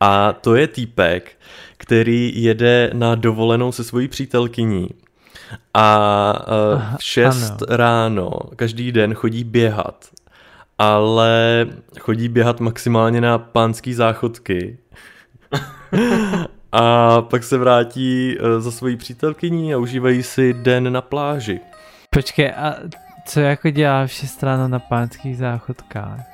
A 0.00 0.32
to 0.32 0.54
je 0.54 0.66
týpek, 0.66 1.32
který 1.76 2.42
jede 2.42 2.90
na 2.94 3.14
dovolenou 3.14 3.72
se 3.72 3.84
svojí 3.84 4.08
přítelkyní 4.08 4.88
a 5.74 6.46
uh, 6.74 6.96
v 6.96 7.04
6 7.04 7.50
ano. 7.50 7.56
ráno 7.68 8.30
každý 8.56 8.92
den 8.92 9.14
chodí 9.14 9.44
běhat, 9.44 10.04
ale 10.78 11.66
chodí 12.00 12.28
běhat 12.28 12.60
maximálně 12.60 13.20
na 13.20 13.38
pánský 13.38 13.94
záchodky. 13.94 14.78
a 16.72 17.20
pak 17.22 17.44
se 17.44 17.58
vrátí 17.58 18.38
uh, 18.38 18.60
za 18.60 18.70
svojí 18.70 18.96
přítelkyní 18.96 19.74
a 19.74 19.78
užívají 19.78 20.22
si 20.22 20.52
den 20.52 20.92
na 20.92 21.00
pláži. 21.00 21.60
Počkej, 22.10 22.50
a 22.50 22.74
co 23.26 23.40
jako 23.40 23.70
dělá 23.70 24.06
v 24.06 24.12
6 24.12 24.42
ráno 24.42 24.68
na 24.68 24.78
pánských 24.78 25.36
záchodkách? 25.36 26.33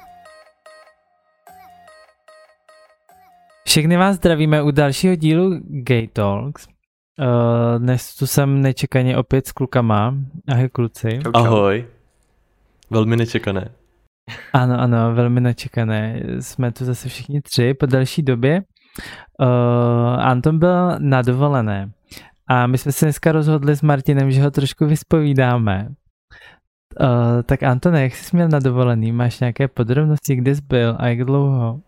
Všechny 3.70 3.96
vás 3.96 4.16
zdravíme 4.16 4.62
u 4.62 4.70
dalšího 4.70 5.14
dílu 5.14 5.60
Gay 5.68 6.08
Talks. 6.08 6.66
Uh, 6.66 7.78
dnes 7.78 8.14
tu 8.14 8.26
jsem 8.26 8.62
nečekaně 8.62 9.16
opět 9.16 9.46
s 9.46 9.52
klukama. 9.52 10.14
Ahoj 10.48 10.68
kluci. 10.68 11.08
Čau, 11.22 11.32
čau. 11.32 11.44
Ahoj. 11.44 11.86
Velmi 12.90 13.16
nečekané. 13.16 13.70
Ano, 14.52 14.80
ano, 14.80 15.14
velmi 15.14 15.40
nečekané. 15.40 16.22
Jsme 16.40 16.72
tu 16.72 16.84
zase 16.84 17.08
všichni 17.08 17.40
tři 17.40 17.74
po 17.74 17.86
další 17.86 18.22
době. 18.22 18.60
Uh, 19.40 20.20
Anton 20.20 20.58
byl 20.58 20.98
na 20.98 21.22
dovolené 21.22 21.90
a 22.46 22.66
my 22.66 22.78
jsme 22.78 22.92
se 22.92 23.04
dneska 23.04 23.32
rozhodli 23.32 23.76
s 23.76 23.82
Martinem, 23.82 24.30
že 24.30 24.42
ho 24.42 24.50
trošku 24.50 24.86
vyspovídáme. 24.86 25.88
Uh, 27.00 27.42
tak 27.42 27.62
Antone, 27.62 28.02
jak 28.02 28.14
jsi 28.14 28.36
měl 28.36 28.48
na 28.48 28.58
dovolený? 28.58 29.12
Máš 29.12 29.40
nějaké 29.40 29.68
podrobnosti, 29.68 30.36
kde 30.36 30.54
jsi 30.54 30.62
byl 30.62 30.96
a 30.98 31.08
jak 31.08 31.24
dlouho? 31.24 31.80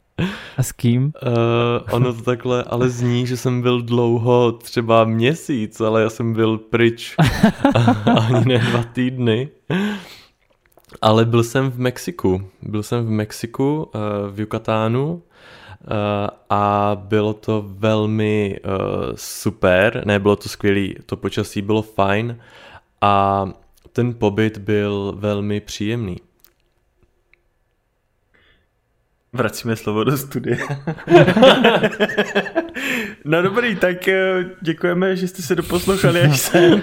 A 0.56 0.62
s 0.62 0.72
kým? 0.72 1.12
Uh, 1.22 1.94
ono 1.94 2.14
to 2.14 2.22
takhle 2.22 2.64
ale 2.64 2.88
zní, 2.88 3.26
že 3.26 3.36
jsem 3.36 3.62
byl 3.62 3.82
dlouho, 3.82 4.52
třeba 4.52 5.04
měsíc, 5.04 5.80
ale 5.80 6.02
já 6.02 6.10
jsem 6.10 6.32
byl 6.32 6.58
pryč 6.58 7.16
ani 8.28 8.44
ne 8.44 8.58
dva 8.58 8.82
týdny. 8.82 9.48
Ale 11.02 11.24
byl 11.24 11.44
jsem 11.44 11.70
v 11.70 11.78
Mexiku. 11.78 12.42
Byl 12.62 12.82
jsem 12.82 13.06
v 13.06 13.10
Mexiku, 13.10 13.90
uh, 13.94 14.00
v 14.34 14.40
Yucatánu 14.40 15.12
uh, 15.12 15.20
a 16.50 16.96
bylo 17.04 17.34
to 17.34 17.64
velmi 17.66 18.60
uh, 18.64 18.72
super. 19.14 20.02
Ne, 20.06 20.18
bylo 20.18 20.36
to 20.36 20.48
skvělé, 20.48 20.88
to 21.06 21.16
počasí 21.16 21.62
bylo 21.62 21.82
fajn 21.82 22.38
a 23.00 23.46
ten 23.92 24.14
pobyt 24.14 24.58
byl 24.58 25.14
velmi 25.16 25.60
příjemný. 25.60 26.16
Vracíme 29.34 29.76
slovo 29.76 30.04
do 30.04 30.16
studia. 30.16 30.56
no 33.24 33.42
dobrý, 33.42 33.76
tak 33.76 34.08
eh, 34.08 34.44
děkujeme, 34.60 35.16
že 35.16 35.28
jste 35.28 35.42
se 35.42 35.54
doposlouchali 35.54 36.20
až 36.20 36.40
sem. 36.40 36.82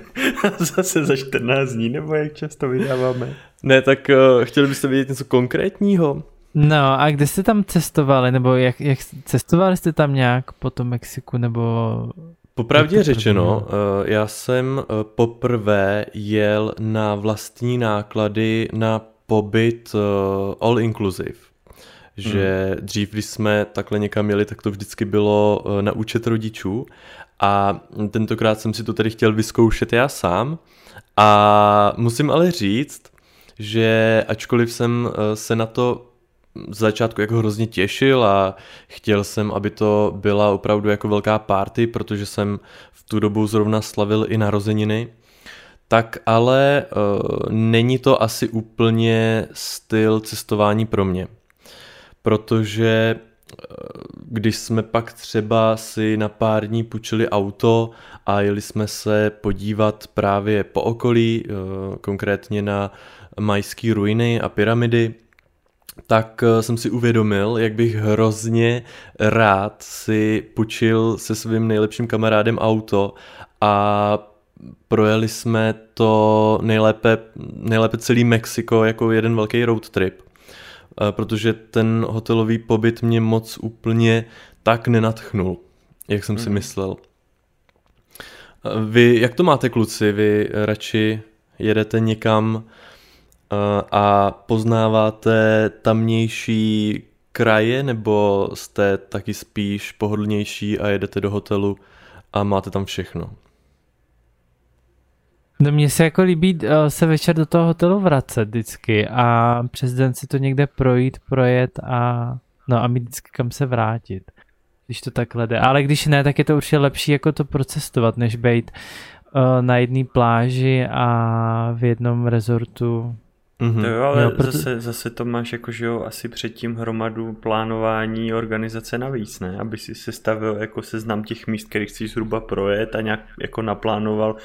Zase 0.58 1.04
za 1.04 1.16
14 1.16 1.72
dní, 1.72 1.88
nebo 1.88 2.14
jak 2.14 2.32
často 2.32 2.68
vydáváme. 2.68 3.34
Ne, 3.62 3.82
tak 3.82 3.98
uh, 4.08 4.44
chtěli 4.44 4.68
byste 4.68 4.88
vědět 4.88 5.08
něco 5.08 5.24
konkrétního? 5.24 6.22
No 6.54 7.00
a 7.00 7.10
kde 7.10 7.26
jste 7.26 7.42
tam 7.42 7.64
cestovali, 7.64 8.32
nebo 8.32 8.54
jak, 8.54 8.80
jak 8.80 8.98
cestovali 9.24 9.76
jste 9.76 9.92
tam 9.92 10.14
nějak 10.14 10.52
po 10.52 10.70
tom 10.70 10.88
Mexiku, 10.88 11.38
nebo... 11.38 12.10
Popravdě 12.54 13.02
řečeno, 13.02 13.66
uh, 13.66 13.68
já 14.04 14.26
jsem 14.26 14.82
poprvé 15.02 16.04
jel 16.14 16.74
na 16.80 17.14
vlastní 17.14 17.78
náklady 17.78 18.68
na 18.72 19.00
pobyt 19.26 19.92
all 20.60 20.80
inclusive 20.80 21.51
že 22.16 22.70
hmm. 22.74 22.86
dřív, 22.86 23.10
když 23.10 23.24
jsme 23.24 23.66
takhle 23.72 23.98
někam 23.98 24.30
jeli, 24.30 24.44
tak 24.44 24.62
to 24.62 24.70
vždycky 24.70 25.04
bylo 25.04 25.64
eh, 25.66 25.82
na 25.82 25.92
účet 25.92 26.26
rodičů. 26.26 26.86
A 27.40 27.80
tentokrát 28.10 28.60
jsem 28.60 28.74
si 28.74 28.84
to 28.84 28.92
tady 28.92 29.10
chtěl 29.10 29.32
vyzkoušet 29.32 29.92
já 29.92 30.08
sám. 30.08 30.58
A 31.16 31.92
musím 31.96 32.30
ale 32.30 32.50
říct, 32.50 33.02
že 33.58 34.24
ačkoliv 34.28 34.72
jsem 34.72 35.10
eh, 35.12 35.36
se 35.36 35.56
na 35.56 35.66
to 35.66 36.08
z 36.70 36.78
začátku 36.78 37.20
jako 37.20 37.38
hrozně 37.38 37.66
těšil 37.66 38.24
a 38.24 38.56
chtěl 38.88 39.24
jsem, 39.24 39.52
aby 39.52 39.70
to 39.70 40.12
byla 40.16 40.50
opravdu 40.50 40.88
jako 40.88 41.08
velká 41.08 41.38
party, 41.38 41.86
protože 41.86 42.26
jsem 42.26 42.60
v 42.92 43.02
tu 43.02 43.20
dobu 43.20 43.46
zrovna 43.46 43.80
slavil 43.80 44.26
i 44.28 44.38
narozeniny, 44.38 45.08
tak 45.88 46.18
ale 46.26 46.86
uh, 46.96 47.52
není 47.52 47.98
to 47.98 48.22
asi 48.22 48.48
úplně 48.48 49.48
styl 49.52 50.20
cestování 50.20 50.86
pro 50.86 51.04
mě 51.04 51.28
protože 52.22 53.16
eh, 53.16 53.66
když 54.28 54.56
jsme 54.56 54.82
pak 54.82 55.12
třeba 55.12 55.76
si 55.76 56.16
na 56.16 56.28
pár 56.28 56.66
dní 56.66 56.84
půjčili 56.84 57.28
auto 57.28 57.90
a 58.26 58.40
jeli 58.40 58.60
jsme 58.60 58.88
se 58.88 59.30
podívat 59.30 60.06
právě 60.14 60.64
po 60.64 60.82
okolí, 60.82 61.44
eh, 61.46 61.52
konkrétně 62.00 62.62
na 62.62 62.92
majské 63.40 63.94
ruiny 63.94 64.40
a 64.40 64.48
pyramidy, 64.48 65.14
tak 66.06 66.44
eh, 66.46 66.62
jsem 66.62 66.76
si 66.76 66.90
uvědomil, 66.90 67.58
jak 67.58 67.74
bych 67.74 67.94
hrozně 67.94 68.82
rád 69.18 69.82
si 69.82 70.44
půjčil 70.54 71.18
se 71.18 71.34
svým 71.34 71.68
nejlepším 71.68 72.06
kamarádem 72.06 72.58
auto 72.58 73.14
a 73.60 74.18
projeli 74.88 75.28
jsme 75.28 75.74
to 75.94 76.58
nejlépe, 76.62 77.18
nejlépe 77.52 77.98
celý 77.98 78.24
Mexiko 78.24 78.84
jako 78.84 79.12
jeden 79.12 79.36
velký 79.36 79.64
road 79.64 79.90
trip. 79.90 80.22
Eh, 81.00 81.12
protože 81.12 81.52
ten 81.52 82.06
hotelový 82.08 82.58
pobyt 82.58 83.02
mě 83.02 83.20
moc 83.20 83.58
úplně 83.58 84.24
tak 84.62 84.88
nenatchnul, 84.88 85.58
jak 86.08 86.24
jsem 86.24 86.34
mm. 86.34 86.38
si 86.38 86.48
mhm. 86.48 86.54
myslel. 86.54 86.96
Eh, 88.64 88.84
vy, 88.88 89.20
jak 89.20 89.34
to 89.34 89.42
máte 89.42 89.68
kluci? 89.68 90.12
Vy 90.12 90.48
radši 90.52 91.22
jedete 91.58 92.00
někam 92.00 92.64
eh, 92.64 93.56
a 93.90 94.30
poznáváte 94.30 95.70
tamnější 95.82 97.02
kraje, 97.32 97.82
nebo 97.82 98.48
jste 98.54 98.98
taky 98.98 99.34
spíš 99.34 99.92
pohodlnější 99.92 100.78
a 100.78 100.88
jedete 100.88 101.20
do 101.20 101.30
hotelu 101.30 101.76
a 102.32 102.42
máte 102.42 102.70
tam 102.70 102.84
všechno? 102.84 103.30
No 105.62 105.72
mně 105.72 105.90
se 105.90 106.04
jako 106.04 106.22
líbí 106.22 106.54
uh, 106.54 106.70
se 106.88 107.06
večer 107.06 107.36
do 107.36 107.46
toho 107.46 107.66
hotelu 107.66 108.00
vracet 108.00 108.48
vždycky 108.48 109.08
a 109.08 109.62
přes 109.70 109.94
den 109.94 110.14
si 110.14 110.26
to 110.26 110.36
někde 110.36 110.66
projít, 110.66 111.18
projet 111.28 111.78
a 111.82 112.32
no 112.68 112.82
a 112.82 112.86
mít 112.86 113.02
vždycky 113.02 113.30
kam 113.32 113.50
se 113.50 113.66
vrátit, 113.66 114.22
když 114.86 115.00
to 115.00 115.10
takhle 115.10 115.46
jde. 115.46 115.58
Ale 115.58 115.82
když 115.82 116.06
ne, 116.06 116.24
tak 116.24 116.38
je 116.38 116.44
to 116.44 116.56
určitě 116.56 116.78
lepší 116.78 117.12
jako 117.12 117.32
to 117.32 117.44
procestovat, 117.44 118.16
než 118.16 118.36
být 118.36 118.70
uh, 119.34 119.42
na 119.60 119.76
jedné 119.76 120.04
pláži 120.04 120.86
a 120.90 121.72
v 121.74 121.84
jednom 121.84 122.26
rezortu 122.26 123.16
Mm-hmm. 123.60 123.82
To 123.82 123.88
jo, 123.88 124.02
ale 124.02 124.22
jo, 124.22 124.30
proto... 124.30 124.52
zase, 124.52 124.80
zase 124.80 125.10
to 125.10 125.24
máš 125.24 125.52
jako, 125.52 125.72
že 125.72 125.86
jo, 125.86 126.02
asi 126.02 126.28
předtím 126.28 126.76
hromadu 126.76 127.32
plánování 127.32 128.32
organizace 128.34 128.98
navíc, 128.98 129.40
ne? 129.40 129.58
Aby 129.58 129.78
si 129.78 129.94
sestavil 129.94 130.56
jako 130.56 130.82
seznam 130.82 131.24
těch 131.24 131.46
míst, 131.46 131.68
kterých 131.68 131.88
chceš 131.88 132.10
zhruba 132.10 132.40
projet 132.40 132.94
a 132.94 133.00
nějak 133.00 133.20
jako 133.40 133.62
naplánoval, 133.62 134.36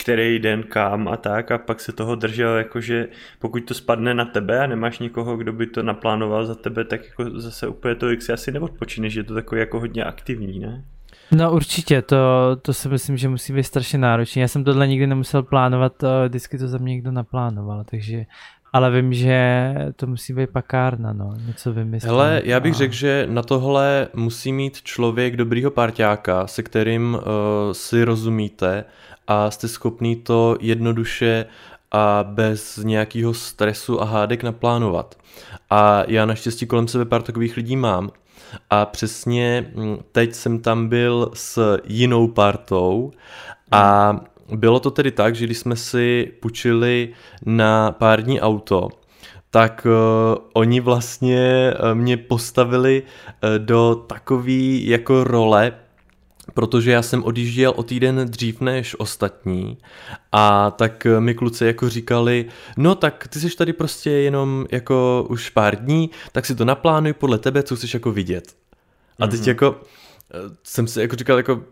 který 0.00 0.38
den 0.38 0.62
kam 0.62 1.08
a 1.08 1.16
tak 1.16 1.50
a 1.50 1.58
pak 1.58 1.80
se 1.80 1.92
toho 1.92 2.14
držel, 2.14 2.56
jakože 2.56 3.08
pokud 3.38 3.60
to 3.60 3.74
spadne 3.74 4.14
na 4.14 4.24
tebe 4.24 4.60
a 4.60 4.66
nemáš 4.66 4.98
někoho, 4.98 5.36
kdo 5.36 5.52
by 5.52 5.66
to 5.66 5.82
naplánoval 5.82 6.46
za 6.46 6.54
tebe, 6.54 6.84
tak 6.84 7.04
jako 7.04 7.40
zase 7.40 7.68
úplně 7.68 7.94
to 7.94 8.06
si 8.18 8.32
asi 8.32 8.52
neodpočineš, 8.52 9.12
že 9.12 9.20
je 9.20 9.24
to 9.24 9.34
takový 9.34 9.60
jako 9.60 9.80
hodně 9.80 10.04
aktivní, 10.04 10.58
ne? 10.58 10.84
No 11.32 11.52
určitě, 11.52 12.02
to, 12.02 12.16
to 12.62 12.72
si 12.72 12.88
myslím, 12.88 13.16
že 13.16 13.28
musí 13.28 13.52
být 13.52 13.64
strašně 13.64 13.98
náročné. 13.98 14.42
Já 14.42 14.48
jsem 14.48 14.64
tohle 14.64 14.88
nikdy 14.88 15.06
nemusel 15.06 15.42
plánovat, 15.42 15.92
vždycky 16.28 16.58
to 16.58 16.68
za 16.68 16.78
mě 16.78 16.94
někdo 16.94 17.12
naplánoval, 17.12 17.84
takže 17.90 18.24
ale 18.72 18.90
vím, 18.90 19.12
že 19.12 19.74
to 19.96 20.06
musí 20.06 20.32
být 20.32 20.50
pakárna, 20.50 21.12
no, 21.12 21.34
něco 21.46 21.72
vymyslet. 21.72 22.10
Hele, 22.10 22.42
já 22.44 22.60
bych 22.60 22.74
a... 22.74 22.76
řekl, 22.76 22.94
že 22.94 23.26
na 23.30 23.42
tohle 23.42 24.08
musí 24.14 24.52
mít 24.52 24.82
člověk 24.82 25.36
dobrýho 25.36 25.70
parťáka, 25.70 26.46
se 26.46 26.62
kterým 26.62 27.14
uh, 27.14 27.20
si 27.72 28.04
rozumíte 28.04 28.84
a 29.26 29.50
jste 29.50 29.68
schopný 29.68 30.16
to 30.16 30.56
jednoduše 30.60 31.46
a 31.92 32.24
bez 32.28 32.76
nějakého 32.76 33.34
stresu 33.34 34.02
a 34.02 34.04
hádek 34.04 34.42
naplánovat. 34.42 35.18
A 35.70 36.02
já 36.08 36.26
naštěstí 36.26 36.66
kolem 36.66 36.88
sebe 36.88 37.04
pár 37.04 37.22
takových 37.22 37.56
lidí 37.56 37.76
mám. 37.76 38.10
A 38.70 38.86
přesně 38.86 39.72
hm, 39.74 39.98
teď 40.12 40.34
jsem 40.34 40.58
tam 40.58 40.88
byl 40.88 41.30
s 41.34 41.78
jinou 41.84 42.28
partou 42.28 43.10
a 43.70 44.16
bylo 44.56 44.80
to 44.80 44.90
tedy 44.90 45.10
tak, 45.10 45.34
že 45.34 45.46
když 45.46 45.58
jsme 45.58 45.76
si 45.76 46.32
půjčili 46.40 47.12
na 47.46 47.92
pár 47.92 48.22
dní 48.22 48.40
auto, 48.40 48.88
tak 49.50 49.86
uh, 49.86 50.44
oni 50.52 50.80
vlastně 50.80 51.74
uh, 51.74 51.94
mě 51.94 52.16
postavili 52.16 53.02
uh, 53.02 53.50
do 53.58 53.94
takové 53.94 54.80
jako 54.82 55.24
role 55.24 55.72
protože 56.54 56.90
já 56.90 57.02
jsem 57.02 57.24
odjížděl 57.24 57.72
o 57.76 57.82
týden 57.82 58.30
dřív 58.30 58.60
než 58.60 58.96
ostatní 58.98 59.78
a 60.32 60.70
tak 60.70 61.06
mi 61.18 61.34
kluci 61.34 61.66
jako 61.66 61.88
říkali, 61.88 62.46
no 62.76 62.94
tak 62.94 63.28
ty 63.28 63.40
jsi 63.40 63.56
tady 63.56 63.72
prostě 63.72 64.10
jenom 64.10 64.66
jako 64.70 65.26
už 65.30 65.50
pár 65.50 65.76
dní, 65.76 66.10
tak 66.32 66.46
si 66.46 66.54
to 66.54 66.64
naplánuj 66.64 67.12
podle 67.12 67.38
tebe, 67.38 67.62
co 67.62 67.76
chceš 67.76 67.94
jako 67.94 68.12
vidět. 68.12 68.56
A 69.18 69.26
teď 69.26 69.40
mm-hmm. 69.40 69.48
jako 69.48 69.80
jsem 70.62 70.86
si 70.86 71.00
jako 71.00 71.16
říkal, 71.16 71.36
jako 71.36 71.62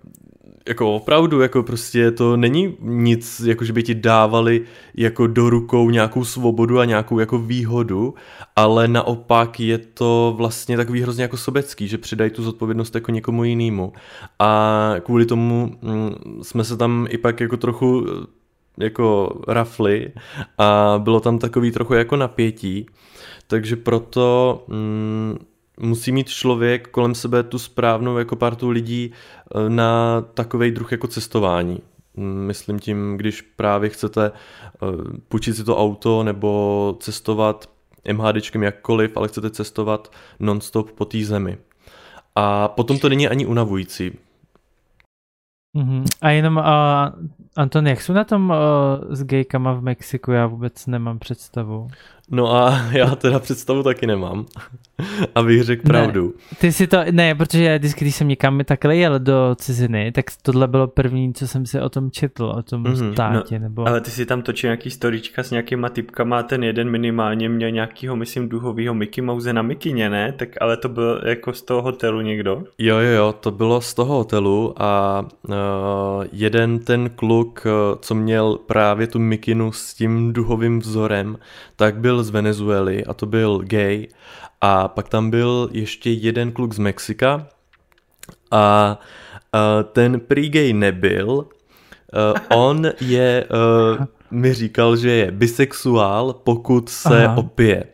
jako 0.69 0.95
opravdu, 0.95 1.41
jako 1.41 1.63
prostě 1.63 2.11
to 2.11 2.37
není 2.37 2.77
nic, 2.81 3.41
jako 3.41 3.65
že 3.65 3.73
by 3.73 3.83
ti 3.83 3.95
dávali 3.95 4.63
jako 4.95 5.27
do 5.27 5.51
rukou 5.51 5.91
nějakou 5.91 6.25
svobodu 6.25 6.79
a 6.79 6.85
nějakou 6.85 7.19
jako 7.19 7.39
výhodu, 7.39 8.15
ale 8.57 8.89
naopak 8.89 9.61
je 9.61 9.79
to 9.79 10.35
vlastně 10.37 10.77
takový 10.77 11.03
hrozně 11.03 11.23
jako 11.23 11.37
sobecký, 11.37 11.89
že 11.89 11.99
přidají 11.99 12.31
tu 12.31 12.43
zodpovědnost 12.43 12.95
jako 12.95 13.11
někomu 13.11 13.45
jinému. 13.45 13.93
A 14.39 14.95
kvůli 15.05 15.27
tomu 15.27 15.77
mm, 15.83 16.15
jsme 16.43 16.65
se 16.65 16.77
tam 16.77 17.07
i 17.11 17.19
pak 17.19 17.41
jako 17.41 17.57
trochu 17.57 18.07
jako 18.79 19.41
rafli 19.49 20.13
a 20.59 21.01
bylo 21.03 21.21
tam 21.21 21.39
takový 21.39 21.71
trochu 21.71 21.95
jako 21.95 22.17
napětí, 22.17 22.87
takže 23.47 23.77
proto 23.77 24.65
mm, 24.69 25.39
musí 25.81 26.13
mít 26.13 26.29
člověk 26.29 26.89
kolem 26.89 27.15
sebe 27.15 27.43
tu 27.43 27.59
správnou 27.59 28.19
jako 28.19 28.37
partu 28.37 28.71
lidí 28.71 29.13
eh, 29.13 29.71
na 29.71 30.21
takový 30.21 30.71
druh 30.71 30.93
jako 30.93 31.07
cestování. 31.07 31.81
Myslím 32.17 32.79
tím, 32.79 33.17
když 33.17 33.43
právě 33.43 33.91
chcete 33.91 34.33
eh, 34.33 34.87
půjčit 35.29 35.57
si 35.57 35.65
to 35.65 35.77
auto 35.77 36.23
nebo 36.23 36.97
cestovat 37.01 37.71
MHDčkem 38.13 38.63
jakkoliv, 38.63 39.17
ale 39.17 39.29
chcete 39.29 39.51
cestovat 39.51 40.13
nonstop 40.41 40.91
po 40.91 41.05
té 41.05 41.25
zemi. 41.25 41.59
A 42.35 42.69
potom 42.69 42.99
to 42.99 43.09
není 43.09 43.29
ani 43.29 43.47
unavující. 43.47 44.13
Mm-hmm. 45.77 46.05
A 46.21 46.31
jenom, 46.31 46.57
uh, 46.57 46.65
Anton, 47.57 47.87
jak 47.87 48.01
jsou 48.01 48.13
na 48.13 48.25
tom 48.25 48.51
uh, 48.51 49.15
s 49.15 49.25
gejkama 49.25 49.73
v 49.73 49.83
Mexiku? 49.83 50.33
Já 50.33 50.47
vůbec 50.47 50.87
nemám 50.87 51.19
představu. 51.19 51.89
No 52.31 52.55
a 52.55 52.83
já 52.93 53.15
teda 53.15 53.39
představu 53.39 53.83
taky 53.83 54.07
nemám, 54.07 54.47
abych 55.35 55.63
řekl 55.63 55.83
pravdu. 55.83 56.35
Ne, 56.37 56.59
ty 56.61 56.73
si 56.73 56.87
to, 56.87 56.99
ne, 57.11 57.35
protože 57.35 57.79
vždycky, 57.79 58.05
když 58.05 58.15
jsem 58.15 58.29
někam 58.29 58.61
takhle 58.65 58.97
jel 58.97 59.19
do 59.19 59.55
ciziny, 59.59 60.13
tak 60.13 60.25
tohle 60.43 60.69
bylo 60.69 60.87
první, 60.87 61.35
co 61.35 61.49
jsem 61.49 61.67
si 61.67 61.81
o 61.81 61.89
tom 61.89 62.11
četl, 62.11 62.45
o 62.45 62.63
tom 62.63 62.85
mm-hmm. 62.85 63.13
státě. 63.13 63.59
No, 63.59 63.63
nebo... 63.63 63.89
Ale 63.89 64.01
ty 64.01 64.11
si 64.11 64.27
tam 64.27 64.43
točil 64.43 64.69
nějaký 64.69 64.91
storička 64.91 65.43
s 65.43 65.51
nějakýma 65.51 65.89
typkama, 65.89 66.43
ten 66.43 66.65
jeden 66.65 66.91
minimálně 66.91 67.49
měl 67.49 67.71
nějakýho, 67.71 68.17
myslím, 68.17 68.49
duhovýho 68.49 68.95
Mickey 68.95 69.25
Mouse 69.25 69.53
na 69.53 69.63
mikině, 69.63 70.11
ne? 70.11 70.33
Tak 70.33 70.49
ale 70.61 70.77
to 70.77 70.89
bylo 70.89 71.21
jako 71.25 71.53
z 71.53 71.63
toho 71.63 71.83
hotelu 71.83 72.21
někdo? 72.21 72.63
Jo, 72.79 72.97
jo, 72.99 73.11
jo, 73.11 73.35
to 73.41 73.51
bylo 73.51 73.81
z 73.81 73.95
toho 73.95 74.15
hotelu 74.15 74.75
a 74.77 75.25
uh, 75.49 75.55
jeden 76.33 76.79
ten 76.79 77.11
kluk, 77.11 77.67
co 78.01 78.15
měl 78.15 78.59
právě 78.67 79.07
tu 79.07 79.19
mikinu 79.19 79.73
s 79.73 79.95
tím 79.95 80.33
duhovým 80.33 80.79
vzorem, 80.79 81.39
tak 81.77 81.99
byl 81.99 82.18
z 82.25 82.31
Venezuely 82.31 83.05
a 83.05 83.15
to 83.15 83.26
byl 83.26 83.59
gay. 83.65 84.09
A 84.61 84.88
pak 84.88 85.09
tam 85.09 85.31
byl 85.31 85.69
ještě 85.73 86.11
jeden 86.11 86.53
kluk 86.53 86.75
z 86.75 86.79
Mexika. 86.79 87.47
A, 88.50 88.99
a 89.53 89.82
ten 89.82 90.20
prý 90.20 90.49
gay 90.49 90.73
nebyl, 90.73 91.47
a, 92.12 92.55
on 92.56 92.87
je, 93.00 93.44
a, 93.44 94.06
mi 94.31 94.55
říkal, 94.55 94.97
že 94.97 95.11
je 95.11 95.31
bisexuál, 95.31 96.32
pokud 96.32 96.88
se 96.88 97.25
Aha. 97.25 97.37
opije. 97.37 97.85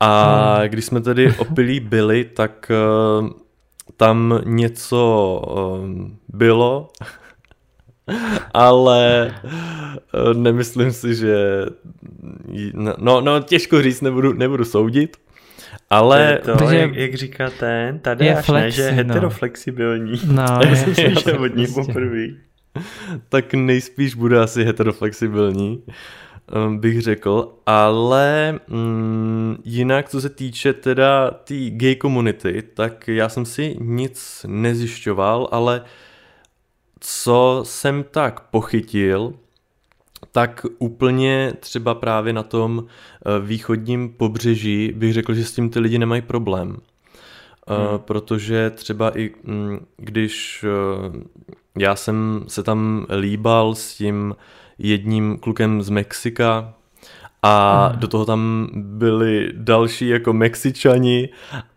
A 0.00 0.60
když 0.66 0.84
jsme 0.84 1.00
tedy 1.00 1.34
opilí 1.38 1.80
byli, 1.80 2.24
tak 2.24 2.70
uh, 3.20 3.28
tam 3.96 4.40
něco 4.44 5.42
uh, 5.46 6.08
bylo 6.28 6.88
ale 8.54 9.34
eh, 9.44 10.34
nemyslím 10.34 10.92
si, 10.92 11.14
že 11.14 11.66
no, 12.98 13.20
no 13.20 13.40
těžko 13.40 13.82
říct, 13.82 14.00
nebudu, 14.00 14.32
nebudu 14.32 14.64
soudit, 14.64 15.16
ale... 15.90 16.38
To, 16.44 16.56
to 16.56 16.70
jak, 16.70 16.94
jak 16.94 17.14
říká 17.14 17.50
ten, 17.50 17.98
tady 17.98 18.26
je 18.26 18.36
až 18.36 18.44
flexi, 18.44 18.64
ne, 18.64 18.70
že 18.70 18.82
je 18.82 18.90
no. 18.90 18.96
heteroflexibilní. 18.96 20.20
No, 20.26 20.44
myslím, 20.70 21.14
že 21.24 21.32
od 21.32 21.56
ní 21.56 21.66
poprvé. 21.74 22.26
tak 23.28 23.54
nejspíš 23.54 24.14
bude 24.14 24.40
asi 24.40 24.64
heteroflexibilní, 24.64 25.82
eh, 25.88 26.78
bych 26.78 27.02
řekl, 27.02 27.54
ale 27.66 28.58
mm, 28.68 29.56
jinak, 29.64 30.08
co 30.08 30.20
se 30.20 30.28
týče 30.28 30.72
teda 30.72 31.30
té 31.30 31.36
tý 31.44 31.70
gay 31.70 31.96
komunity, 31.96 32.62
tak 32.74 33.08
já 33.08 33.28
jsem 33.28 33.44
si 33.44 33.76
nic 33.80 34.46
nezjišťoval, 34.48 35.48
ale 35.52 35.80
uh, 35.80 35.86
co 37.06 37.60
jsem 37.66 38.04
tak 38.10 38.40
pochytil, 38.40 39.34
tak 40.32 40.66
úplně 40.78 41.52
třeba 41.60 41.94
právě 41.94 42.32
na 42.32 42.42
tom 42.42 42.84
eh, 42.86 43.40
východním 43.46 44.08
pobřeží 44.08 44.92
bych 44.96 45.12
řekl, 45.12 45.34
že 45.34 45.44
s 45.44 45.52
tím 45.52 45.70
ty 45.70 45.80
lidi 45.80 45.98
nemají 45.98 46.22
problém. 46.22 46.76
Eh, 47.68 47.90
hmm. 47.90 47.98
Protože 47.98 48.70
třeba 48.70 49.18
i 49.18 49.30
mm, 49.42 49.86
když 49.96 50.64
eh, 50.64 51.22
já 51.78 51.96
jsem 51.96 52.44
se 52.48 52.62
tam 52.62 53.06
líbal 53.20 53.74
s 53.74 53.94
tím 53.94 54.36
jedním 54.78 55.38
klukem 55.38 55.82
z 55.82 55.90
Mexika 55.90 56.74
a 57.42 57.86
hmm. 57.86 58.00
do 58.00 58.08
toho 58.08 58.24
tam 58.24 58.68
byli 58.74 59.48
další 59.52 60.08
jako 60.08 60.32
Mexičani 60.32 61.28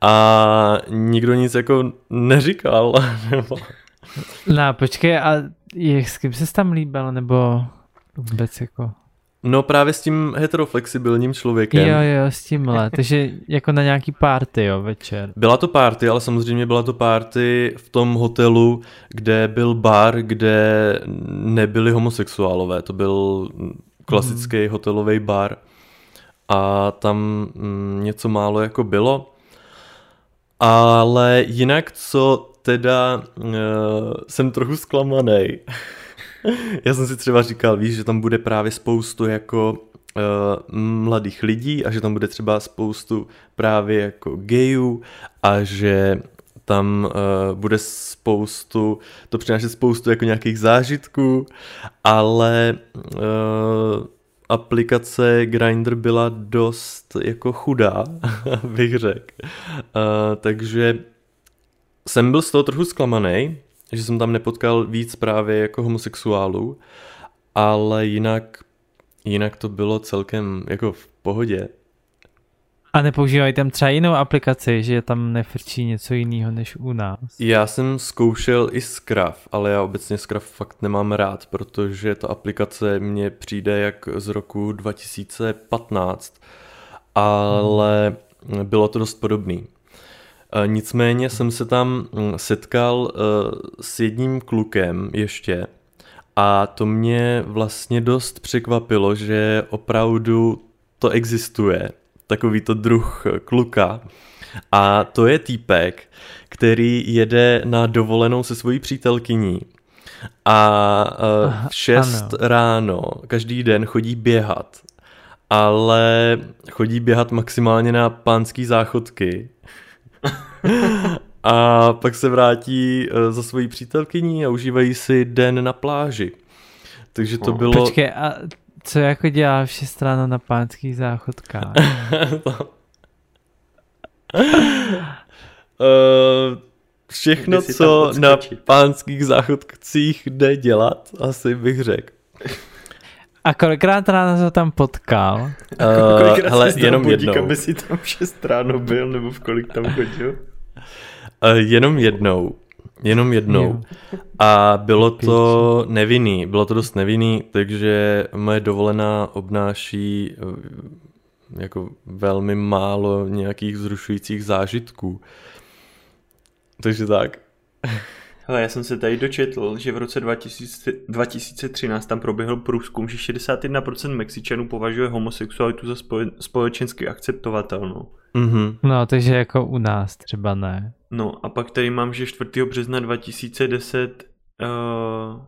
a 0.01 0.77
nikdo 0.89 1.33
nic 1.33 1.55
jako 1.55 1.91
neříkal. 2.09 2.93
No, 4.47 4.73
počkej, 4.73 5.17
a 5.17 5.33
jak, 5.75 6.07
s 6.07 6.17
kým 6.17 6.33
se 6.33 6.53
tam 6.53 6.71
líbil, 6.71 7.11
nebo 7.11 7.65
vůbec 8.17 8.61
jako... 8.61 8.91
No 9.43 9.63
právě 9.63 9.93
s 9.93 10.01
tím 10.01 10.35
heteroflexibilním 10.37 11.33
člověkem. 11.33 11.87
Jo, 11.87 11.97
jo, 12.01 12.25
s 12.31 12.43
tímhle. 12.43 12.89
Takže 12.95 13.29
jako 13.47 13.71
na 13.71 13.83
nějaký 13.83 14.11
party, 14.11 14.63
jo, 14.63 14.81
večer. 14.81 15.33
Byla 15.35 15.57
to 15.57 15.67
party, 15.67 16.09
ale 16.09 16.21
samozřejmě 16.21 16.65
byla 16.65 16.83
to 16.83 16.93
party 16.93 17.75
v 17.77 17.89
tom 17.89 18.13
hotelu, 18.13 18.81
kde 19.09 19.47
byl 19.47 19.73
bar, 19.73 20.21
kde 20.21 20.99
nebyli 21.29 21.91
homosexuálové. 21.91 22.81
To 22.81 22.93
byl 22.93 23.49
klasický 24.05 24.57
hmm. 24.57 24.69
hotelový 24.69 25.19
bar. 25.19 25.57
A 26.49 26.91
tam 26.91 27.17
mm, 27.55 27.99
něco 28.03 28.29
málo 28.29 28.61
jako 28.61 28.83
bylo. 28.83 29.33
Ale 30.59 31.43
jinak, 31.47 31.91
co 31.91 32.51
teda 32.67 33.23
uh, 33.39 33.53
jsem 34.27 34.51
trochu 34.51 34.75
zklamaný. 34.77 35.47
Já 36.85 36.93
jsem 36.93 37.07
si 37.07 37.17
třeba 37.17 37.41
říkal, 37.41 37.77
víš, 37.77 37.95
že 37.95 38.03
tam 38.03 38.21
bude 38.21 38.37
právě 38.37 38.71
spoustu 38.71 39.25
jako 39.25 39.71
uh, 39.71 40.75
mladých 40.79 41.43
lidí 41.43 41.85
a 41.85 41.91
že 41.91 42.01
tam 42.01 42.13
bude 42.13 42.27
třeba 42.27 42.59
spoustu 42.59 43.27
právě 43.55 44.01
jako 44.01 44.35
gayů 44.35 45.01
a 45.43 45.63
že 45.63 46.21
tam 46.65 47.07
uh, 47.15 47.57
bude 47.59 47.77
spoustu, 47.77 48.99
to 49.29 49.37
přináší 49.37 49.69
spoustu 49.69 50.09
jako 50.09 50.25
nějakých 50.25 50.59
zážitků, 50.59 51.45
ale 52.03 52.77
uh, 52.95 53.21
aplikace 54.49 55.45
Grindr 55.45 55.95
byla 55.95 56.29
dost 56.29 57.17
jako 57.23 57.53
chudá, 57.53 58.03
bych 58.63 58.97
řekl. 58.97 59.35
Uh, 59.43 60.35
takže 60.35 60.99
jsem 62.07 62.31
byl 62.31 62.41
z 62.41 62.51
toho 62.51 62.63
trochu 62.63 62.85
zklamaný, 62.85 63.57
že 63.91 64.03
jsem 64.03 64.19
tam 64.19 64.31
nepotkal 64.31 64.85
víc 64.85 65.15
právě 65.15 65.57
jako 65.57 65.83
homosexuálů, 65.83 66.77
ale 67.55 68.05
jinak, 68.05 68.63
jinak 69.25 69.55
to 69.55 69.69
bylo 69.69 69.99
celkem 69.99 70.63
jako 70.69 70.91
v 70.91 71.07
pohodě. 71.07 71.67
A 72.93 73.01
nepoužívají 73.01 73.53
tam 73.53 73.69
třeba 73.69 73.89
jinou 73.89 74.13
aplikaci, 74.13 74.83
že 74.83 75.01
tam 75.01 75.33
nefrčí 75.33 75.85
něco 75.85 76.13
jiného 76.13 76.51
než 76.51 76.75
u 76.75 76.93
nás? 76.93 77.19
Já 77.39 77.67
jsem 77.67 77.99
zkoušel 77.99 78.69
i 78.71 78.81
Scruff, 78.81 79.47
ale 79.51 79.71
já 79.71 79.81
obecně 79.81 80.17
Scruff 80.17 80.45
fakt 80.45 80.81
nemám 80.81 81.11
rád, 81.11 81.45
protože 81.45 82.15
ta 82.15 82.27
aplikace 82.27 82.99
mně 82.99 83.29
přijde 83.29 83.79
jak 83.79 84.09
z 84.15 84.27
roku 84.27 84.71
2015, 84.71 86.41
ale 87.15 88.15
hmm. 88.45 88.65
bylo 88.65 88.87
to 88.87 88.99
dost 88.99 89.13
podobný. 89.13 89.67
Eh, 90.53 90.67
nicméně 90.67 91.29
jsem 91.29 91.51
se 91.51 91.65
tam 91.65 92.07
mm, 92.11 92.33
setkal 92.37 93.11
eh, 93.11 93.21
s 93.81 93.99
jedním 93.99 94.41
klukem 94.41 95.09
ještě 95.13 95.67
a 96.35 96.67
to 96.67 96.85
mě 96.85 97.43
vlastně 97.47 98.01
dost 98.01 98.39
překvapilo, 98.39 99.15
že 99.15 99.63
opravdu 99.69 100.61
to 100.99 101.09
existuje, 101.09 101.89
takový 102.27 102.61
to 102.61 102.73
druh 102.73 103.23
kluka. 103.45 104.01
A 104.71 105.03
to 105.03 105.27
je 105.27 105.39
týpek, 105.39 106.03
který 106.49 107.03
jede 107.13 107.61
na 107.65 107.87
dovolenou 107.87 108.43
se 108.43 108.55
svojí 108.55 108.79
přítelkyní 108.79 109.61
a 110.45 111.03
eh, 111.11 111.67
v 111.69 111.75
6 111.75 112.21
ano. 112.21 112.29
ráno 112.39 113.01
každý 113.27 113.63
den 113.63 113.85
chodí 113.85 114.15
běhat, 114.15 114.77
ale 115.49 116.37
chodí 116.71 116.99
běhat 116.99 117.31
maximálně 117.31 117.91
na 117.91 118.09
pánský 118.09 118.65
záchodky 118.65 119.49
a 121.43 121.93
pak 121.93 122.15
se 122.15 122.29
vrátí 122.29 123.09
eh, 123.11 123.31
za 123.31 123.43
svojí 123.43 123.67
přítelkyní 123.67 124.45
a 124.45 124.49
užívají 124.49 124.93
si 124.93 125.25
den 125.25 125.63
na 125.63 125.73
pláži. 125.73 126.31
Takže 127.13 127.37
to 127.37 127.53
bylo... 127.53 127.73
Počkej, 127.73 128.09
a 128.09 128.35
co 128.83 128.99
jako 128.99 129.29
dělá 129.29 129.65
vše 129.65 129.85
strana 129.85 130.27
na 130.27 130.39
pánských 130.39 130.95
záchodkách? 130.95 131.73
Uh, 135.79 136.57
všechno, 137.09 137.61
co 137.61 138.11
na 138.19 138.37
pánských 138.63 139.25
záchodcích 139.25 140.27
jde 140.27 140.57
dělat, 140.57 141.09
asi 141.19 141.55
bych 141.55 141.81
řekl. 141.81 142.13
A 143.47 143.53
kolikrát 143.53 144.09
ráno 144.09 144.37
se 144.37 144.51
tam 144.51 144.71
potkal? 144.71 145.41
Uh, 145.41 146.21
kolikrát 146.21 146.49
hele, 146.49 146.71
jsi 146.71 146.85
jenom 146.85 147.09
jednou. 147.09 147.37
aby 147.37 147.55
si 147.55 147.73
tam 147.73 147.99
šest 148.03 148.45
ráno 148.45 148.79
byl, 148.79 149.09
nebo 149.09 149.31
v 149.31 149.39
kolik 149.39 149.73
tam 149.73 149.85
chodil? 149.85 150.35
Uh, 151.43 151.57
jenom 151.57 151.97
jednou. 151.97 152.55
Jenom 153.03 153.33
jednou. 153.33 153.81
A 154.39 154.81
bylo 154.85 155.11
to 155.11 155.85
nevinný, 155.89 156.45
bylo 156.45 156.65
to 156.65 156.73
dost 156.73 156.95
nevinný, 156.95 157.43
takže 157.51 158.27
moje 158.35 158.59
dovolená 158.59 159.29
obnáší 159.33 160.35
eh, 160.37 161.63
jako 161.63 161.89
velmi 162.05 162.55
málo 162.55 163.27
nějakých 163.27 163.77
zrušujících 163.77 164.45
zážitků. 164.45 165.21
Takže 166.81 167.05
tak. 167.05 167.39
Hele, 168.47 168.61
já 168.61 168.69
jsem 168.69 168.83
se 168.83 168.97
tady 168.97 169.17
dočetl, 169.17 169.77
že 169.77 169.91
v 169.91 169.97
roce 169.97 170.19
2000, 170.19 170.93
2013 171.09 172.05
tam 172.05 172.19
proběhl 172.19 172.57
průzkum, 172.57 173.09
že 173.09 173.17
61% 173.17 174.15
Mexičanů 174.15 174.67
považuje 174.67 175.09
homosexualitu 175.09 175.87
za 175.87 175.95
společensky 176.39 177.07
akceptovatelnou. 177.07 178.11
Mm-hmm. 178.35 178.77
No, 178.83 179.05
takže 179.05 179.35
jako 179.35 179.65
u 179.65 179.77
nás 179.77 180.17
třeba 180.17 180.55
ne. 180.55 180.93
No 181.11 181.45
a 181.45 181.49
pak 181.49 181.71
tady 181.71 181.89
mám, 181.89 182.13
že 182.13 182.25
4. 182.25 182.65
března 182.65 182.99
2010 182.99 184.29
uh, 184.61 185.41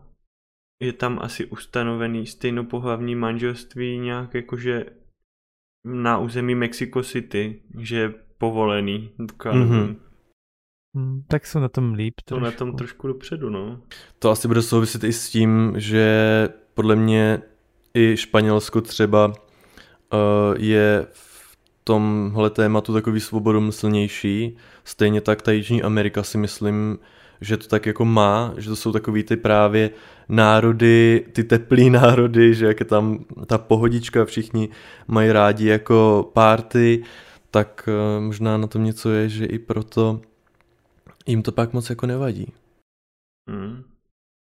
je 0.82 0.92
tam 0.92 1.18
asi 1.22 1.46
ustanovený 1.46 2.26
stejnopohlavní 2.26 3.14
manželství 3.14 3.98
nějak 3.98 4.34
jakože 4.34 4.84
na 5.84 6.18
území 6.18 6.54
Mexico 6.54 7.02
City, 7.02 7.62
že 7.78 7.96
je 7.96 8.14
povolený. 8.38 9.10
Mm-hmm. 9.18 9.96
Hmm, 10.94 11.22
tak 11.28 11.46
jsou 11.46 11.58
na 11.58 11.68
tom 11.68 11.92
líp. 11.92 12.14
To 12.24 12.40
na 12.40 12.50
tom 12.50 12.76
trošku 12.76 13.06
dopředu, 13.06 13.50
no. 13.50 13.80
To 14.18 14.30
asi 14.30 14.48
bude 14.48 14.62
souviset 14.62 15.04
i 15.04 15.12
s 15.12 15.30
tím, 15.30 15.74
že 15.76 16.48
podle 16.74 16.96
mě 16.96 17.42
i 17.94 18.16
Španělsko 18.16 18.80
třeba 18.80 19.26
uh, 19.26 19.32
je 20.56 21.06
v 21.12 21.58
tomhle 21.84 22.50
tématu 22.50 22.92
takový 22.92 23.20
svobodomyslnější. 23.20 24.56
Stejně 24.84 25.20
tak 25.20 25.42
ta 25.42 25.52
Jižní 25.52 25.82
Amerika 25.82 26.22
si 26.22 26.38
myslím, 26.38 26.98
že 27.40 27.56
to 27.56 27.68
tak 27.68 27.86
jako 27.86 28.04
má, 28.04 28.54
že 28.56 28.68
to 28.68 28.76
jsou 28.76 28.92
takový 28.92 29.22
ty 29.22 29.36
právě 29.36 29.90
národy, 30.28 31.26
ty 31.32 31.44
teplý 31.44 31.90
národy, 32.00 32.54
že 32.54 32.66
jak 32.66 32.80
je 32.80 32.86
tam 32.86 33.24
ta 33.46 33.58
pohodička, 33.58 34.24
všichni 34.24 34.68
mají 35.08 35.32
rádi 35.32 35.66
jako 35.66 36.30
párty, 36.32 37.02
tak 37.50 37.88
uh, 37.88 38.24
možná 38.24 38.56
na 38.56 38.66
tom 38.66 38.84
něco 38.84 39.10
je, 39.10 39.28
že 39.28 39.44
i 39.46 39.58
proto 39.58 40.20
jim 41.26 41.42
to 41.42 41.52
pak 41.52 41.72
moc 41.72 41.90
jako 41.90 42.06
nevadí. 42.06 42.52
Hmm. 43.50 43.82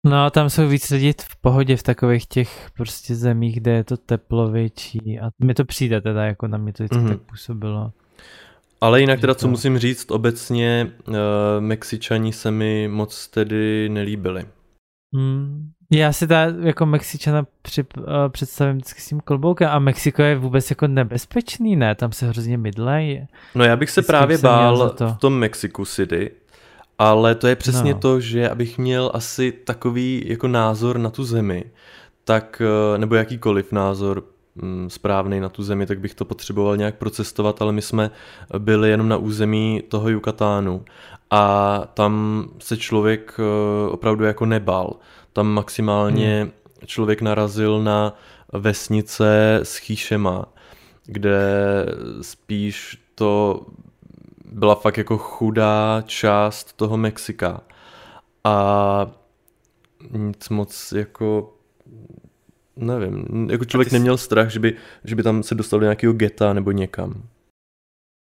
No 0.05 0.25
a 0.25 0.29
tam 0.29 0.49
jsou 0.49 0.67
víc 0.67 0.89
lidi 0.89 1.13
v 1.21 1.35
pohodě 1.35 1.77
v 1.77 1.83
takových 1.83 2.27
těch 2.27 2.69
prostě 2.77 3.15
zemích, 3.15 3.59
kde 3.59 3.71
je 3.71 3.83
to 3.83 3.97
teplo 3.97 4.51
větší 4.51 5.19
a 5.19 5.29
mi 5.43 5.53
to 5.53 5.65
přijde 5.65 6.01
teda, 6.01 6.25
jako 6.25 6.47
na 6.47 6.57
mě 6.57 6.73
to 6.73 6.83
vždycky 6.83 7.03
mm-hmm. 7.03 7.09
tak 7.09 7.21
působilo. 7.21 7.91
Ale 8.81 9.01
jinak 9.01 9.19
teda, 9.19 9.35
co 9.35 9.47
musím 9.47 9.77
říct, 9.77 10.11
obecně 10.11 10.91
uh, 11.07 11.15
Mexičani 11.59 12.33
se 12.33 12.51
mi 12.51 12.88
moc 12.88 13.27
tedy 13.27 13.89
nelíbili. 13.89 14.45
Hmm. 15.15 15.71
Já 15.91 16.13
si 16.13 16.27
ta 16.27 16.45
jako 16.61 16.85
Mexičana 16.85 17.45
při, 17.61 17.83
uh, 17.97 18.03
představím 18.29 18.75
vždycky 18.75 19.01
s 19.01 19.07
tím 19.07 19.19
kloboukem 19.19 19.69
a 19.69 19.79
Mexiko 19.79 20.21
je 20.21 20.35
vůbec 20.35 20.69
jako 20.69 20.88
nebezpečný, 20.88 21.75
ne? 21.75 21.95
Tam 21.95 22.11
se 22.11 22.29
hrozně 22.29 22.57
mydlej. 22.57 23.27
No 23.55 23.63
já 23.63 23.75
bych 23.75 23.89
se 23.89 24.01
právě 24.01 24.38
bál 24.38 24.95
v 24.99 25.17
tom 25.19 25.39
Mexiku 25.39 25.85
City, 25.85 26.31
ale 27.00 27.36
to 27.36 27.48
je 27.48 27.56
přesně 27.56 27.94
no. 27.94 28.00
to, 28.00 28.20
že 28.20 28.50
abych 28.50 28.77
měl 28.77 29.12
asi 29.13 29.51
takový 29.51 30.24
jako 30.25 30.48
názor 30.48 30.98
na 30.98 31.10
tu 31.10 31.24
zemi, 31.24 31.65
tak, 32.24 32.62
eh, 32.65 32.98
nebo 32.98 33.15
jakýkoliv 33.15 33.72
názor 33.72 34.24
mm, 34.56 34.89
správný 34.89 35.39
na 35.39 35.50
tu 35.50 35.63
zemi, 35.63 35.86
tak 35.86 36.00
bych 36.00 36.13
to 36.13 36.25
potřeboval 36.25 36.77
nějak 36.77 36.96
procestovat, 36.96 37.62
ale 37.62 37.72
my 37.72 37.82
jsme 37.82 38.12
byli 38.58 38.89
jenom 38.89 39.10
na 39.10 39.18
území 39.18 39.84
toho 39.88 40.10
Yucatánu 40.10 40.86
a 41.32 41.84
tam 41.94 42.46
se 42.60 42.77
člověk 42.77 43.39
eh, 43.39 43.89
opravdu 43.89 44.24
jako 44.24 44.46
nebal. 44.46 44.96
Tam 45.34 45.48
maximálně 45.48 46.41
hmm. 46.41 46.51
člověk 46.86 47.22
narazil 47.22 47.84
na 47.84 48.13
vesnice 48.53 49.60
s 49.63 49.77
chýšema, 49.77 50.46
kde 51.06 51.41
spíš 52.22 52.98
to 53.15 53.62
byla 54.51 54.75
fakt 54.75 54.98
jako 54.98 55.18
chudá 55.18 56.03
část 56.06 56.74
toho 56.74 56.98
Mexika. 56.98 57.62
A 58.44 59.12
nic 60.12 60.50
moc 60.50 60.91
jako 60.91 61.53
nevím, 62.75 63.48
jako 63.51 63.65
člověk 63.65 63.91
neměl 63.91 64.18
strach, 64.18 64.50
že 64.50 64.60
by, 64.60 64.75
že 65.03 65.15
by 65.15 65.24
tam 65.24 65.44
se 65.44 65.56
dostal 65.56 65.79
do 65.79 65.84
nějakého 65.84 66.13
geta 66.13 66.53
nebo 66.53 66.72
někam. 66.72 67.24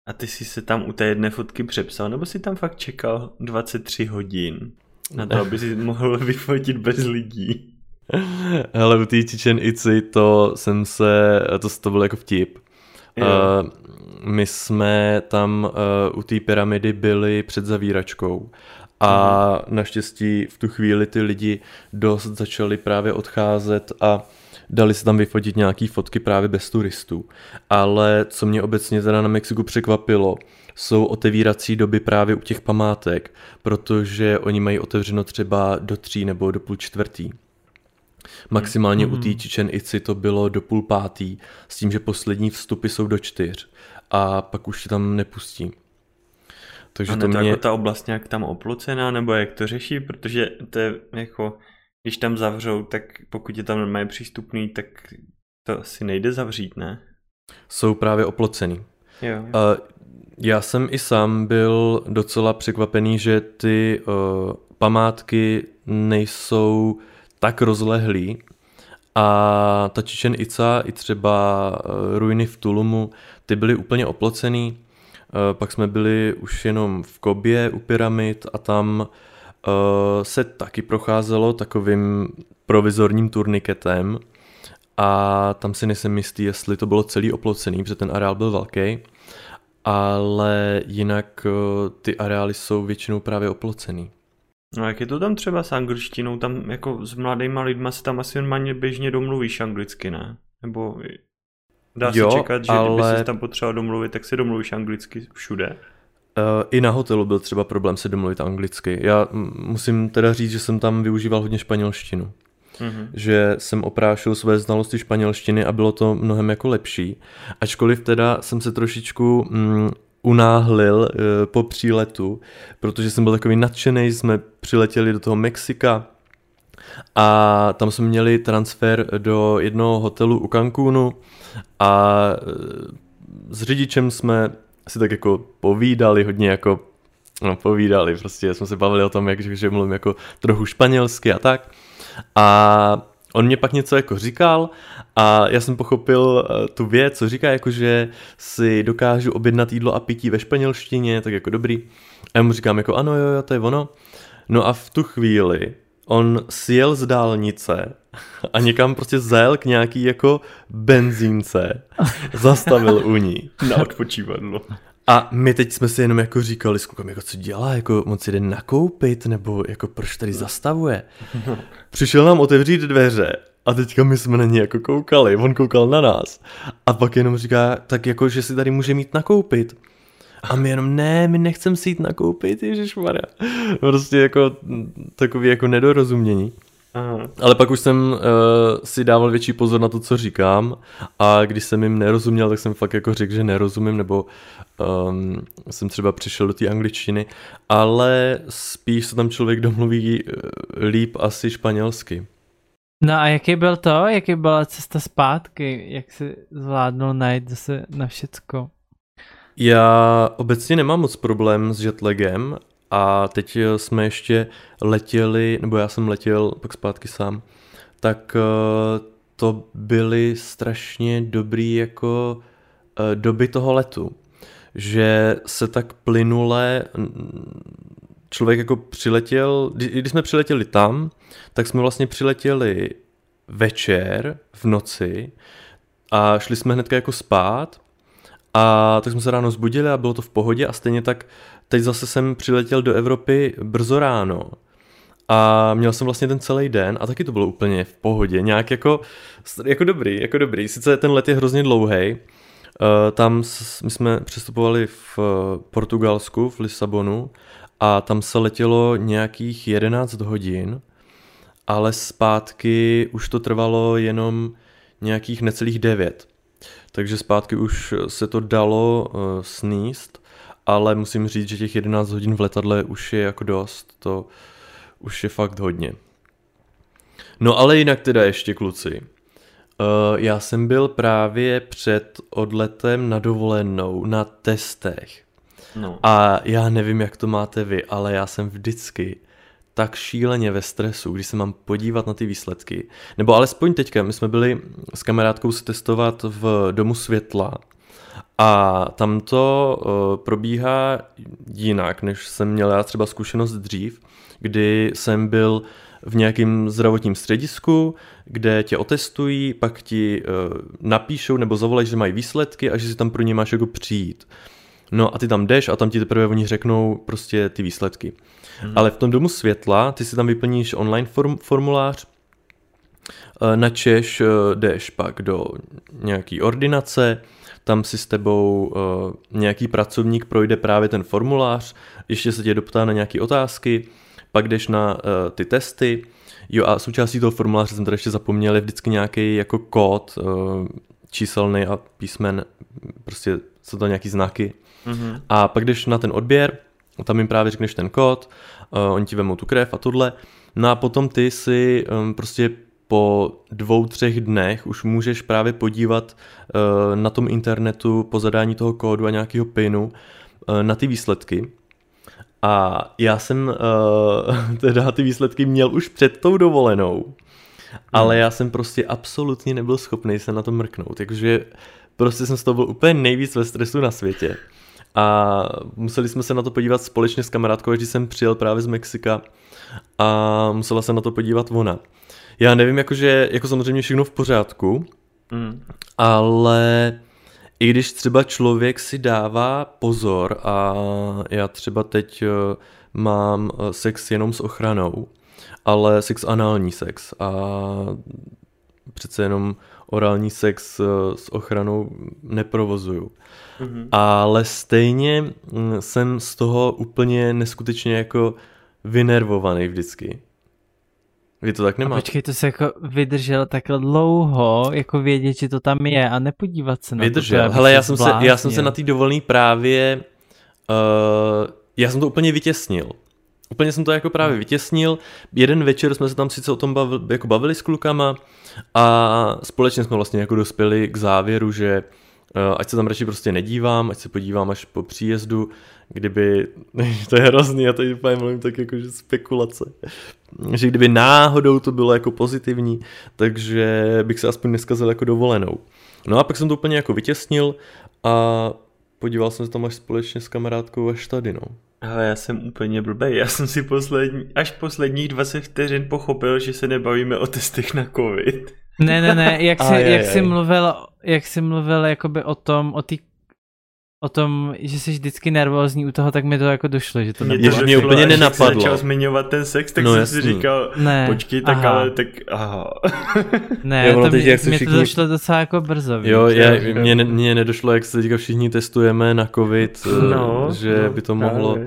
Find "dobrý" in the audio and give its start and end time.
151.50-151.80, 221.21-221.75, 249.84-250.22, 250.38-250.68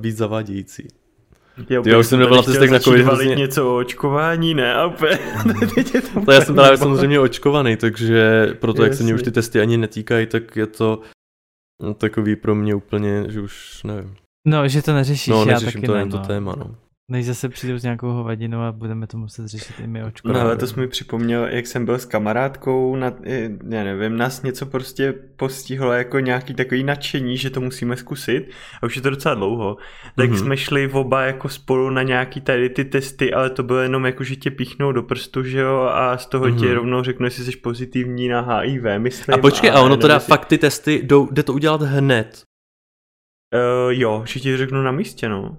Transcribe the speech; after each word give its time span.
být 0.00 0.16
zavádějící. 0.16 0.88
Já, 1.70 1.82
Ty, 1.82 1.90
já 1.90 1.98
už 1.98 2.06
jsem 2.06 2.18
nebyl 2.18 2.36
na 2.36 2.42
testech 2.42 2.70
na 2.70 2.78
covid 2.78 3.04
hrozně... 3.04 3.34
něco 3.34 3.70
o 3.70 3.76
očkování, 3.76 4.54
ne? 4.54 4.74
A 4.74 4.86
úplně, 4.86 5.18
to 6.24 6.32
já 6.32 6.40
jsem 6.40 6.54
právě 6.54 6.78
samozřejmě 6.78 7.20
očkovaný, 7.20 7.76
takže 7.76 8.48
proto, 8.60 8.84
jak 8.84 8.94
se 8.94 9.02
mě 9.02 9.14
už 9.14 9.22
ty 9.22 9.30
testy 9.30 9.60
ani 9.60 9.76
netýkají, 9.76 10.26
tak 10.26 10.56
je 10.56 10.66
to 10.66 11.00
No, 11.84 11.94
takový 11.94 12.36
pro 12.36 12.54
mě 12.54 12.74
úplně, 12.74 13.24
že 13.28 13.40
už 13.40 13.82
nevím. 13.84 14.16
No, 14.46 14.68
že 14.68 14.82
to 14.82 14.94
neřešíš, 14.94 15.30
no, 15.30 15.44
já 15.44 15.60
taky 15.60 15.80
to 15.80 15.94
ne, 15.94 16.06
to 16.06 16.18
téma, 16.18 16.54
no. 16.58 16.76
Než 17.10 17.26
zase 17.26 17.48
přijdou 17.48 17.78
s 17.78 17.82
nějakou 17.82 18.06
hovadinou 18.06 18.60
a 18.60 18.72
budeme 18.72 19.06
to 19.06 19.18
muset 19.18 19.46
řešit 19.46 19.80
i 19.84 19.86
my 19.86 20.04
očko. 20.04 20.28
No 20.28 20.40
ale 20.40 20.56
to 20.56 20.66
jsi 20.66 20.80
mi 20.80 20.88
připomněl, 20.88 21.44
jak 21.44 21.66
jsem 21.66 21.84
byl 21.84 21.98
s 21.98 22.04
kamarádkou, 22.04 22.96
na, 22.96 23.12
já 23.70 23.84
nevím, 23.84 24.16
nás 24.16 24.42
něco 24.42 24.66
prostě 24.66 25.12
postihlo 25.12 25.92
jako 25.92 26.20
nějaký 26.20 26.54
takový 26.54 26.84
nadšení, 26.84 27.38
že 27.38 27.50
to 27.50 27.60
musíme 27.60 27.96
zkusit 27.96 28.50
a 28.82 28.86
už 28.86 28.96
je 28.96 29.02
to 29.02 29.10
docela 29.10 29.34
dlouho. 29.34 29.76
Tak 30.16 30.30
mm-hmm. 30.30 30.42
jsme 30.42 30.56
šli 30.56 30.90
oba 30.92 31.22
jako 31.22 31.48
spolu 31.48 31.90
na 31.90 32.02
nějaký 32.02 32.40
tady 32.40 32.68
ty 32.68 32.84
testy, 32.84 33.32
ale 33.32 33.50
to 33.50 33.62
bylo 33.62 33.78
jenom 33.78 34.06
jako, 34.06 34.24
že 34.24 34.36
tě 34.36 34.50
píchnou 34.50 34.92
do 34.92 35.02
prstu, 35.02 35.42
že 35.42 35.58
jo, 35.58 35.80
a 35.80 36.18
z 36.18 36.26
toho 36.26 36.46
mm-hmm. 36.46 36.60
ti 36.60 36.74
rovnou 36.74 37.02
řeknu, 37.02 37.26
jestli 37.26 37.44
jsi 37.44 37.56
pozitivní 37.56 38.28
na 38.28 38.40
HIV, 38.40 38.82
myslím. 38.98 39.34
A 39.34 39.38
počkej, 39.38 39.70
a, 39.70 39.74
a 39.74 39.80
ono 39.80 39.96
teda 39.96 40.18
fakt 40.18 40.44
ty 40.44 40.58
testy, 40.58 41.00
jdou, 41.02 41.28
jde 41.30 41.42
to 41.42 41.52
udělat 41.52 41.82
hned? 41.82 42.42
Uh, 43.54 43.92
jo, 43.92 44.22
že 44.26 44.40
ti 44.40 44.56
řeknu 44.56 44.82
na 44.82 44.92
místě, 44.92 45.28
no. 45.28 45.56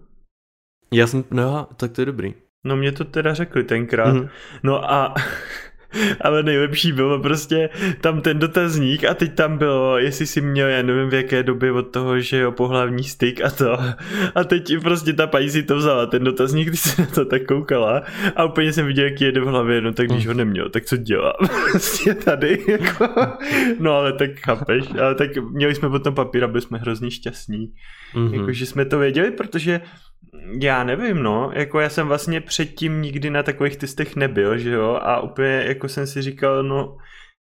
Já 0.91 1.07
jsem, 1.07 1.23
no 1.31 1.67
tak 1.77 1.91
to 1.91 2.01
je 2.01 2.05
dobrý. 2.05 2.33
No 2.63 2.75
mě 2.75 2.91
to 2.91 3.03
teda 3.03 3.33
řekli 3.33 3.63
tenkrát. 3.63 4.15
Mm-hmm. 4.15 4.29
No 4.63 4.91
a 4.91 5.13
ale 6.21 6.43
nejlepší 6.43 6.91
bylo 6.91 7.19
prostě 7.19 7.69
tam 8.01 8.21
ten 8.21 8.39
dotazník 8.39 9.03
a 9.03 9.13
teď 9.13 9.33
tam 9.33 9.57
bylo, 9.57 9.97
jestli 9.97 10.27
si 10.27 10.41
měl, 10.41 10.67
já 10.67 10.81
nevím 10.81 11.09
v 11.09 11.13
jaké 11.13 11.43
době 11.43 11.71
od 11.71 11.81
toho, 11.81 12.19
že 12.19 12.37
jo, 12.37 12.51
pohlavní 12.51 13.03
styk 13.03 13.41
a 13.41 13.49
to. 13.49 13.77
A 14.35 14.43
teď 14.43 14.73
prostě 14.81 15.13
ta 15.13 15.27
paní 15.27 15.49
si 15.49 15.63
to 15.63 15.75
vzala, 15.75 16.05
ten 16.05 16.23
dotazník, 16.23 16.67
když 16.67 16.79
se 16.79 17.01
na 17.01 17.07
to 17.07 17.25
tak 17.25 17.45
koukala 17.45 18.03
a 18.35 18.43
úplně 18.43 18.73
jsem 18.73 18.85
viděl, 18.85 19.05
jaký 19.05 19.23
jede 19.23 19.41
v 19.41 19.45
hlavě, 19.45 19.81
no 19.81 19.93
tak 19.93 20.07
když 20.07 20.27
ho 20.27 20.33
neměl, 20.33 20.69
tak 20.69 20.85
co 20.85 20.97
dělá? 20.97 21.33
Prostě 21.71 22.13
tady, 22.13 22.65
jako, 22.67 23.07
no 23.79 23.91
ale 23.91 24.13
tak 24.13 24.29
chápeš, 24.45 24.85
ale 25.01 25.15
tak 25.15 25.29
měli 25.37 25.75
jsme 25.75 25.89
potom 25.89 26.15
papír 26.15 26.43
a 26.43 26.47
byli 26.47 26.61
jsme 26.61 26.77
hrozně 26.77 27.11
šťastní. 27.11 27.73
Mm-hmm. 28.15 28.33
Jako, 28.33 28.51
že 28.51 28.65
jsme 28.65 28.85
to 28.85 28.99
věděli, 28.99 29.31
protože 29.31 29.81
já 30.59 30.83
nevím, 30.83 31.23
no, 31.23 31.51
jako 31.53 31.79
já 31.79 31.89
jsem 31.89 32.07
vlastně 32.07 32.41
předtím 32.41 33.01
nikdy 33.01 33.29
na 33.29 33.43
takových 33.43 33.77
testech 33.77 34.15
nebyl, 34.15 34.57
že 34.57 34.71
jo, 34.71 34.99
a 35.01 35.21
úplně 35.21 35.63
jako 35.67 35.89
jsem 35.89 36.07
si 36.07 36.21
říkal, 36.21 36.63
no, 36.63 36.97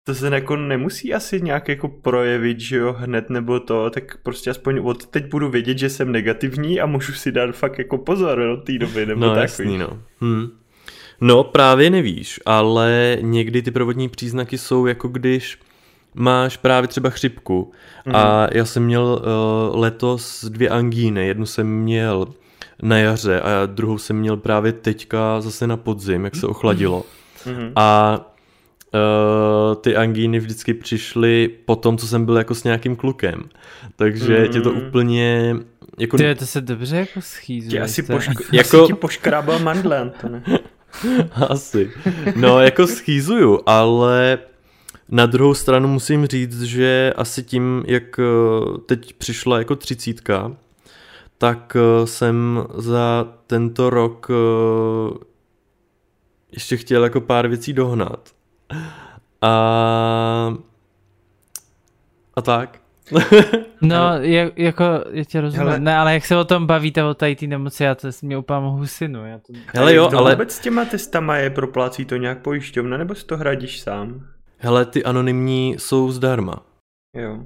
to 0.04 0.14
se 0.14 0.34
jako 0.34 0.56
nemusí 0.56 1.14
asi 1.14 1.40
nějak 1.40 1.68
jako 1.68 1.88
projevit, 1.88 2.60
že 2.60 2.76
jo, 2.76 2.92
hned 2.98 3.30
nebo 3.30 3.60
to, 3.60 3.90
tak 3.90 4.22
prostě 4.22 4.50
aspoň 4.50 4.80
od 4.84 5.06
teď 5.06 5.30
budu 5.30 5.50
vědět, 5.50 5.78
že 5.78 5.90
jsem 5.90 6.12
negativní 6.12 6.80
a 6.80 6.86
můžu 6.86 7.12
si 7.12 7.32
dát 7.32 7.54
fakt 7.54 7.78
jako 7.78 7.98
pozor 7.98 8.40
od 8.40 8.64
té 8.64 8.78
doby, 8.78 9.06
nebo 9.06 9.20
no, 9.20 9.34
jasný, 9.34 9.78
no. 9.78 10.02
Hm. 10.24 10.48
No, 11.20 11.44
právě 11.44 11.90
nevíš, 11.90 12.40
ale 12.46 13.18
někdy 13.20 13.62
ty 13.62 13.70
provodní 13.70 14.08
příznaky 14.08 14.58
jsou 14.58 14.86
jako 14.86 15.08
když 15.08 15.58
máš 16.14 16.56
právě 16.56 16.88
třeba 16.88 17.10
chřipku 17.10 17.72
mm. 18.06 18.16
a 18.16 18.48
já 18.52 18.64
jsem 18.64 18.84
měl 18.84 19.02
uh, 19.02 19.80
letos 19.80 20.44
dvě 20.44 20.68
angíny, 20.68 21.26
jednu 21.26 21.46
jsem 21.46 21.66
měl 21.66 22.26
na 22.82 22.98
jaře 22.98 23.40
a 23.40 23.66
druhou 23.66 23.98
jsem 23.98 24.16
měl 24.16 24.36
právě 24.36 24.72
teďka 24.72 25.40
zase 25.40 25.66
na 25.66 25.76
podzim, 25.76 26.24
jak 26.24 26.36
se 26.36 26.46
ochladilo. 26.46 27.04
Mm-hmm. 27.44 27.72
A 27.76 28.18
uh, 28.94 29.74
ty 29.80 29.96
angíny 29.96 30.38
vždycky 30.38 30.74
přišly 30.74 31.50
po 31.64 31.76
tom, 31.76 31.98
co 31.98 32.06
jsem 32.06 32.24
byl 32.24 32.36
jako 32.36 32.54
s 32.54 32.64
nějakým 32.64 32.96
klukem. 32.96 33.48
Takže 33.96 34.38
mm-hmm. 34.38 34.48
tě 34.48 34.60
to 34.60 34.72
úplně... 34.72 35.56
Jako... 35.98 36.16
Ty, 36.16 36.34
to 36.34 36.46
se 36.46 36.60
dobře 36.60 36.96
jako 36.96 37.20
schýzuje. 37.20 37.70
Ty 37.70 37.80
asi, 37.80 38.02
pošk- 38.02 38.44
jako... 38.52 38.82
asi 38.82 38.86
ti 38.86 38.94
poškrábal 38.94 39.58
mandle, 39.58 40.12
ne? 40.28 40.42
asi. 41.48 41.90
No, 42.36 42.60
jako 42.60 42.86
schýzuju, 42.86 43.60
ale 43.66 44.38
na 45.08 45.26
druhou 45.26 45.54
stranu 45.54 45.88
musím 45.88 46.26
říct, 46.26 46.62
že 46.62 47.12
asi 47.16 47.42
tím, 47.42 47.84
jak 47.86 48.18
eh, 48.18 48.78
teď 48.86 49.12
přišla 49.12 49.58
jako 49.58 49.76
třicítka, 49.76 50.56
tak 51.38 51.76
eh, 51.76 52.06
jsem 52.06 52.66
za 52.74 53.28
tento 53.46 53.90
rok 53.90 54.30
eh, 54.30 55.14
ještě 56.52 56.76
chtěl 56.76 57.04
jako 57.04 57.20
pár 57.20 57.48
věcí 57.48 57.72
dohnat. 57.72 58.28
A, 59.42 60.54
a 62.34 62.42
tak. 62.42 62.80
no, 63.82 64.12
je, 64.20 64.52
jako, 64.56 64.84
já 65.10 65.24
tě 65.24 65.40
rozumím. 65.40 65.66
Hele. 65.66 65.80
Ne, 65.80 65.96
ale 65.96 66.14
jak 66.14 66.26
se 66.26 66.36
o 66.36 66.44
tom 66.44 66.66
bavíte, 66.66 67.04
o 67.04 67.14
tady 67.14 67.36
ty 67.36 67.46
nemoci, 67.46 67.84
já 67.84 67.94
to 67.94 68.08
mě 68.22 68.38
úplně 68.38 68.60
mohu 68.60 68.86
synu. 68.86 69.26
Já 69.26 69.38
to... 69.38 69.52
Hele 69.74 69.94
jo, 69.94 70.10
ale... 70.16 70.30
vůbec 70.30 70.52
s 70.52 70.58
těma 70.58 70.84
testama 70.84 71.36
je, 71.36 71.50
proplácí 71.50 72.04
to 72.04 72.16
nějak 72.16 72.42
pojišťovna, 72.42 72.96
nebo 72.96 73.14
si 73.14 73.26
to 73.26 73.36
hradíš 73.36 73.80
sám? 73.80 74.26
Hele, 74.56 74.84
ty 74.84 75.04
anonymní 75.04 75.76
jsou 75.78 76.10
zdarma. 76.10 76.62
Jo 77.16 77.38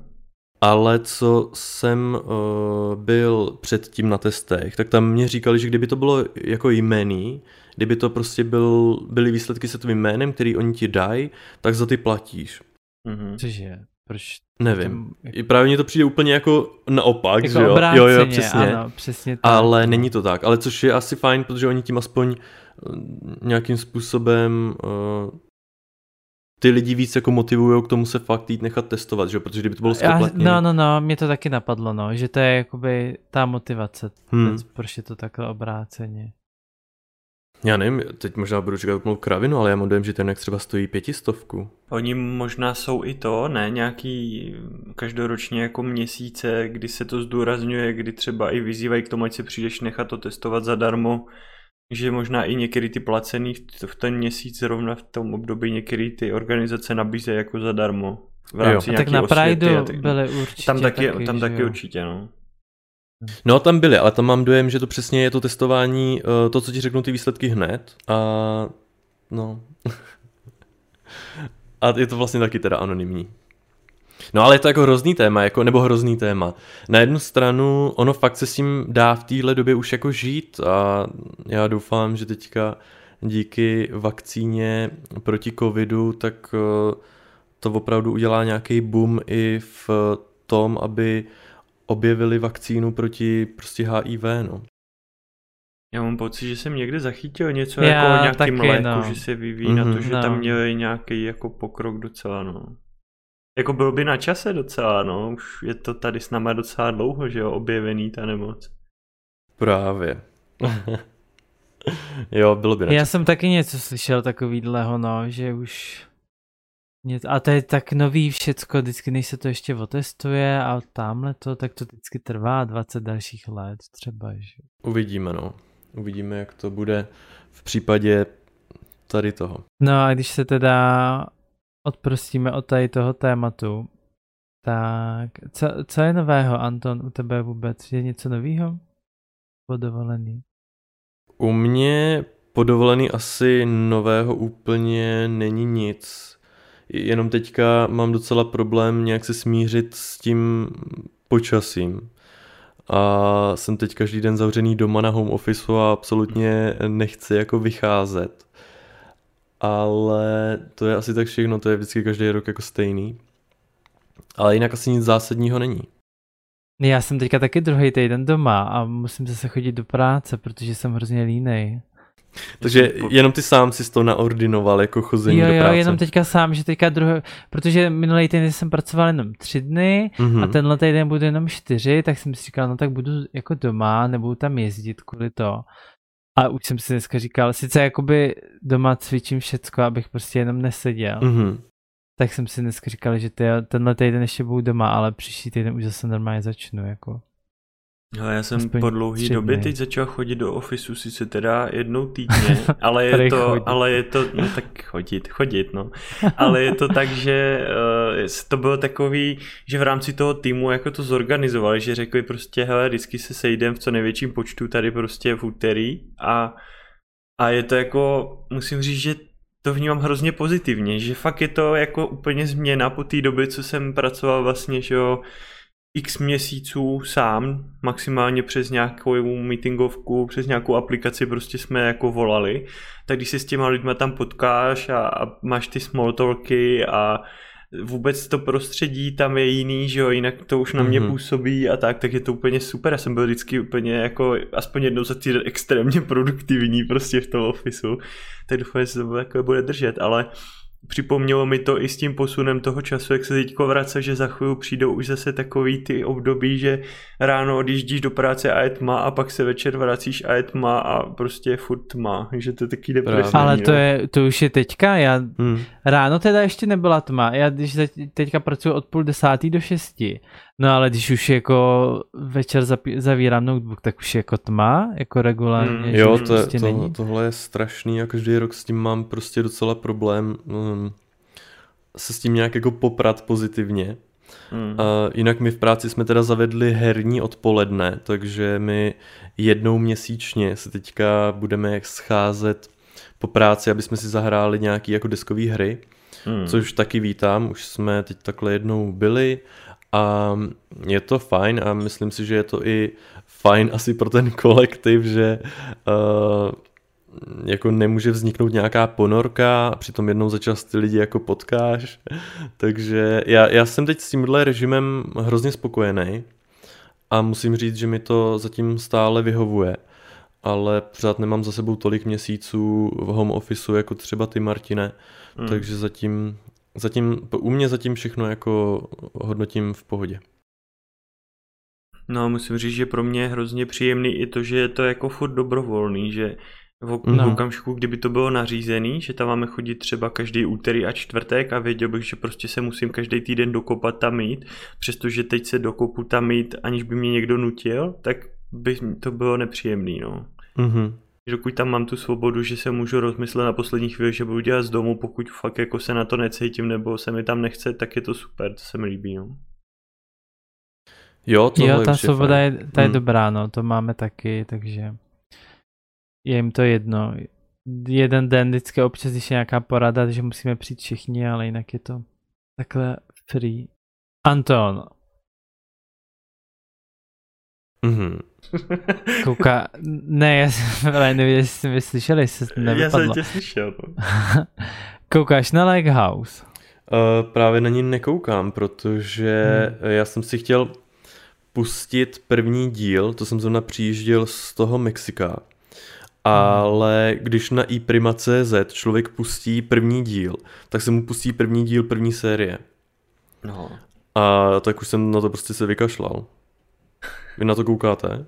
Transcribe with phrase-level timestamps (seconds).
[0.63, 5.97] ale co jsem uh, byl předtím na testech, tak tam mě říkali, že kdyby to
[5.97, 7.43] bylo jako jméný,
[7.77, 11.87] kdyby to prostě byl, byly výsledky se tvým jménem, který oni ti dají, tak za
[11.87, 12.61] ty platíš.
[13.09, 13.39] Mm-hmm.
[13.39, 13.79] Cože?
[14.09, 14.23] Proč?
[14.61, 15.11] Nevím.
[15.23, 15.37] Jak...
[15.37, 17.79] I právě mně to přijde úplně jako naopak, jako že jo?
[17.93, 18.75] Jo, jo, přesně.
[18.75, 19.53] Ano, přesně tak.
[19.53, 19.91] Ale no.
[19.91, 20.45] není to tak.
[20.45, 22.93] Ale což je asi fajn, protože oni tím aspoň eh,
[23.43, 25.39] nějakým způsobem uh,
[26.63, 29.41] ty lidi víc jako motivují k tomu se fakt jít nechat testovat, že?
[29.41, 30.51] protože kdyby to bylo spoplatněné.
[30.51, 34.57] No, no, no, mě to taky napadlo, no, že to je jakoby ta motivace, hmm.
[34.73, 36.33] proč je to takhle obráceně.
[37.65, 40.39] Já nevím, teď možná budu říkat úplnou kravinu, ale já mám dojem, že ten jak
[40.39, 41.71] třeba stojí pětistovku.
[41.91, 44.55] Oni možná jsou i to, ne, nějaký
[44.97, 49.43] každoročně jako měsíce, kdy se to zdůrazňuje, kdy třeba i vyzývají k tomu, ať se
[49.43, 51.27] přijdeš nechat to testovat zadarmo,
[51.93, 53.55] že možná i některé ty placený
[53.87, 58.19] v ten měsíc zrovna v tom období některé ty organizace nabízejí jako zadarmo.
[58.55, 58.97] V rámci jo.
[58.97, 62.29] tak na Prideu byly určitě Tam taky, taky tam taky určitě, no.
[63.45, 66.61] No tam byly, ale tam mám dojem, že to přesně je to testování, eh, to,
[66.61, 68.17] co ti řeknu ty výsledky hned a
[69.31, 69.61] no.
[71.81, 73.29] a je to vlastně taky teda anonymní.
[74.35, 76.55] No ale je to jako hrozný téma, jako, nebo hrozný téma.
[76.89, 80.61] Na jednu stranu ono fakt se s tím dá v téhle době už jako žít
[80.61, 81.07] a
[81.47, 82.77] já doufám, že teďka
[83.21, 84.91] díky vakcíně
[85.23, 86.95] proti covidu, tak eh,
[87.61, 89.91] to opravdu udělá nějaký boom i v
[90.47, 91.25] tom, aby
[91.87, 94.63] objevili vakcínu proti prostě HIV, no.
[95.95, 99.03] Já mám pocit, že jsem někde zachytil něco Já, jako o nějakým taky, léku, no.
[99.03, 100.23] že se vyvíjí mm-hmm, na to, že no.
[100.23, 102.63] tam měli nějaký jako pokrok docela, no.
[103.59, 105.31] Jako bylo by na čase docela, no.
[105.31, 108.71] Už je to tady s náma docela dlouho, že jo, objevený ta nemoc.
[109.57, 110.23] Právě.
[112.31, 113.11] jo, bylo by na Já čase.
[113.11, 116.03] jsem taky něco slyšel takovýhleho, no, že už
[117.29, 121.57] a to je tak nový všecko, vždycky než se to ještě otestuje a tamhle to,
[121.57, 124.63] tak to vždycky trvá 20 dalších let třeba, že?
[124.83, 125.55] Uvidíme, no.
[125.93, 127.07] Uvidíme, jak to bude
[127.51, 128.27] v případě
[129.07, 129.65] tady toho.
[129.81, 131.27] No a když se teda
[131.87, 133.89] odprostíme od tady toho tématu,
[134.65, 137.93] tak co, co je nového, Anton, u tebe vůbec?
[137.93, 138.79] Je něco nového?
[139.67, 140.43] Podovolený?
[141.39, 146.37] U mě podovolený asi nového úplně není nic.
[146.89, 150.69] Jenom teďka mám docela problém nějak se smířit s tím
[151.29, 152.11] počasím
[152.89, 158.42] a jsem teď každý den zavřený doma na home office a absolutně nechci jako vycházet.
[159.63, 163.19] Ale to je asi tak všechno, to je vždycky každý rok jako stejný.
[164.37, 165.81] Ale jinak asi nic zásadního není.
[166.81, 170.95] Já jsem teďka taky druhý týden doma a musím zase chodit do práce, protože jsem
[170.95, 171.81] hrozně línej.
[172.59, 175.69] Takže jenom ty sám si to naordinoval jako chození jo, do práce.
[175.69, 177.13] Jo, jenom teďka sám, že teďka druhý,
[177.51, 180.45] protože minulý týden jsem pracoval jenom tři dny mm-hmm.
[180.45, 184.07] a tenhle týden bude jenom čtyři, tak jsem si říkal, no tak budu jako doma,
[184.07, 185.61] nebudu tam jezdit kvůli to.
[186.39, 191.21] A už jsem si dneska říkal, sice jakoby doma cvičím všecko, abych prostě jenom neseděl.
[191.21, 191.61] Mm-hmm.
[192.19, 193.31] Tak jsem si dneska říkal, že
[193.69, 197.21] tenhle týden ještě budu doma, ale příští týden už zase normálně začnu, jako.
[198.19, 202.07] No, já jsem Aspoň po dlouhé době teď začal chodit do ofisu, sice teda jednou
[202.07, 205.91] týdně, ale je to, ale je to, no tak chodit, chodit, no.
[206.37, 207.67] Ale je to tak, že
[208.21, 212.65] uh, to bylo takový, že v rámci toho týmu jako to zorganizovali, že řekli prostě,
[212.65, 216.01] hele, vždycky se sejdem v co největším počtu tady prostě v úterý.
[216.21, 216.55] A,
[217.41, 219.15] a je to jako, musím říct, že
[219.63, 223.63] to vnímám hrozně pozitivně, že fakt je to jako úplně změna po té době, co
[223.63, 225.23] jsem pracoval vlastně, že jo,
[225.95, 232.67] x měsíců sám, maximálně přes nějakou meetingovku, přes nějakou aplikaci prostě jsme jako volali,
[233.07, 237.21] tak když se s těma lidma tam potkáš a, a máš ty small talky a
[237.83, 241.11] vůbec to prostředí tam je jiný, že jo, jinak to už na mě mm-hmm.
[241.11, 242.93] působí a tak, tak je to úplně super.
[242.93, 247.43] Já jsem byl vždycky úplně jako aspoň jednou za týden extrémně produktivní prostě v tom
[247.43, 247.99] ofisu,
[248.47, 250.27] tak doufám, že se to jako bude držet, ale
[250.89, 254.27] připomnělo mi to i s tím posunem toho času, jak se teďko vrace, že za
[254.27, 256.83] chvíli přijdou už zase takový ty období, že
[257.21, 260.79] ráno odjíždíš do práce a je tma a pak se večer vracíš a je tma
[260.79, 263.41] a prostě je furt tma, že to je taky depresivní.
[263.41, 265.59] Ale to, je, to už je teďka, já hmm.
[265.85, 267.79] ráno teda ještě nebyla tma, já když
[268.15, 270.21] teďka pracuji od půl desátý do šesti,
[270.63, 272.65] no ale když už jako večer
[272.97, 275.77] zavírám notebook, tak už je jako tma, jako regulárně.
[275.77, 275.95] Hmm.
[275.95, 276.93] Jo, to, prostě to, není.
[276.93, 280.37] tohle je strašný a každý rok s tím mám prostě docela problém.
[280.47, 280.93] No,
[281.97, 283.97] se s tím nějak jako poprat pozitivně.
[284.51, 284.81] Hmm.
[284.81, 288.95] A jinak my v práci jsme teda zavedli herní odpoledne, takže my
[289.39, 292.71] jednou měsíčně se teďka budeme scházet
[293.19, 295.79] po práci, aby jsme si zahráli nějaký jako deskové hry,
[296.25, 296.47] hmm.
[296.47, 299.39] což taky vítám, už jsme teď takhle jednou byli
[299.93, 300.37] a
[300.87, 302.91] je to fajn a myslím si, že je to i
[303.27, 305.39] fajn asi pro ten kolektiv, že
[305.89, 306.53] uh,
[307.45, 312.01] jako nemůže vzniknout nějaká ponorka a přitom jednou za čas ty lidi jako potkáš.
[312.57, 316.25] Takže já, já jsem teď s tímhle režimem hrozně spokojený
[317.11, 319.77] a musím říct, že mi to zatím stále vyhovuje.
[320.43, 324.93] Ale pořád nemám za sebou tolik měsíců v home officeu jako třeba ty Martine,
[325.37, 325.49] hmm.
[325.49, 326.39] takže zatím,
[326.75, 328.83] zatím, u mě zatím všechno jako
[329.15, 330.21] hodnotím v pohodě.
[332.09, 335.09] No musím říct, že pro mě je hrozně příjemný i to, že je to jako
[335.09, 336.37] furt dobrovolný, že
[336.81, 337.29] v, no.
[337.29, 341.53] v okamžiku, kdyby to bylo nařízený, že tam máme chodit třeba každý úterý a čtvrtek
[341.53, 344.45] a věděl bych, že prostě se musím každý týden dokopat tam mít,
[344.79, 348.17] přestože teď se dokopu tam mít, aniž by mě někdo nutil, tak
[348.53, 350.27] by to bylo nepříjemný, no.
[350.59, 350.95] Mm-hmm.
[351.31, 354.63] Dokud tam mám tu svobodu, že se můžu rozmyslet na poslední chvíli, že budu dělat
[354.63, 357.97] z domu, pokud fakt jako se na to necítím nebo se mi tam nechce, tak
[357.97, 359.37] je to super, to se mi líbí, no.
[361.27, 362.95] Jo, to jo ta svoboda je, ta je hmm.
[362.95, 364.95] dobrá, no, to máme taky, takže
[366.25, 367.15] je jim to jedno.
[367.89, 371.79] Jeden den vždycky občas, když je nějaká porada, že musíme přijít všichni, ale jinak je
[371.79, 372.03] to
[372.57, 372.97] takhle
[373.31, 373.69] free.
[374.27, 374.85] Anton.
[377.83, 378.19] Mhm.
[379.25, 379.69] Kouká,
[380.07, 383.01] ne, já jsem ale nevěděl, jestli jsi mě slyšel, jestli jsi nevypadlo.
[383.01, 383.75] Já jsem tě slyšel.
[383.83, 383.95] No.
[385.13, 386.45] Koukáš na House?
[386.93, 389.91] Uh, právě na ní nekoukám, protože hmm.
[389.91, 390.69] já jsem si chtěl
[391.53, 395.37] pustit první díl, to jsem zrovna přijížděl z toho Mexika,
[396.25, 400.37] ale když na iPrima.cz člověk pustí první díl,
[400.69, 402.59] tak se mu pustí první díl první série.
[403.45, 403.71] No.
[404.15, 406.25] A tak už jsem na to prostě se vykašlal.
[407.43, 408.27] Vy na to koukáte?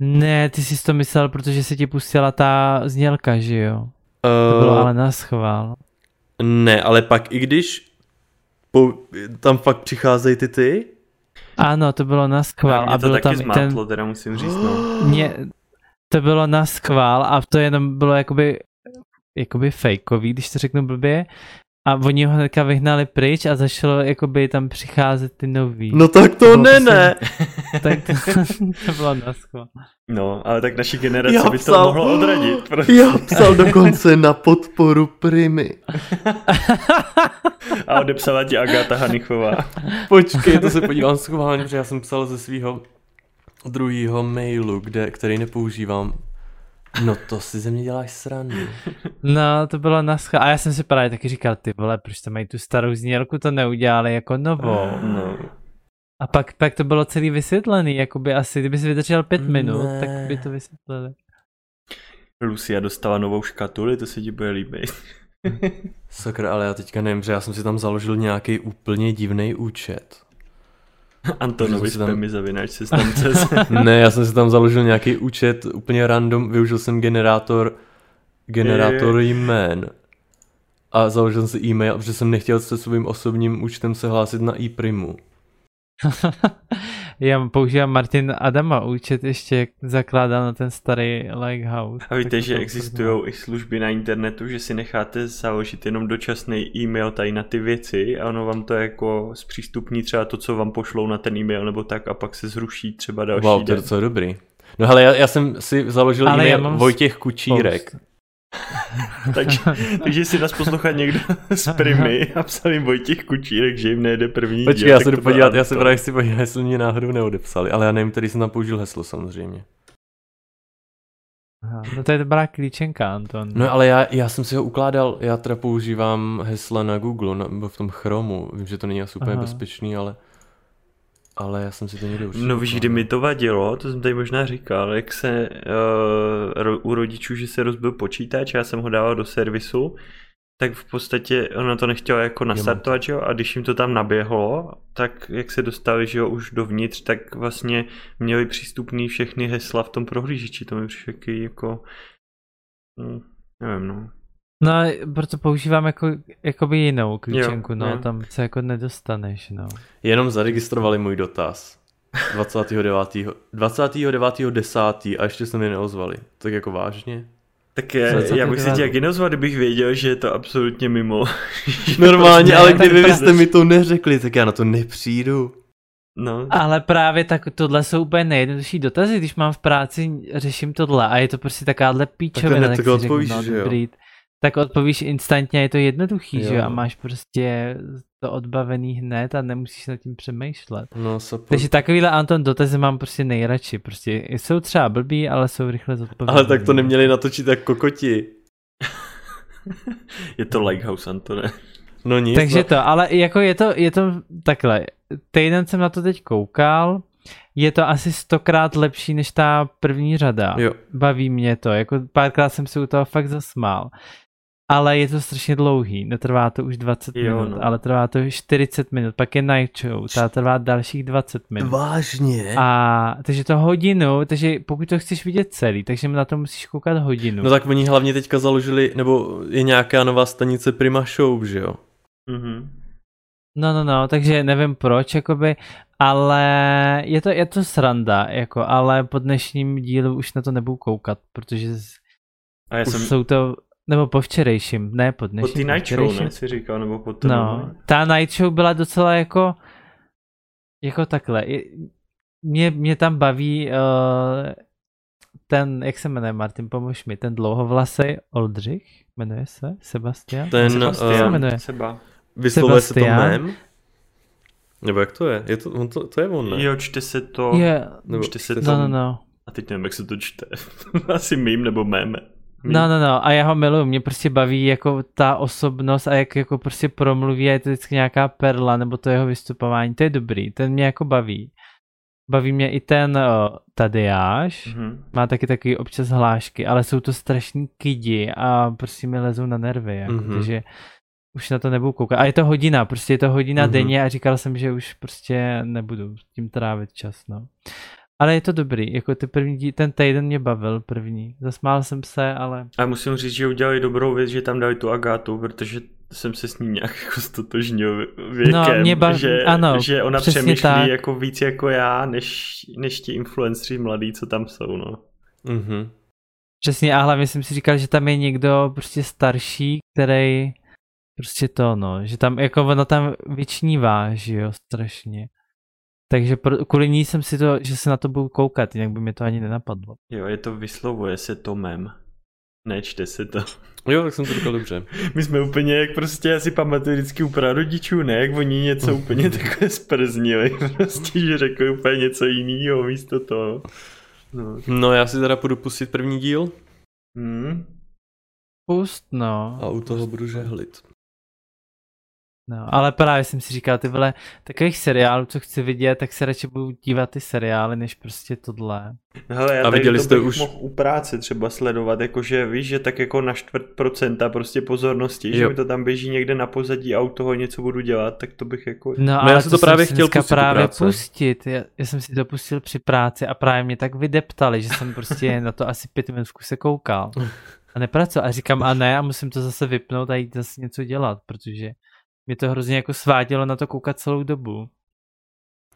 [0.00, 3.88] Ne, ty jsi to myslel, protože se ti pustila ta znělka, že jo?
[4.20, 5.74] To bylo Uh, ale na schvál.
[6.42, 7.92] ne, ale pak i když
[8.70, 8.94] po,
[9.40, 10.86] tam fakt přicházejí ty ty,
[11.56, 12.90] Ano, to bylo na schvál.
[12.90, 13.88] A to bylo taky tam zmátlo, ten...
[13.88, 14.74] teda musím říct, no.
[15.04, 15.34] Mě,
[16.12, 18.58] to bylo na schvál a to jenom bylo jakoby,
[19.38, 21.26] jakoby fejkový, když to řeknu blbě.
[21.84, 25.92] A oni ho hnedka vyhnali pryč a začalo jakoby tam přicházet ty nový.
[25.94, 27.14] no tak to ne, prostě- ne.
[27.82, 28.12] Tak to,
[28.86, 29.66] to bylo na schvál.
[30.08, 32.64] No, ale tak naší generaci Já by to mohlo odradit.
[32.68, 32.92] Prostě.
[32.92, 35.70] Já psal dokonce na podporu Primy.
[37.86, 39.52] A odepsala ti Agáta Hanichová.
[40.08, 42.82] Počkej, to se podívám schválně, protože já jsem psal ze svého
[43.68, 46.12] druhého mailu, kde, který nepoužívám.
[47.04, 48.56] No to si ze mě děláš srandu.
[49.22, 50.16] No, to bylo na.
[50.38, 53.38] A já jsem si právě taky říkal, ty vole, proč tam mají tu starou znělku,
[53.38, 54.90] to neudělali jako novou.
[55.02, 55.38] No.
[56.22, 60.00] A pak, pak to bylo celý vysvětlený, jakoby asi, kdyby si vydržel pět minut, Ne.
[60.00, 61.10] tak by to vysvětlili.
[62.44, 64.92] Lucia dostala novou škatuli, to se ti bude líbit.
[66.10, 70.21] Sakra, ale já teďka nevím, že já jsem si tam založil nějaký úplně divný účet.
[71.40, 73.46] Antonovi si tam- spamy zavináč se tam cez.
[73.70, 77.74] Ne, já jsem si tam založil nějaký účet úplně random, využil jsem generátor,
[78.46, 79.90] generátor jmén.
[80.92, 84.62] A založil jsem si e-mail, protože jsem nechtěl se svým osobním účtem se hlásit na
[84.62, 85.16] e-primu.
[87.20, 92.06] Já používám Martin Adama účet ještě, jak zakládal na ten starý Lighthouse.
[92.10, 97.10] A víte, že existují i služby na internetu, že si necháte založit jenom dočasný e-mail
[97.10, 101.06] tady na ty věci a ono vám to jako zpřístupní třeba to, co vám pošlou
[101.06, 104.00] na ten e-mail nebo tak a pak se zruší třeba další Wow, to je docela
[104.00, 104.36] dobrý.
[104.78, 107.90] No hele, já, já jsem si založil Ale e-mail Vojtěch Kučírek.
[107.90, 108.11] Post.
[109.34, 109.58] takže,
[110.02, 111.20] takže si nás poslouchá někdo
[111.54, 115.10] z Primy a psal jim Vojtěch Kučírek, že jim nejde první Počkej, díl, já se
[115.10, 118.28] jdu podívat, já se právě chci podívat, jestli mě náhodou neodepsali, ale já nevím, který
[118.28, 119.64] jsem tam použil heslo samozřejmě.
[121.62, 123.48] Aha, no to je dobrá klíčenka, Anton.
[123.54, 127.48] No ale já, já jsem si ho ukládal, já teda používám hesla na Google, na,
[127.48, 129.42] nebo v tom Chromu, vím, že to není asi úplně Aha.
[129.42, 130.16] bezpečný, ale
[131.36, 134.00] ale já jsem si to někde už No víš, kdy mi to vadilo, to jsem
[134.00, 138.80] tady možná říkal, jak se uh, ro, u rodičů, že se rozbil počítač, já jsem
[138.80, 139.96] ho dával do servisu,
[140.60, 143.94] tak v podstatě ono to nechtělo jako nastartovat, že jo, a když jim to tam
[143.94, 147.84] naběhlo, tak jak se dostali, že jo, už dovnitř, tak vlastně
[148.18, 151.82] měli přístupný všechny hesla v tom prohlížeči, to mi přišlo jako,
[153.00, 153.20] hm,
[153.60, 154.10] nevím no.
[154.62, 154.72] No,
[155.14, 156.10] proto používám jako,
[156.42, 157.98] jakoby jinou klíčenku, Jo, no, jo.
[157.98, 159.68] tam se jako nedostaneš, no.
[160.02, 161.78] Jenom zaregistrovali můj dotaz.
[162.34, 162.92] 29.
[163.54, 165.16] 29.10.
[165.18, 166.16] a ještě se mi neozvali.
[166.38, 167.28] Tak jako vážně?
[167.74, 171.24] Tak je, já bych si tě jak inozval, kdybych věděl, že je to absolutně mimo.
[171.98, 175.52] Normálně, ale tak kdyby to- byste mi to neřekli, tak já na to nepřijdu.
[176.16, 181.08] No, Ale právě tak tohle jsou úplně nejjednodušší dotazy, když mám v práci, řeším tohle
[181.08, 183.58] a je to prostě takováhle píčovina, tak, takhle si řeknu, no, že jo?
[183.64, 183.88] dobrý,
[184.42, 186.48] tak odpovíš instantně, je to jednoduchý, Jo.
[186.48, 187.76] že jo, a máš prostě
[188.22, 190.88] to odbavený hned a nemusíš nad tím přemýšlet.
[190.96, 191.18] No.
[191.48, 196.38] Takže takovýhle Anton dotazy mám prostě nejradši, prostě jsou třeba blbý, ale jsou rychle zodpovědný.
[196.38, 198.26] Ale tak to neměli natočit jak kokoti.
[200.38, 201.50] je to Lighthouse, Antone.
[202.04, 202.34] No nic.
[202.34, 202.64] Takže no.
[202.64, 204.86] to, ale jako je to, je to takhle,
[205.30, 207.02] týden jsem na to teď koukal,
[207.54, 210.54] je to asi stokrát lepší než ta první řada.
[210.58, 210.72] Jo.
[210.94, 213.90] Baví mě to, jako párkrát jsem se u toho fakt zasmál.
[214.72, 217.64] Ale je to strašně dlouhý, netrvá to už 20 Jo, minut, no.
[217.64, 221.70] ale trvá to 40 minut, pak je night show, ta trvá dalších 20 minut.
[221.70, 222.54] Vážně?
[222.58, 226.98] A takže to hodinu, takže pokud to chceš vidět celý, takže na to musíš koukat
[226.98, 227.42] hodinu.
[227.42, 231.74] No tak oni hlavně teďka založili, nebo je nějaká nová stanice Prima Show, že jo?
[232.30, 232.70] Mhm.
[233.56, 235.56] No, no, no, takže nevím proč, jakoby,
[235.98, 236.42] ale
[237.06, 241.18] je to, je to sranda, jako, ale po dnešním dílu už na to nebudu koukat,
[241.32, 241.68] protože
[242.70, 243.56] A já už jsem jsou to,
[243.92, 246.98] nebo po včerejším, ne po po dnešním, ty po night show, ne, si říkal, nebo
[246.98, 249.54] po to No, ta night show byla docela jako,
[250.82, 251.44] jako takhle,
[252.42, 254.52] mě, mě tam baví uh,
[255.46, 260.50] ten, jak se jmenuje Martin, pomož mi, ten dlouhovlasej Oldřich, jmenuje se, Sebastian?
[260.50, 261.58] Ten, Sebastian se uh, jmenuje.
[261.58, 261.98] Seba.
[262.36, 263.30] vyslovuje se to Sebastian.
[263.30, 263.54] mém?
[264.82, 265.44] Nebo jak to je?
[265.48, 266.62] je to, on to, to je on, ne?
[266.62, 269.18] Jo, čte se to, Je, Nebo- čte se to, no, no, no.
[269.46, 270.46] a teď nevím, jak se to čte.
[271.14, 271.84] Asi mým nebo
[272.64, 276.36] No, no, no, a já ho miluju, mě prostě baví jako ta osobnost a jak
[276.36, 280.10] jako prostě promluví a je to vždycky nějaká perla, nebo to jeho vystupování, to je
[280.10, 281.52] dobrý, ten mě jako baví.
[282.30, 284.98] baví mě i ten uh, Tadeáš, mm-hmm.
[285.12, 289.58] má taky taky občas hlášky, ale jsou to strašní kidi a prostě mi lezou na
[289.58, 290.34] nervy, jako, mm-hmm.
[290.34, 290.62] takže
[291.34, 292.18] už na to nebudu koukat.
[292.18, 293.70] A je to hodina, prostě je to hodina mm-hmm.
[293.70, 297.46] denně a říkal jsem, že už prostě nebudu tím trávit čas, no.
[298.22, 301.36] Ale je to dobrý, jako ty první, ten týden mě bavil první.
[301.40, 302.68] Zasmál jsem se, ale...
[302.78, 305.80] A musím říct, že udělali dobrou věc, že tam dali tu Agátu, protože
[306.12, 309.16] jsem se s ní nějak jako stotožnil věkem, no, mě bav...
[309.16, 310.88] že, ano, že ona přemýšlí tak.
[310.88, 314.98] jako víc jako já, než, než ti influenceri mladí, co tam jsou, no.
[315.44, 315.90] Mm-hmm.
[316.60, 320.52] Přesně a hlavně jsem si říkal, že tam je někdo prostě starší, který
[321.16, 325.28] prostě to, no, že tam jako ono tam vyčnívá, že jo, strašně.
[326.12, 329.00] Takže pro, kvůli ní jsem si to, že se na to budu koukat, jinak by
[329.00, 329.96] mi to ani nenapadlo.
[330.10, 331.90] Jo, je to vyslovuje se to mem.
[332.68, 333.38] Nečte se to.
[333.88, 334.84] Jo, tak jsem to říkal dobře.
[335.14, 338.94] My jsme úplně, jak prostě, já si pamatuju vždycky u prarodičů, ne, jak oni něco
[338.94, 343.62] úplně takové sprznili, prostě, že řekli úplně něco jiného místo toho.
[344.32, 344.58] No.
[344.66, 346.52] no, já si teda půjdu pustit první díl.
[347.16, 347.64] Hmm.
[348.66, 349.58] Pust, no.
[349.62, 350.91] A u toho budu žehlit.
[352.48, 354.14] No, ale právě jsem si říkal, ty vole,
[354.44, 358.92] takových seriálů, co chci vidět, tak se radši budu dívat ty seriály, než prostě tohle.
[359.30, 362.78] No hele, já a viděli jste už mohl u práce třeba sledovat, jakože víš, že
[362.78, 365.34] tak jako na čtvrt procenta prostě pozornosti, jo.
[365.34, 368.32] že mi to tam běží někde na pozadí a u toho něco budu dělat, tak
[368.32, 368.94] to bych jako...
[368.98, 372.14] No, no já si to, to právě chtěl pustit právě pustit, já, já, jsem si
[372.14, 375.88] to pustil při práci a právě mě tak vydeptali, že jsem prostě na to asi
[375.92, 377.10] pět minut se koukal.
[377.74, 378.28] A nepracoval.
[378.28, 381.70] A říkám, a ne, a musím to zase vypnout a jít zase něco dělat, protože
[382.26, 384.70] mě to hrozně jako svádělo na to koukat celou dobu.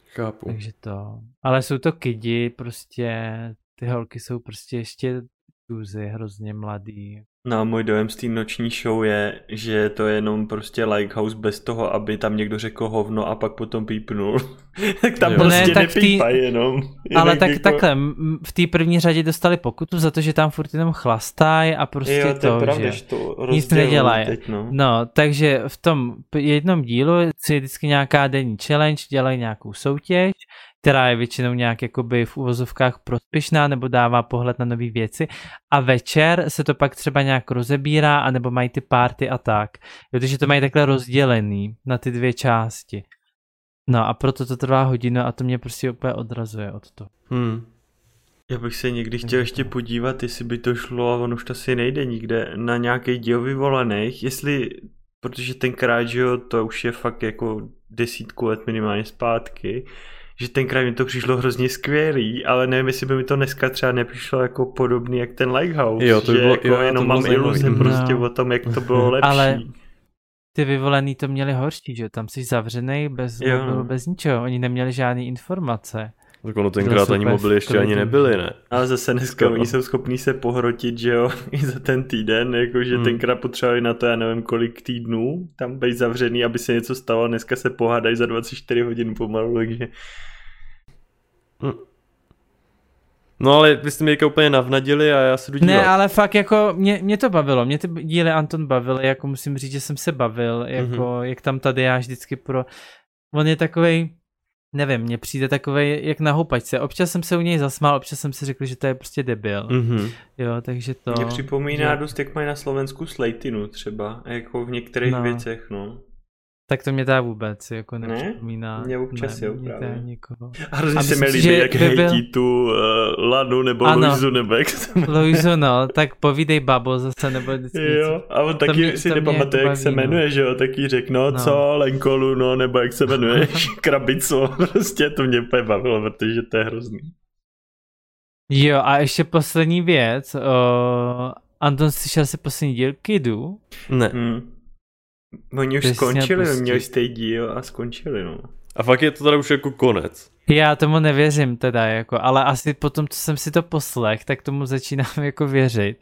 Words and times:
Chápu. 0.04 0.46
Takže 0.46 0.72
to. 0.80 1.20
Ale 1.42 1.62
jsou 1.62 1.78
to 1.78 1.92
kidi, 1.92 2.50
prostě 2.50 3.14
ty 3.74 3.86
holky 3.86 4.20
jsou 4.20 4.38
prostě 4.38 4.76
ještě 4.76 5.22
tuzy, 5.66 6.06
hrozně 6.06 6.54
mladý. 6.54 7.24
No 7.48 7.64
můj 7.64 7.84
dojem 7.84 8.08
z 8.08 8.16
té 8.16 8.28
noční 8.28 8.70
show 8.70 9.04
je, 9.04 9.40
že 9.48 9.88
to 9.88 10.06
je 10.06 10.14
jenom 10.14 10.46
prostě 10.46 10.84
Lighthouse 10.84 11.36
bez 11.36 11.60
toho, 11.60 11.94
aby 11.94 12.16
tam 12.16 12.36
někdo 12.36 12.58
řekl 12.58 12.88
hovno 12.88 13.26
a 13.26 13.34
pak 13.34 13.52
potom 13.52 13.86
pípnul. 13.86 14.38
tak 15.00 15.18
tam 15.18 15.32
jo. 15.32 15.38
prostě 15.38 15.66
ne, 15.66 15.74
tak 15.74 15.94
nepípaj 15.94 16.32
tý... 16.32 16.38
jenom. 16.38 16.82
Ale 17.16 17.36
tak 17.36 17.50
jako... 17.50 17.62
takhle, 17.62 17.96
v 18.46 18.52
té 18.52 18.66
první 18.66 19.00
řadě 19.00 19.22
dostali 19.22 19.56
pokutu 19.56 19.98
za 19.98 20.10
to, 20.10 20.20
že 20.20 20.32
tam 20.32 20.50
furt 20.50 20.74
jenom 20.74 20.92
chlastají 20.92 21.74
a 21.74 21.86
prostě 21.86 22.24
jo, 22.26 22.34
to, 22.34 22.40
to 22.40 22.58
pravda, 22.58 22.90
že, 22.90 22.92
že 22.92 23.04
to 23.04 23.46
nic 23.50 23.70
nedělají. 23.70 24.26
No. 24.48 24.68
no, 24.70 25.06
takže 25.12 25.62
v 25.66 25.76
tom 25.76 26.14
jednom 26.36 26.82
dílu 26.82 27.20
je 27.20 27.30
vždycky 27.58 27.86
nějaká 27.86 28.26
denní 28.26 28.56
challenge, 28.66 29.02
dělají 29.10 29.38
nějakou 29.38 29.72
soutěž 29.72 30.32
která 30.86 31.08
je 31.08 31.16
většinou 31.16 31.54
nějak 31.54 31.82
jakoby 31.82 32.24
v 32.24 32.36
uvozovkách 32.36 32.98
prospěšná 33.04 33.68
nebo 33.68 33.88
dává 33.88 34.22
pohled 34.22 34.58
na 34.58 34.64
nové 34.64 34.90
věci 34.90 35.28
a 35.70 35.80
večer 35.80 36.44
se 36.48 36.64
to 36.64 36.74
pak 36.74 36.96
třeba 36.96 37.22
nějak 37.22 37.50
rozebírá 37.50 38.18
anebo 38.18 38.50
mají 38.50 38.68
ty 38.68 38.80
party 38.80 39.30
a 39.30 39.38
tak. 39.38 39.70
Takže 40.12 40.38
to 40.38 40.46
mají 40.46 40.60
takhle 40.60 40.86
rozdělený 40.86 41.76
na 41.86 41.98
ty 41.98 42.10
dvě 42.10 42.32
části. 42.32 43.02
No 43.88 44.06
a 44.08 44.14
proto 44.14 44.46
to 44.46 44.56
trvá 44.56 44.82
hodinu 44.82 45.20
a 45.20 45.32
to 45.32 45.44
mě 45.44 45.58
prostě 45.58 45.90
úplně 45.90 46.14
odrazuje 46.14 46.72
od 46.72 46.90
toho. 46.90 47.10
Hmm. 47.30 47.66
Já 48.50 48.58
bych 48.58 48.76
se 48.76 48.90
někdy 48.90 49.18
chtěl 49.18 49.38
ještě 49.38 49.64
podívat, 49.64 50.22
jestli 50.22 50.44
by 50.44 50.58
to 50.58 50.74
šlo, 50.74 51.12
a 51.12 51.16
on 51.16 51.34
už 51.34 51.44
to 51.44 51.50
asi 51.50 51.76
nejde 51.76 52.04
nikde, 52.04 52.52
na 52.56 52.76
nějaký 52.76 53.18
díl 53.18 53.42
vyvolených, 53.42 54.22
jestli, 54.22 54.70
protože 55.20 55.54
tenkrát, 55.54 56.04
že 56.04 56.20
jo, 56.20 56.38
to 56.38 56.66
už 56.66 56.84
je 56.84 56.92
fakt 56.92 57.22
jako 57.22 57.68
desítku 57.90 58.46
let 58.46 58.66
minimálně 58.66 59.04
zpátky, 59.04 59.86
že 60.40 60.48
tenkrát 60.48 60.82
mi 60.82 60.92
to 60.92 61.04
přišlo 61.04 61.36
hrozně 61.36 61.68
skvělý, 61.68 62.44
ale 62.44 62.66
nevím, 62.66 62.86
jestli 62.86 63.06
by 63.06 63.16
mi 63.16 63.24
to 63.24 63.36
dneska 63.36 63.70
třeba 63.70 63.92
nepřišlo 63.92 64.42
jako 64.42 64.66
podobný 64.66 65.18
jak 65.18 65.32
ten 65.32 65.52
Lighthouse, 65.52 66.06
jo, 66.06 66.20
to 66.20 66.32
že 66.32 66.38
bylo, 66.38 66.50
jako 66.50 66.68
jo, 66.68 66.80
jenom 66.80 67.04
to 67.04 67.08
mám 67.08 67.26
iluze 67.26 67.70
prostě 67.70 68.14
no. 68.14 68.20
o 68.20 68.28
tom, 68.28 68.52
jak 68.52 68.62
to 68.74 68.80
bylo 68.80 69.10
lepší. 69.10 69.28
Ale 69.28 69.58
ty 70.52 70.64
vyvolený 70.64 71.14
to 71.14 71.28
měli 71.28 71.52
horší, 71.52 71.96
že 71.96 72.08
tam 72.08 72.28
jsi 72.28 72.44
zavřený 72.44 73.08
bez, 73.08 73.40
jo. 73.40 73.84
bez 73.84 74.06
ničeho, 74.06 74.42
oni 74.42 74.58
neměli 74.58 74.92
žádné 74.92 75.24
informace. 75.24 76.12
Tak 76.46 76.56
ono 76.56 76.70
tenkrát 76.70 77.10
ani 77.10 77.24
mobily 77.24 77.54
ještě 77.54 77.78
ani 77.78 77.96
nebyly, 77.96 78.36
ne? 78.36 78.52
Ale 78.70 78.86
zase 78.86 79.12
dneska 79.12 79.50
oni 79.50 79.66
jsou 79.66 79.82
schopní 79.82 80.18
se 80.18 80.34
pohrotit, 80.34 80.98
že 80.98 81.10
jo, 81.10 81.30
i 81.52 81.58
za 81.58 81.80
ten 81.80 82.04
týden, 82.04 82.54
jakože 82.54 82.94
hmm. 82.94 83.04
tenkrát 83.04 83.34
potřebovali 83.34 83.80
na 83.80 83.94
to, 83.94 84.06
já 84.06 84.16
nevím 84.16 84.42
kolik 84.42 84.82
týdnů, 84.82 85.48
tam 85.56 85.78
být 85.78 85.98
zavřený, 85.98 86.44
aby 86.44 86.58
se 86.58 86.72
něco 86.72 86.94
stalo, 86.94 87.28
dneska 87.28 87.56
se 87.56 87.70
pohádají 87.70 88.16
za 88.16 88.26
24 88.26 88.80
hodin 88.80 89.14
pomalu, 89.14 89.54
takže... 89.54 89.88
Hmm. 91.60 91.72
No 93.40 93.52
ale 93.52 93.74
vy 93.74 93.90
jste 93.90 94.04
mě 94.04 94.16
úplně 94.26 94.50
navnadili 94.50 95.12
a 95.12 95.18
já 95.18 95.36
se 95.36 95.52
jdu 95.52 95.58
Ne, 95.66 95.86
ale 95.86 96.08
fakt 96.08 96.34
jako 96.34 96.74
mě, 96.76 97.00
mě 97.02 97.16
to 97.16 97.30
bavilo, 97.30 97.64
mě 97.64 97.78
ty 97.78 97.88
díly 97.88 98.30
Anton 98.30 98.66
bavily, 98.66 99.06
jako 99.06 99.26
musím 99.26 99.58
říct, 99.58 99.72
že 99.72 99.80
jsem 99.80 99.96
se 99.96 100.12
bavil, 100.12 100.64
jako 100.68 100.94
mm-hmm. 100.94 101.22
jak 101.22 101.40
tam 101.40 101.60
tady 101.60 101.82
já 101.82 101.98
vždycky 101.98 102.36
pro... 102.36 102.66
On 103.34 103.46
je 103.46 103.56
takovej, 103.56 104.10
nevím, 104.72 105.00
mně 105.00 105.18
přijde 105.18 105.48
takový 105.48 106.06
jak 106.06 106.20
na 106.20 106.32
houpačce. 106.32 106.80
Občas 106.80 107.10
jsem 107.10 107.22
se 107.22 107.36
u 107.36 107.40
něj 107.40 107.58
zasmál, 107.58 107.96
občas 107.96 108.20
jsem 108.20 108.32
si 108.32 108.46
řekl, 108.46 108.64
že 108.64 108.76
to 108.76 108.86
je 108.86 108.94
prostě 108.94 109.22
debil. 109.22 109.68
Mm-hmm. 109.68 110.10
Jo, 110.38 110.60
takže 110.62 110.94
to... 110.94 111.12
Mě 111.16 111.26
připomíná 111.26 111.94
že... 111.94 112.00
dost, 112.00 112.18
jak 112.18 112.34
mají 112.34 112.46
na 112.46 112.56
Slovensku 112.56 113.06
Slejtinu 113.06 113.66
třeba, 113.66 114.22
jako 114.26 114.64
v 114.64 114.70
některých 114.70 115.12
no. 115.12 115.22
věcech, 115.22 115.66
no. 115.70 115.98
Tak 116.68 116.82
to 116.82 116.92
mě 116.92 117.04
dá 117.04 117.20
vůbec, 117.20 117.70
jako 117.70 117.98
nepřipomíná. 117.98 118.78
Ne? 118.78 118.86
Mě 118.86 118.98
občas 118.98 119.40
ne, 119.40 119.46
jo, 119.46 119.54
právě. 119.64 120.00
Nikoho. 120.02 120.52
A 120.72 120.76
hrozně 120.76 121.02
se 121.02 121.16
mi 121.16 121.26
líbí, 121.26 121.58
jak 121.58 121.76
by 121.76 121.88
byl... 121.88 122.10
tu 122.32 122.64
uh, 122.64 122.72
Lanu 123.24 123.62
nebo 123.62 123.84
ano, 123.84 124.08
Luizu 124.08 124.30
nebo 124.30 124.54
jak 124.54 124.68
se 124.68 125.00
Luizu, 125.08 125.56
no, 125.56 125.88
tak 125.88 126.14
povídej 126.14 126.60
babo 126.60 126.98
zase, 126.98 127.30
nebo 127.30 127.52
vždycky 127.52 127.94
Jo, 127.94 128.22
a 128.30 128.42
on 128.42 128.56
taky 128.56 128.78
mě, 128.78 128.96
si 128.96 129.10
nepamatuje, 129.10 129.62
jak 129.62 129.76
se 129.76 129.90
jmenuje, 129.90 130.24
no. 130.24 130.30
že 130.30 130.40
jo, 130.40 130.54
taky 130.54 130.88
řekl, 130.88 131.12
no, 131.12 131.30
no, 131.30 131.38
co, 131.38 131.76
Lenkolu, 131.76 132.34
no, 132.34 132.56
nebo 132.56 132.78
jak 132.78 132.92
se 132.92 133.06
jmenuje, 133.06 133.48
Krabico, 133.80 134.48
prostě 134.72 135.10
to 135.10 135.22
mě 135.22 135.40
úplně 135.40 135.62
bavilo, 135.62 136.00
protože 136.00 136.42
to 136.42 136.56
je 136.56 136.64
hrozný. 136.64 137.00
Jo, 138.50 138.80
a 138.84 138.98
ještě 138.98 139.24
poslední 139.24 139.82
věc, 139.82 140.34
uh, 140.34 140.40
Anton, 141.60 141.90
slyšel 141.90 142.26
jsi 142.26 142.36
poslední 142.36 142.74
díl 142.74 142.92
Kidu? 143.02 143.58
Ne. 143.90 144.12
Hmm. 145.52 145.58
Oni 145.58 145.78
už 145.78 145.84
skončili, 145.84 146.60
měli 146.60 146.80
jste 146.80 147.08
díl 147.08 147.52
a 147.58 147.62
skončili, 147.62 148.24
no. 148.24 148.38
A 148.76 148.82
fakt 148.82 149.02
je 149.02 149.10
to 149.10 149.24
teda 149.24 149.36
už 149.36 149.50
jako 149.50 149.70
konec. 149.70 150.30
Já 150.48 150.76
tomu 150.76 150.98
nevěřím 150.98 151.56
teda, 151.56 151.86
jako, 151.86 152.18
ale 152.20 152.44
asi 152.44 152.74
potom, 152.74 153.08
co 153.08 153.20
jsem 153.20 153.36
si 153.36 153.50
to 153.50 153.62
poslech, 153.62 154.24
tak 154.24 154.42
tomu 154.42 154.66
začínám 154.66 155.06
jako 155.22 155.46
věřit. 155.46 155.96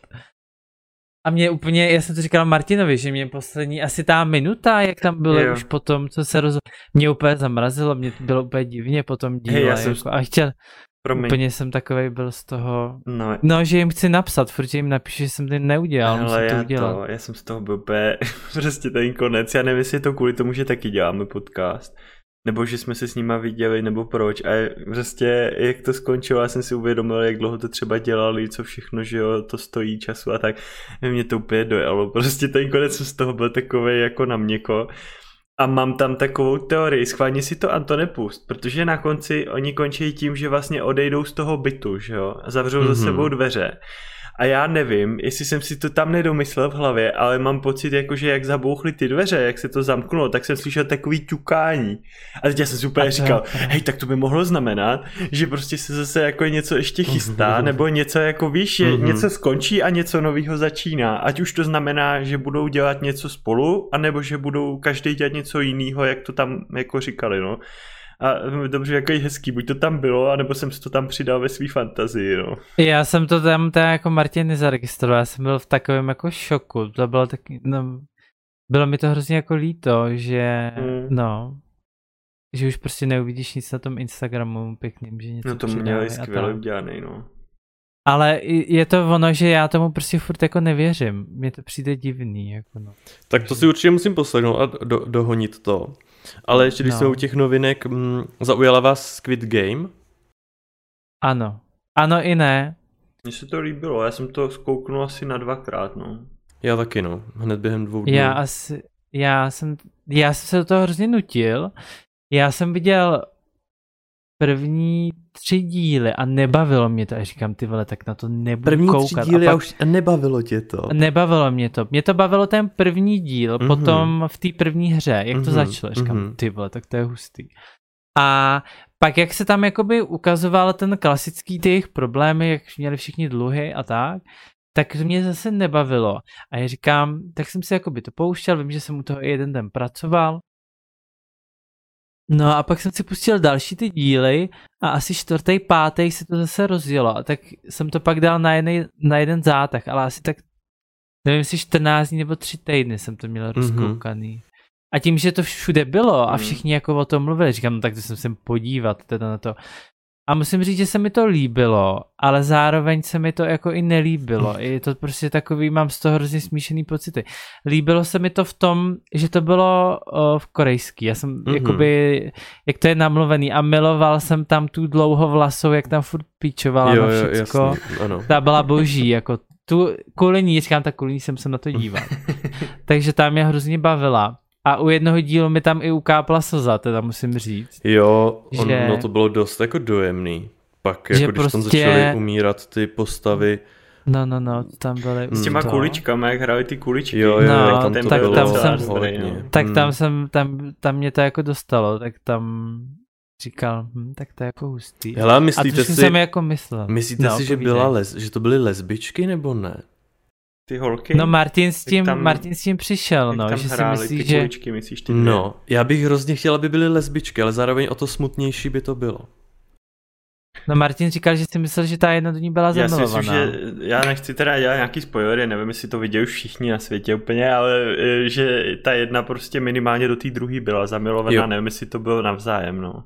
A 1.27 1.31
mě 1.31 1.51
úplně, 1.51 1.91
já 1.91 2.01
jsem 2.01 2.15
to 2.15 2.23
říkal 2.23 2.45
Martinovi, 2.45 2.99
že 2.99 3.11
mě 3.11 3.27
poslední 3.27 3.83
asi 3.83 4.05
ta 4.05 4.25
minuta, 4.25 4.81
jak 4.81 5.01
tam 5.01 5.23
bylo 5.23 5.41
jo. 5.41 5.53
už 5.53 5.65
potom, 5.65 6.09
co 6.09 6.25
se 6.25 6.41
rozhodlo, 6.41 6.61
mě 6.95 7.11
úplně 7.11 7.37
zamrazilo, 7.37 7.95
mě 7.95 8.13
bylo 8.21 8.45
úplně 8.45 8.65
divně 8.65 9.03
potom 9.03 9.39
díle, 9.39 9.57
hey, 9.57 9.67
já 9.67 9.77
jsem... 9.77 9.93
jako, 9.93 10.09
a 10.09 10.23
chtěl, 10.23 10.51
Promiň. 11.07 11.25
Úplně 11.25 11.51
jsem 11.51 11.71
takový 11.71 12.11
byl 12.11 12.33
z 12.33 12.45
toho, 12.45 13.01
no, 13.07 13.39
no 13.43 13.65
že 13.65 13.79
jim 13.79 13.91
chci 13.91 14.09
napsat, 14.09 14.51
furt 14.51 14.75
jim 14.75 14.89
napíšu, 14.89 15.23
že 15.23 15.29
jsem 15.29 15.49
to 15.49 15.59
neudělal, 15.59 16.23
musím 16.23 16.39
já 16.39 16.57
to 16.57 16.65
udělat. 16.65 16.93
To, 16.93 17.13
já 17.13 17.19
jsem 17.19 17.35
z 17.35 17.43
toho 17.43 17.61
byl 17.61 17.75
úplně, 17.75 18.17
prostě 18.53 18.91
ten 18.91 19.15
konec, 19.15 19.55
já 19.55 19.63
nevím, 19.63 19.79
jestli 19.79 19.97
je 19.97 20.01
to 20.01 20.13
kvůli 20.13 20.33
tomu, 20.33 20.53
že 20.53 20.65
taky 20.65 20.91
děláme 20.91 21.27
podcast, 21.27 21.97
nebo 22.47 22.67
že 22.67 22.79
jsme 22.79 22.95
se 22.95 23.09
s 23.09 23.15
nima 23.15 23.37
viděli, 23.37 23.83
nebo 23.83 24.05
proč. 24.05 24.45
A 24.45 24.71
prostě, 24.85 25.57
jak 25.59 25.81
to 25.81 25.93
skončilo, 25.93 26.41
já 26.41 26.49
jsem 26.49 26.63
si 26.63 26.75
uvědomil, 26.75 27.23
jak 27.23 27.39
dlouho 27.39 27.59
to 27.59 27.69
třeba 27.69 27.99
dělali, 27.99 28.49
co 28.49 28.65
všechno, 28.65 29.05
že 29.05 29.19
jo, 29.19 29.43
to 29.43 29.59
stojí 29.59 29.99
času 29.99 30.33
a 30.33 30.39
tak. 30.39 30.57
Mě 31.03 31.25
to 31.25 31.37
úplně 31.37 31.65
dojalo. 31.65 32.11
Prostě 32.13 32.49
ten 32.49 32.71
konec 32.71 33.01
z 33.01 33.17
toho 33.17 33.33
byl 33.33 33.51
takový 33.51 34.01
jako 34.01 34.27
na 34.27 34.37
měko. 34.37 34.87
A 35.59 35.67
mám 35.67 35.97
tam 35.97 36.17
takovou 36.17 36.59
teorii, 36.59 37.07
schválně 37.07 37.43
si 37.43 37.57
to 37.57 37.73
Anto 37.73 37.97
nepust, 37.97 38.47
protože 38.47 38.85
na 38.85 38.97
konci 38.97 39.49
oni 39.49 39.73
končí 39.73 40.13
tím, 40.13 40.37
že 40.37 40.49
vlastně 40.49 40.83
odejdou 40.83 41.25
z 41.25 41.33
toho 41.33 41.57
bytu, 41.57 41.99
že 41.99 42.15
jo, 42.15 42.35
a 42.43 42.51
zavřou 42.51 42.81
mm-hmm. 42.81 42.95
za 42.95 43.05
mhm. 43.05 43.05
sebou 43.05 43.29
dveře. 43.29 43.79
A 44.39 44.45
já 44.45 44.67
nevím, 44.67 45.19
jestli 45.21 45.45
jsem 45.45 45.63
si 45.63 45.77
to 45.77 45.91
tam 45.91 46.13
nedomyslel 46.13 46.71
v 46.71 46.75
hlavě, 46.75 47.13
ale 47.13 47.39
mám 47.39 47.61
pocit, 47.61 47.93
jako, 47.93 48.17
že 48.17 48.31
jak 48.31 48.45
zabouchly 48.45 48.93
ty 48.93 49.09
dveře, 49.09 49.37
jak 49.37 49.59
se 49.59 49.69
to 49.69 49.83
zamknulo, 49.83 50.29
tak 50.29 50.45
jsem 50.45 50.57
slyšel 50.57 50.85
takový 50.85 51.27
ťukání. 51.27 51.99
A 52.43 52.49
teď 52.49 52.59
já 52.59 52.67
jsem 52.67 52.79
si 52.79 52.87
úplně 52.87 53.11
říkal, 53.11 53.43
hej, 53.47 53.81
tak 53.81 53.97
to 53.97 54.07
by 54.07 54.17
mohlo 54.17 54.45
znamenat, 54.45 55.05
že 55.33 55.47
prostě 55.47 55.79
se 55.79 55.95
zase 55.95 56.23
jako 56.23 56.45
něco 56.45 56.77
ještě 56.77 57.05
chystá, 57.05 57.61
nebo 57.61 57.89
něco 57.89 58.19
jako 58.19 58.51
víš, 58.51 58.77
že 58.77 58.85
mm-hmm. 58.85 59.05
něco 59.05 59.31
skončí 59.31 59.83
a 59.83 59.91
něco 59.91 60.21
nového 60.21 60.59
začíná. 60.59 61.17
Ať 61.17 61.41
už 61.41 61.53
to 61.53 61.65
znamená, 61.65 62.23
že 62.23 62.39
budou 62.39 62.69
dělat 62.69 63.03
něco 63.03 63.29
spolu, 63.29 63.89
anebo 63.93 64.23
že 64.23 64.39
budou 64.39 64.79
každý 64.79 65.15
dělat 65.15 65.33
něco 65.33 65.61
jiného, 65.61 66.05
jak 66.05 66.21
to 66.21 66.33
tam 66.33 66.67
jako 66.77 67.01
říkali, 67.01 67.41
no. 67.41 67.59
A 68.21 68.39
dobře, 68.67 68.95
jako 68.95 69.13
je 69.13 69.19
hezký, 69.19 69.53
buď 69.53 69.67
to 69.67 69.75
tam 69.75 69.99
bylo, 69.99 70.31
anebo 70.31 70.55
jsem 70.55 70.71
si 70.71 70.81
to 70.81 70.91
tam 70.91 71.09
přidal 71.09 71.41
ve 71.41 71.49
své 71.49 71.69
fantazii, 71.69 72.37
no. 72.37 72.57
Já 72.79 73.05
jsem 73.05 73.27
to 73.27 73.41
tam 73.41 73.71
teda 73.71 73.93
jako 73.93 74.11
Martin 74.11 74.47
nezaregistroval, 74.47 75.19
já 75.19 75.25
jsem 75.25 75.45
byl 75.45 75.59
v 75.59 75.67
takovém 75.67 76.09
jako 76.09 76.31
šoku, 76.31 76.89
to 76.89 77.09
bylo 77.09 77.27
taky, 77.27 77.61
no, 77.65 78.01
bylo 78.71 78.87
mi 78.87 78.99
to 78.99 79.09
hrozně 79.09 79.37
jako 79.37 79.55
líto, 79.55 80.07
že, 80.17 80.73
mm. 80.77 81.07
no, 81.11 81.59
že 82.53 82.69
už 82.69 82.77
prostě 82.77 83.07
neuvidíš 83.07 83.55
nic 83.55 83.73
na 83.73 83.79
tom 83.79 83.99
Instagramu 83.99 84.77
pěkným, 84.77 85.21
že 85.21 85.33
něco 85.33 85.49
No 85.49 85.57
to 85.57 85.67
měli 85.67 86.11
skvěle 86.11 86.55
udělaný, 86.55 87.01
no. 87.01 87.25
Ale 88.07 88.41
je 88.45 88.87
to 88.87 89.11
ono, 89.11 89.33
že 89.33 89.49
já 89.49 89.69
tomu 89.69 89.93
prostě 89.93 90.19
furt 90.19 90.43
jako 90.43 90.61
nevěřím. 90.61 91.27
Mně 91.29 91.51
to 91.51 91.63
přijde 91.63 91.97
divný. 91.97 92.51
Jako 92.51 92.79
no. 92.79 92.95
Tak 93.29 93.49
to 93.49 93.55
si 93.55 93.67
určitě 93.67 93.91
musím 93.91 94.15
poslechnout 94.15 94.61
a 94.61 94.85
do, 94.85 94.99
dohonit 94.99 95.63
to. 95.63 95.93
Ale 96.45 96.65
ještě 96.65 96.83
když 96.83 96.95
no. 96.95 96.99
jsou 96.99 97.11
u 97.11 97.15
těch 97.15 97.35
novinek, 97.35 97.87
m, 97.87 97.93
mm, 97.93 98.25
zaujala 98.41 98.81
vás 98.81 99.15
Squid 99.15 99.45
Game? 99.45 99.89
Ano. 101.25 101.61
Ano 101.95 102.23
i 102.23 102.35
ne. 102.35 102.77
Mně 103.25 103.33
se 103.33 103.47
to 103.47 103.61
líbilo, 103.61 104.05
já 104.05 104.11
jsem 104.11 104.29
to 104.29 104.51
zkouknul 104.51 105.05
asi 105.05 105.25
na 105.25 105.39
dvakrát, 105.39 105.97
no. 105.97 106.19
Já 106.63 106.77
taky, 106.77 107.03
no. 107.03 107.23
Hned 107.37 107.61
během 107.61 107.85
dvou 107.85 108.05
dnů. 108.05 108.15
Já 108.15 108.33
asi, 108.33 108.83
já 109.13 109.51
jsem, 109.51 109.77
já 110.09 110.35
jsem 110.35 110.49
se 110.49 110.57
do 110.57 110.65
toho 110.65 110.83
hrozně 110.83 111.09
nutil. 111.09 111.71
Já 112.31 112.53
jsem 112.53 112.73
viděl 112.73 113.23
první 114.39 115.11
tři 115.33 115.63
díly 115.63 116.13
a 116.13 116.25
nebavilo 116.25 116.89
mě 116.89 117.07
to. 117.07 117.17
A 117.17 117.25
říkám, 117.25 117.55
ty 117.55 117.67
vole, 117.67 117.85
tak 117.85 118.07
na 118.07 118.15
to 118.15 118.29
nebudu 118.29 118.65
první 118.65 118.87
koukat. 118.87 119.11
První 119.11 119.23
tři 119.23 119.31
díly 119.31 119.47
a, 119.47 119.51
pak... 119.51 119.57
už 119.57 119.75
nebavilo 119.85 120.43
tě 120.43 120.61
to. 120.61 120.89
Nebavilo 120.93 121.51
mě 121.51 121.71
to. 121.71 121.87
Mě 121.91 122.03
to 122.03 122.15
bavilo 122.15 122.47
ten 122.47 122.69
první 122.69 123.21
díl, 123.21 123.59
mm-hmm. 123.59 123.67
potom 123.67 124.25
v 124.27 124.39
té 124.39 124.49
první 124.59 124.93
hře, 124.93 125.11
jak 125.11 125.27
mm-hmm. 125.27 125.45
to 125.45 125.51
mhm, 125.51 125.67
začalo. 125.67 125.95
Říkám, 125.95 126.17
mm-hmm. 126.17 126.37
ty 126.37 126.51
vole, 126.51 126.71
tak 126.71 126.87
to 126.87 126.97
je 126.97 127.05
hustý. 127.05 127.43
A 128.19 128.63
pak 128.99 129.19
jak 129.19 129.35
se 129.35 129.45
tam 129.45 129.65
jakoby 129.65 130.03
ukazoval 130.03 130.73
ten 130.73 130.97
klasický 130.99 131.61
ty 131.61 131.69
jejich 131.69 131.89
problémy, 131.89 132.51
jak 132.51 132.63
měli 132.79 132.97
všichni 132.97 133.29
dluhy 133.29 133.75
a 133.75 133.83
tak, 133.83 134.23
tak 134.77 134.95
mě 134.95 135.25
zase 135.25 135.51
nebavilo. 135.51 136.19
A 136.53 136.59
já 136.59 136.69
říkám, 136.69 137.21
tak 137.35 137.49
jsem 137.49 137.63
si 137.63 137.75
jakoby 137.75 138.03
to 138.03 138.11
pouštěl, 138.15 138.59
vím, 138.59 138.71
že 138.71 138.81
jsem 138.81 138.99
u 138.99 139.03
toho 139.03 139.25
i 139.25 139.31
jeden 139.31 139.53
den 139.53 139.71
pracoval, 139.71 140.39
No 142.31 142.57
a 142.57 142.63
pak 142.63 142.81
jsem 142.81 142.93
si 142.93 143.03
pustil 143.03 143.39
další 143.39 143.77
ty 143.77 143.91
díly 143.91 144.49
a 144.83 144.89
asi 144.89 145.15
čtvrtý, 145.15 145.61
pátý 145.61 146.11
se 146.11 146.27
to 146.27 146.37
zase 146.37 146.67
rozjelo. 146.67 147.17
A 147.17 147.23
tak 147.23 147.41
jsem 147.69 147.91
to 147.91 148.01
pak 148.01 148.21
dal 148.21 148.39
na, 148.39 148.55
jednej, 148.55 148.85
na 148.99 149.19
jeden 149.19 149.43
zátah, 149.43 149.89
ale 149.89 150.05
asi 150.05 150.23
tak, 150.23 150.37
nevím, 151.27 151.39
jestli 151.39 151.59
14 151.59 152.09
dní 152.09 152.19
nebo 152.19 152.37
3 152.37 152.59
týdny 152.59 152.99
jsem 152.99 153.17
to 153.17 153.29
měl 153.29 153.51
mm-hmm. 153.51 153.57
rozkoukaný. 153.57 154.43
A 154.95 154.99
tím, 154.99 155.19
že 155.19 155.33
to 155.33 155.43
všude 155.43 155.85
bylo 155.85 156.29
a 156.29 156.31
mhm. 156.31 156.39
všichni 156.39 156.73
jako 156.73 156.97
o 156.97 157.05
tom 157.05 157.25
mluvili, 157.25 157.53
říkám, 157.53 157.75
no 157.75 157.81
tak 157.81 157.95
to 157.95 158.01
jsem 158.01 158.17
sem 158.17 158.37
podívat 158.45 159.05
teda 159.05 159.29
na 159.29 159.39
to. 159.39 159.55
A 160.27 160.35
musím 160.35 160.65
říct, 160.65 160.77
že 160.77 160.87
se 160.87 160.99
mi 160.99 161.11
to 161.11 161.27
líbilo, 161.27 162.01
ale 162.19 162.43
zároveň 162.43 163.03
se 163.03 163.19
mi 163.19 163.33
to 163.33 163.45
jako 163.45 163.73
i 163.73 163.83
nelíbilo. 163.83 164.55
Je 164.59 164.81
to 164.81 164.95
prostě 164.95 165.31
takový, 165.31 165.71
mám 165.71 165.91
z 165.91 166.01
toho 166.01 166.15
hrozně 166.15 166.41
smíšený 166.41 166.85
pocity. 166.85 167.25
Líbilo 167.67 168.05
se 168.05 168.19
mi 168.19 168.31
to 168.31 168.45
v 168.45 168.55
tom, 168.55 168.95
že 169.15 169.29
to 169.29 169.41
bylo 169.41 170.01
o, 170.13 170.39
v 170.39 170.47
korejský. 170.47 171.05
Já 171.05 171.15
jsem 171.15 171.43
mm-hmm. 171.43 171.55
jakoby, 171.55 172.33
jak 172.67 172.79
to 172.79 172.89
je 172.89 172.95
namluvený 172.95 173.53
a 173.53 173.63
miloval 173.63 174.21
jsem 174.21 174.45
tam 174.45 174.69
tu 174.69 174.87
dlouhovlasou, 174.87 175.73
jak 175.73 175.89
tam 175.89 176.03
furt 176.03 176.27
píčovala 176.39 176.95
jo, 176.95 177.03
na 177.03 177.09
všecko. 177.09 177.59
Jo, 177.59 177.65
jasný, 177.65 177.97
ano. 177.97 178.23
Ta 178.29 178.41
byla 178.41 178.63
boží, 178.63 179.09
jako 179.09 179.39
tu 179.65 179.89
kvůli 180.15 180.43
ní, 180.43 180.61
říkám, 180.61 180.83
tak 180.83 180.97
kvůli 180.97 181.13
ní 181.13 181.21
jsem 181.21 181.37
se 181.37 181.49
na 181.49 181.59
to 181.59 181.71
díval. 181.71 182.03
Takže 182.85 183.13
tam 183.13 183.33
mě 183.33 183.45
hrozně 183.45 183.79
bavila. 183.79 184.39
A 184.65 184.77
u 184.77 184.89
jednoho 184.89 185.21
dílu 185.21 185.49
mi 185.49 185.61
tam 185.61 185.83
i 185.83 185.93
ukápla 185.93 186.41
slza, 186.41 186.79
teda 186.79 187.01
musím 187.01 187.39
říct. 187.39 187.81
Jo, 187.85 188.41
on, 188.59 188.69
že... 188.69 188.89
no 188.89 188.97
to 188.97 189.09
bylo 189.09 189.29
dost 189.29 189.61
jako 189.61 189.79
dojemný. 189.79 190.51
Pak, 190.83 191.11
jako 191.11 191.33
když 191.33 191.35
prostě... 191.35 191.53
tam 191.53 191.63
začaly 191.63 192.17
umírat 192.17 192.67
ty 192.67 192.87
postavy, 192.87 193.59
No, 194.07 194.27
no, 194.27 194.41
no, 194.41 194.65
tam 194.79 195.01
byly... 195.01 195.29
S 195.33 195.43
těma 195.43 195.63
to. 195.63 195.71
kuličkami, 195.71 196.27
jak 196.27 196.41
hráli 196.41 196.65
ty 196.65 196.77
kuličky. 196.77 197.19
Jo, 197.19 197.41
jo, 197.41 197.49
no, 197.49 197.81
tam 197.81 197.93
tak 197.93 198.21
bylo 198.21 198.35
tam 198.35 198.79
jsem, 198.79 198.89
hodně. 198.89 199.45
Tak 199.51 199.67
tam 199.75 199.85
hmm. 199.85 199.93
jsem, 199.93 200.29
tam, 200.31 200.73
tam 200.81 200.97
mě 200.97 201.11
to 201.11 201.21
jako 201.21 201.43
dostalo, 201.43 201.99
tak 201.99 202.15
tam 202.25 202.81
říkal, 203.43 203.87
hm, 203.95 204.13
tak 204.17 204.29
to 204.35 204.45
je 204.45 204.47
jako 204.47 204.67
hustý. 204.67 205.15
Hele, 205.17 205.41
myslíte 205.41 205.81
a 205.81 205.85
si, 205.85 205.95
jsem 205.95 206.17
jako 206.17 206.43
myslel. 206.43 206.87
Myslíte 206.89 207.23
no, 207.23 207.37
si, 207.37 207.45
že, 207.45 207.57
byla 207.57 207.89
les, 207.89 208.15
že 208.15 208.31
to 208.31 208.41
byly 208.41 208.59
lesbičky 208.59 209.27
nebo 209.27 209.55
ne? 209.55 209.83
Ty 210.69 210.79
holky. 210.79 211.15
No 211.15 211.27
Martin 211.27 211.73
s 211.73 211.85
tím, 211.85 212.05
tam, 212.05 212.23
Martin 212.23 212.55
s 212.55 212.63
tím 212.63 212.77
přišel, 212.77 213.35
no, 213.35 213.49
tam 213.49 213.59
že 213.59 213.69
hráli, 213.69 213.97
si 213.97 214.03
myslí, 214.03 214.19
ty 214.19 214.25
že... 214.25 214.37
Kuličky, 214.39 214.73
myslíš 214.73 215.03
ty 215.03 215.13
No, 215.13 215.57
já 215.69 215.85
bych 215.85 216.05
hrozně 216.05 216.37
chtěl, 216.37 216.55
aby 216.55 216.69
byly 216.69 216.89
lesbičky, 216.89 217.43
ale 217.43 217.53
zároveň 217.53 217.89
o 217.91 217.95
to 217.95 218.07
smutnější 218.07 218.69
by 218.69 218.81
to 218.81 218.95
bylo. 218.95 219.19
No 220.69 220.77
Martin 220.77 221.11
říkal, 221.11 221.37
že 221.37 221.45
si 221.53 221.59
myslel, 221.59 221.87
že 221.87 221.99
ta 221.99 222.13
jedna 222.13 222.31
do 222.33 222.39
ní 222.39 222.51
byla 222.51 222.73
zamilovaná. 222.73 223.33
Já 223.37 223.51
si 223.51 223.51
myslím, 223.51 223.79
že 223.79 223.87
já 223.89 224.01
nechci 224.05 224.35
teda 224.35 224.61
dělat 224.61 224.75
nějaký 224.75 225.01
spoilery, 225.01 225.47
nevím, 225.47 225.69
jestli 225.69 225.89
to 225.89 225.99
vidějí 225.99 226.25
už 226.25 226.31
všichni 226.33 226.71
na 226.71 226.79
světě 226.79 227.15
úplně, 227.15 227.55
ale 227.55 227.97
e, 227.99 228.29
že 228.29 228.63
ta 228.85 228.93
jedna 228.93 229.23
prostě 229.23 229.61
minimálně 229.61 230.09
do 230.09 230.17
té 230.17 230.31
druhé 230.31 230.61
byla 230.61 230.87
zamilovaná, 230.87 231.37
jo. 231.37 231.47
nevím, 231.47 231.65
jestli 231.65 231.87
to 231.87 231.99
bylo 231.99 232.23
navzájem, 232.23 232.81
no. 232.81 233.05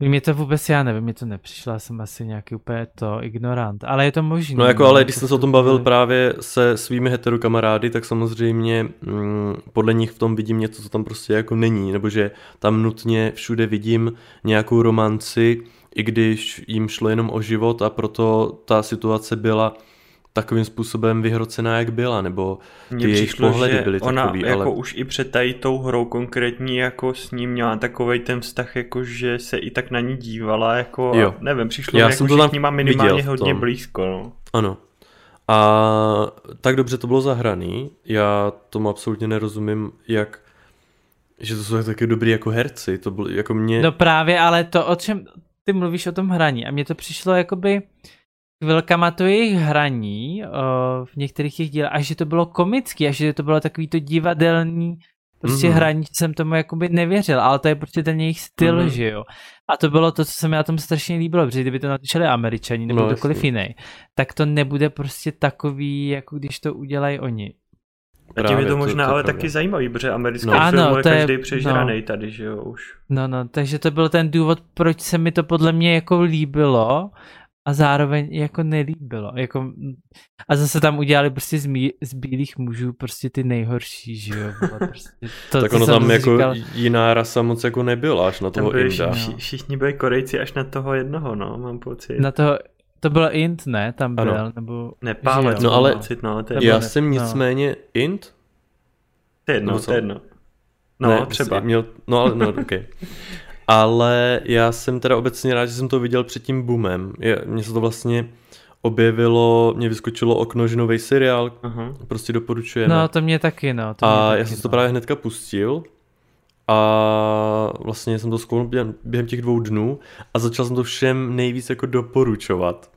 Mě 0.00 0.20
to 0.20 0.34
vůbec, 0.34 0.68
já 0.68 0.82
nevím, 0.82 1.02
mě 1.02 1.14
to 1.14 1.26
nepřišlo, 1.26 1.72
já 1.72 1.78
jsem 1.78 2.00
asi 2.00 2.26
nějaký 2.26 2.54
úplně 2.54 2.86
to 2.94 3.18
ignorant, 3.22 3.84
ale 3.84 4.04
je 4.04 4.12
to 4.12 4.22
možné. 4.22 4.56
No 4.56 4.64
jako, 4.64 4.86
ale 4.86 5.04
když 5.04 5.16
jsem 5.16 5.28
se 5.28 5.34
o 5.34 5.38
tom 5.38 5.52
bavil 5.52 5.78
právě 5.78 6.34
se 6.40 6.76
svými 6.76 7.10
hetero 7.10 7.38
kamarády, 7.38 7.90
tak 7.90 8.04
samozřejmě 8.04 8.88
mm, 9.02 9.54
podle 9.72 9.94
nich 9.94 10.10
v 10.10 10.18
tom 10.18 10.36
vidím 10.36 10.58
něco, 10.58 10.82
co 10.82 10.88
tam 10.88 11.04
prostě 11.04 11.32
jako 11.32 11.56
není, 11.56 11.92
nebo 11.92 12.08
že 12.08 12.30
tam 12.58 12.82
nutně 12.82 13.32
všude 13.34 13.66
vidím 13.66 14.12
nějakou 14.44 14.82
romanci, 14.82 15.62
i 15.94 16.02
když 16.02 16.64
jim 16.68 16.88
šlo 16.88 17.08
jenom 17.08 17.30
o 17.32 17.42
život 17.42 17.82
a 17.82 17.90
proto 17.90 18.58
ta 18.64 18.82
situace 18.82 19.36
byla 19.36 19.74
takovým 20.42 20.64
způsobem 20.64 21.22
vyhrocená, 21.22 21.78
jak 21.78 21.92
byla, 21.92 22.22
nebo 22.22 22.58
ty 22.88 22.94
Mně 22.94 23.06
jejich 23.06 23.28
přišlo, 23.28 23.50
pohledy 23.50 23.74
že 23.74 23.82
byly 23.82 24.00
ona 24.00 24.22
takový, 24.22 24.40
jako 24.40 24.62
ale... 24.62 24.70
už 24.70 24.94
i 24.96 25.04
před 25.04 25.30
tady 25.30 25.54
tou 25.54 25.78
hrou 25.78 26.04
konkrétní 26.04 26.76
jako 26.76 27.14
s 27.14 27.30
ním 27.30 27.50
měla 27.50 27.76
takový 27.76 28.20
ten 28.20 28.40
vztah, 28.40 28.76
jako 28.76 29.04
že 29.04 29.38
se 29.38 29.58
i 29.58 29.70
tak 29.70 29.90
na 29.90 30.00
ní 30.00 30.16
dívala, 30.16 30.74
jako 30.74 31.12
jo. 31.14 31.34
A 31.40 31.44
nevím, 31.44 31.68
přišlo 31.68 31.98
Já 31.98 32.08
mi, 32.08 32.12
jsem 32.12 32.24
jako, 32.24 32.36
to 32.36 32.42
že 32.42 32.48
k 32.48 32.52
ní 32.52 32.58
má 32.58 32.70
minimálně 32.70 33.22
hodně 33.22 33.54
blízko. 33.54 34.06
No. 34.06 34.32
Ano. 34.52 34.76
A 35.48 36.26
tak 36.60 36.76
dobře 36.76 36.98
to 36.98 37.06
bylo 37.06 37.20
zahraný, 37.20 37.90
já 38.04 38.52
tomu 38.70 38.88
absolutně 38.88 39.28
nerozumím, 39.28 39.92
jak 40.08 40.38
že 41.40 41.56
to 41.56 41.64
jsou 41.64 41.82
taky 41.82 42.06
dobrý 42.06 42.30
jako 42.30 42.50
herci, 42.50 42.98
to 42.98 43.10
bylo 43.10 43.28
jako 43.28 43.54
mě... 43.54 43.82
No 43.82 43.92
právě, 43.92 44.40
ale 44.40 44.64
to 44.64 44.86
o 44.86 44.94
čem 44.94 45.24
ty 45.64 45.72
mluvíš 45.72 46.06
o 46.06 46.12
tom 46.12 46.28
hraní 46.28 46.66
a 46.66 46.70
mně 46.70 46.84
to 46.84 46.94
přišlo 46.94 47.34
jakoby 47.34 47.82
chvilkama 48.64 49.10
to 49.10 49.24
jejich 49.24 49.58
hraní 49.58 50.42
uh, 50.44 51.06
v 51.06 51.16
některých 51.16 51.56
těch 51.56 51.70
dílech, 51.70 51.90
až 51.92 52.06
že 52.06 52.14
to 52.14 52.24
bylo 52.24 52.46
komický, 52.46 53.08
až 53.08 53.16
že 53.16 53.32
to 53.32 53.42
bylo 53.42 53.60
takový 53.60 53.88
to 53.88 53.98
divadelní 53.98 54.98
prostě 55.40 55.68
mm-hmm. 55.68 55.72
hraní, 55.72 56.04
jsem 56.12 56.34
tomu 56.34 56.54
jakoby 56.54 56.88
nevěřil, 56.88 57.40
ale 57.40 57.58
to 57.58 57.68
je 57.68 57.74
prostě 57.74 58.02
ten 58.02 58.20
jejich 58.20 58.40
styl, 58.40 58.80
mm-hmm. 58.80 58.86
že 58.86 59.10
jo. 59.10 59.24
A 59.68 59.76
to 59.76 59.90
bylo 59.90 60.12
to, 60.12 60.24
co 60.24 60.32
se 60.34 60.48
mi 60.48 60.56
na 60.56 60.62
tom 60.62 60.78
strašně 60.78 61.16
líbilo, 61.16 61.46
protože 61.46 61.60
kdyby 61.60 61.78
to 61.78 61.88
natočili 61.88 62.26
američani 62.26 62.86
nebo 62.86 63.00
no, 63.00 63.06
kdokoliv 63.06 63.44
jiný, 63.44 63.74
tak 64.14 64.34
to 64.34 64.46
nebude 64.46 64.90
prostě 64.90 65.32
takový, 65.32 66.08
jako 66.08 66.36
když 66.36 66.60
to 66.60 66.74
udělají 66.74 67.20
oni. 67.20 67.54
A 68.36 68.42
tím 68.42 68.58
je 68.58 68.66
to 68.66 68.76
možná 68.76 69.04
to, 69.04 69.08
to 69.08 69.14
ale 69.14 69.24
taky 69.24 69.48
zajímavý, 69.48 69.88
protože 69.88 70.10
americký 70.10 70.46
no. 70.46 70.52
film 70.52 70.62
ano, 70.62 70.96
je 70.96 71.02
každý 71.02 71.38
přežraný 71.38 71.96
no. 71.96 72.02
tady, 72.02 72.30
že 72.30 72.44
jo, 72.44 72.62
už. 72.62 72.82
No, 73.08 73.28
no, 73.28 73.48
takže 73.48 73.78
to 73.78 73.90
byl 73.90 74.08
ten 74.08 74.30
důvod, 74.30 74.60
proč 74.74 75.00
se 75.00 75.18
mi 75.18 75.32
to 75.32 75.42
podle 75.42 75.72
mě 75.72 75.94
jako 75.94 76.20
líbilo 76.20 77.10
a 77.64 77.72
zároveň 77.72 78.34
jako 78.34 78.62
nelíbilo. 78.62 79.32
Jako, 79.36 79.72
a 80.48 80.56
zase 80.56 80.80
tam 80.80 80.98
udělali 80.98 81.30
prostě 81.30 81.58
z, 81.58 81.66
mí, 81.66 81.90
z 82.02 82.14
bílých 82.14 82.58
mužů 82.58 82.92
prostě 82.92 83.30
ty 83.30 83.44
nejhorší, 83.44 84.16
že 84.16 84.38
jo. 84.40 84.52
Prostě 84.78 85.10
to, 85.52 85.60
tak 85.60 85.72
ono 85.72 85.86
tam 85.86 86.10
jako 86.10 86.36
říkal... 86.36 86.54
jiná 86.74 87.14
rasa 87.14 87.42
moc 87.42 87.64
jako 87.64 87.82
nebyla 87.82 88.28
až 88.28 88.40
na 88.40 88.50
toho 88.50 88.78
Inda. 88.78 89.12
Všichni, 89.12 89.36
všichni 89.36 89.76
byli 89.76 89.92
Korejci 89.92 90.40
až 90.40 90.52
na 90.52 90.64
toho 90.64 90.94
jednoho, 90.94 91.34
no, 91.34 91.58
mám 91.58 91.78
pocit. 91.78 92.20
Na 92.20 92.32
toho, 92.32 92.58
to 93.00 93.10
byl 93.10 93.28
Int, 93.32 93.66
ne? 93.66 93.92
Tam 93.92 94.14
byl, 94.14 94.30
ano. 94.30 94.52
nebo... 94.54 94.92
Nepálec, 95.02 95.62
no 95.62 95.72
ale 95.72 95.92
pocit, 95.92 96.22
no, 96.22 96.42
to 96.42 96.54
je 96.54 96.64
já 96.66 96.80
jsem 96.80 97.04
no. 97.04 97.10
nicméně 97.10 97.76
Int? 97.94 98.34
To 99.44 99.52
je 99.52 99.56
jedno, 99.56 99.80
to 99.80 99.92
je 99.92 99.98
jedno. 99.98 100.20
No, 101.00 101.08
ne, 101.08 101.26
třeba. 101.26 101.60
Měl, 101.60 101.84
no, 102.06 102.18
ale, 102.18 102.34
no, 102.34 102.48
okay. 102.48 102.86
ale 103.70 104.40
já 104.44 104.72
jsem 104.72 105.00
teda 105.00 105.16
obecně 105.16 105.54
rád, 105.54 105.66
že 105.66 105.72
jsem 105.72 105.88
to 105.88 106.00
viděl 106.00 106.24
před 106.24 106.42
tím 106.42 106.62
boomem. 106.62 107.12
Mně 107.46 107.62
se 107.62 107.72
to 107.72 107.80
vlastně 107.80 108.28
objevilo, 108.82 109.74
mě 109.76 109.88
vyskočilo 109.88 110.34
okno, 110.36 110.68
že 110.68 110.76
nový 110.76 110.98
seriál, 110.98 111.52
uh-huh. 111.62 111.94
prostě 112.08 112.32
doporučujeme. 112.32 112.94
No, 112.94 113.08
to 113.08 113.20
mě 113.20 113.38
taky, 113.38 113.74
no. 113.74 113.94
To 113.94 114.06
mě 114.06 114.14
a 114.14 114.28
taky, 114.28 114.38
já 114.38 114.46
jsem 114.46 114.56
no. 114.56 114.62
to 114.62 114.68
právě 114.68 114.88
hnedka 114.88 115.16
pustil 115.16 115.82
a 116.68 117.72
vlastně 117.80 118.18
jsem 118.18 118.30
to 118.30 118.38
zkoumal 118.38 118.66
během, 118.66 118.94
během 119.04 119.26
těch 119.26 119.42
dvou 119.42 119.60
dnů 119.60 119.98
a 120.34 120.38
začal 120.38 120.66
jsem 120.66 120.76
to 120.76 120.82
všem 120.82 121.36
nejvíc 121.36 121.70
jako 121.70 121.86
doporučovat. 121.86 122.90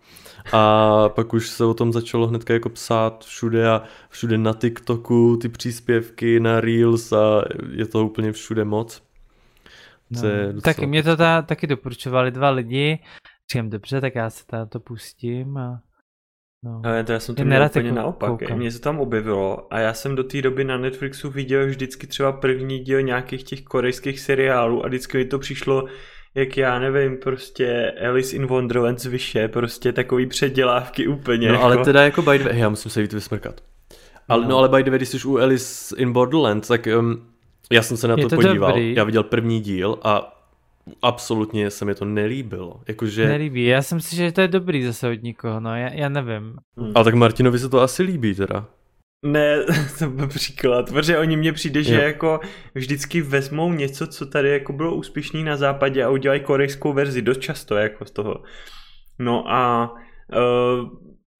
A 0.54 1.10
pak 1.10 1.34
už 1.34 1.50
se 1.50 1.66
o 1.66 1.74
tom 1.74 1.94
začalo 1.94 2.28
hnedka 2.28 2.54
jako 2.54 2.70
psát 2.70 3.26
všude 3.26 3.70
a 3.70 3.82
všude 4.10 4.38
na 4.38 4.54
TikToku 4.54 5.38
ty 5.42 5.50
příspěvky, 5.50 6.40
na 6.40 6.62
Reels 6.62 7.14
a 7.14 7.44
je 7.72 7.86
to 7.86 8.06
úplně 8.06 8.32
všude 8.32 8.66
moc. 8.66 9.02
No, 10.22 10.62
tak 10.62 10.80
mě 10.80 11.04
to 11.04 11.18
ta, 11.18 11.42
taky 11.42 11.68
doporučovali 11.68 12.32
dva 12.32 12.50
lidi, 12.50 13.00
říkám 13.54 13.70
dobře, 13.70 14.02
tak 14.02 14.16
já 14.16 14.30
se 14.30 14.44
to 14.70 14.80
pustím 14.80 15.58
a 15.58 15.82
No. 16.66 16.82
Ale 16.86 17.04
to 17.04 17.12
já 17.12 17.20
jsem 17.20 17.36
to 17.36 17.46
měl 17.46 17.66
úplně 17.66 17.92
naopak. 17.92 18.52
Mně 18.52 18.72
se 18.72 18.80
tam 18.82 19.00
objevilo 19.00 19.74
a 19.74 19.80
já 19.80 19.94
jsem 19.94 20.16
do 20.16 20.24
té 20.24 20.42
doby 20.42 20.64
na 20.64 20.78
Netflixu 20.78 21.30
viděl 21.30 21.66
vždycky 21.66 22.08
třeba 22.08 22.32
první 22.32 22.80
díl 22.80 23.02
nějakých 23.02 23.44
těch 23.44 23.64
korejských 23.64 24.20
seriálů 24.20 24.86
a 24.86 24.88
vždycky 24.88 25.18
mi 25.18 25.26
to 25.26 25.40
přišlo 25.40 25.86
jak 26.36 26.58
já 26.58 26.80
nevím, 26.80 27.18
prostě 27.18 27.94
Alice 28.08 28.36
in 28.36 28.48
Wonderland 28.48 29.00
zvyše, 29.00 29.48
prostě 29.48 29.92
takový 29.94 30.26
předělávky 30.26 31.08
úplně. 31.08 31.48
No 31.48 31.54
jako. 31.54 31.66
ale 31.66 31.78
teda 31.78 32.04
jako 32.04 32.22
by 32.22 32.38
the 32.38 32.44
way, 32.44 32.60
já 32.60 32.70
musím 32.70 32.92
se 32.92 33.02
jít 33.02 33.14
vysmrkat. 33.14 33.62
Ale, 34.28 34.44
no. 34.44 34.50
no 34.50 34.58
ale 34.58 34.70
by 34.70 34.84
the 34.84 34.90
way, 34.90 35.00
když 35.00 35.10
jsi 35.10 35.28
u 35.28 35.38
Alice 35.38 35.96
in 35.98 36.14
Borderlands, 36.14 36.68
tak 36.68 36.88
um, 37.00 37.33
já 37.72 37.82
jsem 37.82 37.98
se 37.98 38.08
na 38.08 38.16
to, 38.16 38.30
to 38.30 38.36
podíval. 38.36 38.72
Dobrý. 38.72 38.96
Já 38.96 39.04
viděl 39.04 39.24
první 39.24 39.62
díl 39.62 40.00
a 40.04 40.40
absolutně 41.02 41.70
se 41.70 41.86
mi 41.86 41.96
to 41.96 42.06
nelíbilo. 42.06 42.82
Jakože... 42.88 43.28
Nelíbí, 43.28 43.66
já 43.66 43.82
jsem 43.82 44.02
si, 44.02 44.16
že 44.16 44.32
to 44.32 44.42
je 44.42 44.48
dobrý 44.48 44.86
zase 44.86 45.10
od 45.10 45.24
nikoho, 45.24 45.60
no 45.60 45.76
já, 45.76 45.94
já 45.94 46.10
nevím. 46.10 46.58
Hmm. 46.78 46.92
Ale 46.96 47.06
tak 47.06 47.14
Martinovi 47.14 47.60
se 47.60 47.70
to 47.70 47.82
asi 47.82 48.04
líbí 48.04 48.36
teda. 48.36 48.66
Ne, 49.26 49.66
to 50.00 50.10
byl 50.10 50.28
příklad, 50.28 50.92
protože 50.92 51.18
oni 51.18 51.38
mně 51.38 51.54
přijde, 51.54 51.84
že 51.84 51.96
jo. 51.96 52.02
jako 52.02 52.40
vždycky 52.76 53.22
vezmou 53.22 53.74
něco, 53.74 54.08
co 54.08 54.26
tady 54.26 54.50
jako 54.50 54.74
bylo 54.74 54.96
úspěšný 54.96 55.44
na 55.44 55.58
západě 55.58 56.04
a 56.04 56.10
udělají 56.10 56.42
korejskou 56.42 56.94
verzi, 56.94 57.22
dost 57.22 57.42
často 57.42 57.76
jako 57.76 58.06
z 58.06 58.12
toho. 58.12 58.44
No 59.20 59.52
a 59.52 59.94
uh, 59.94 60.90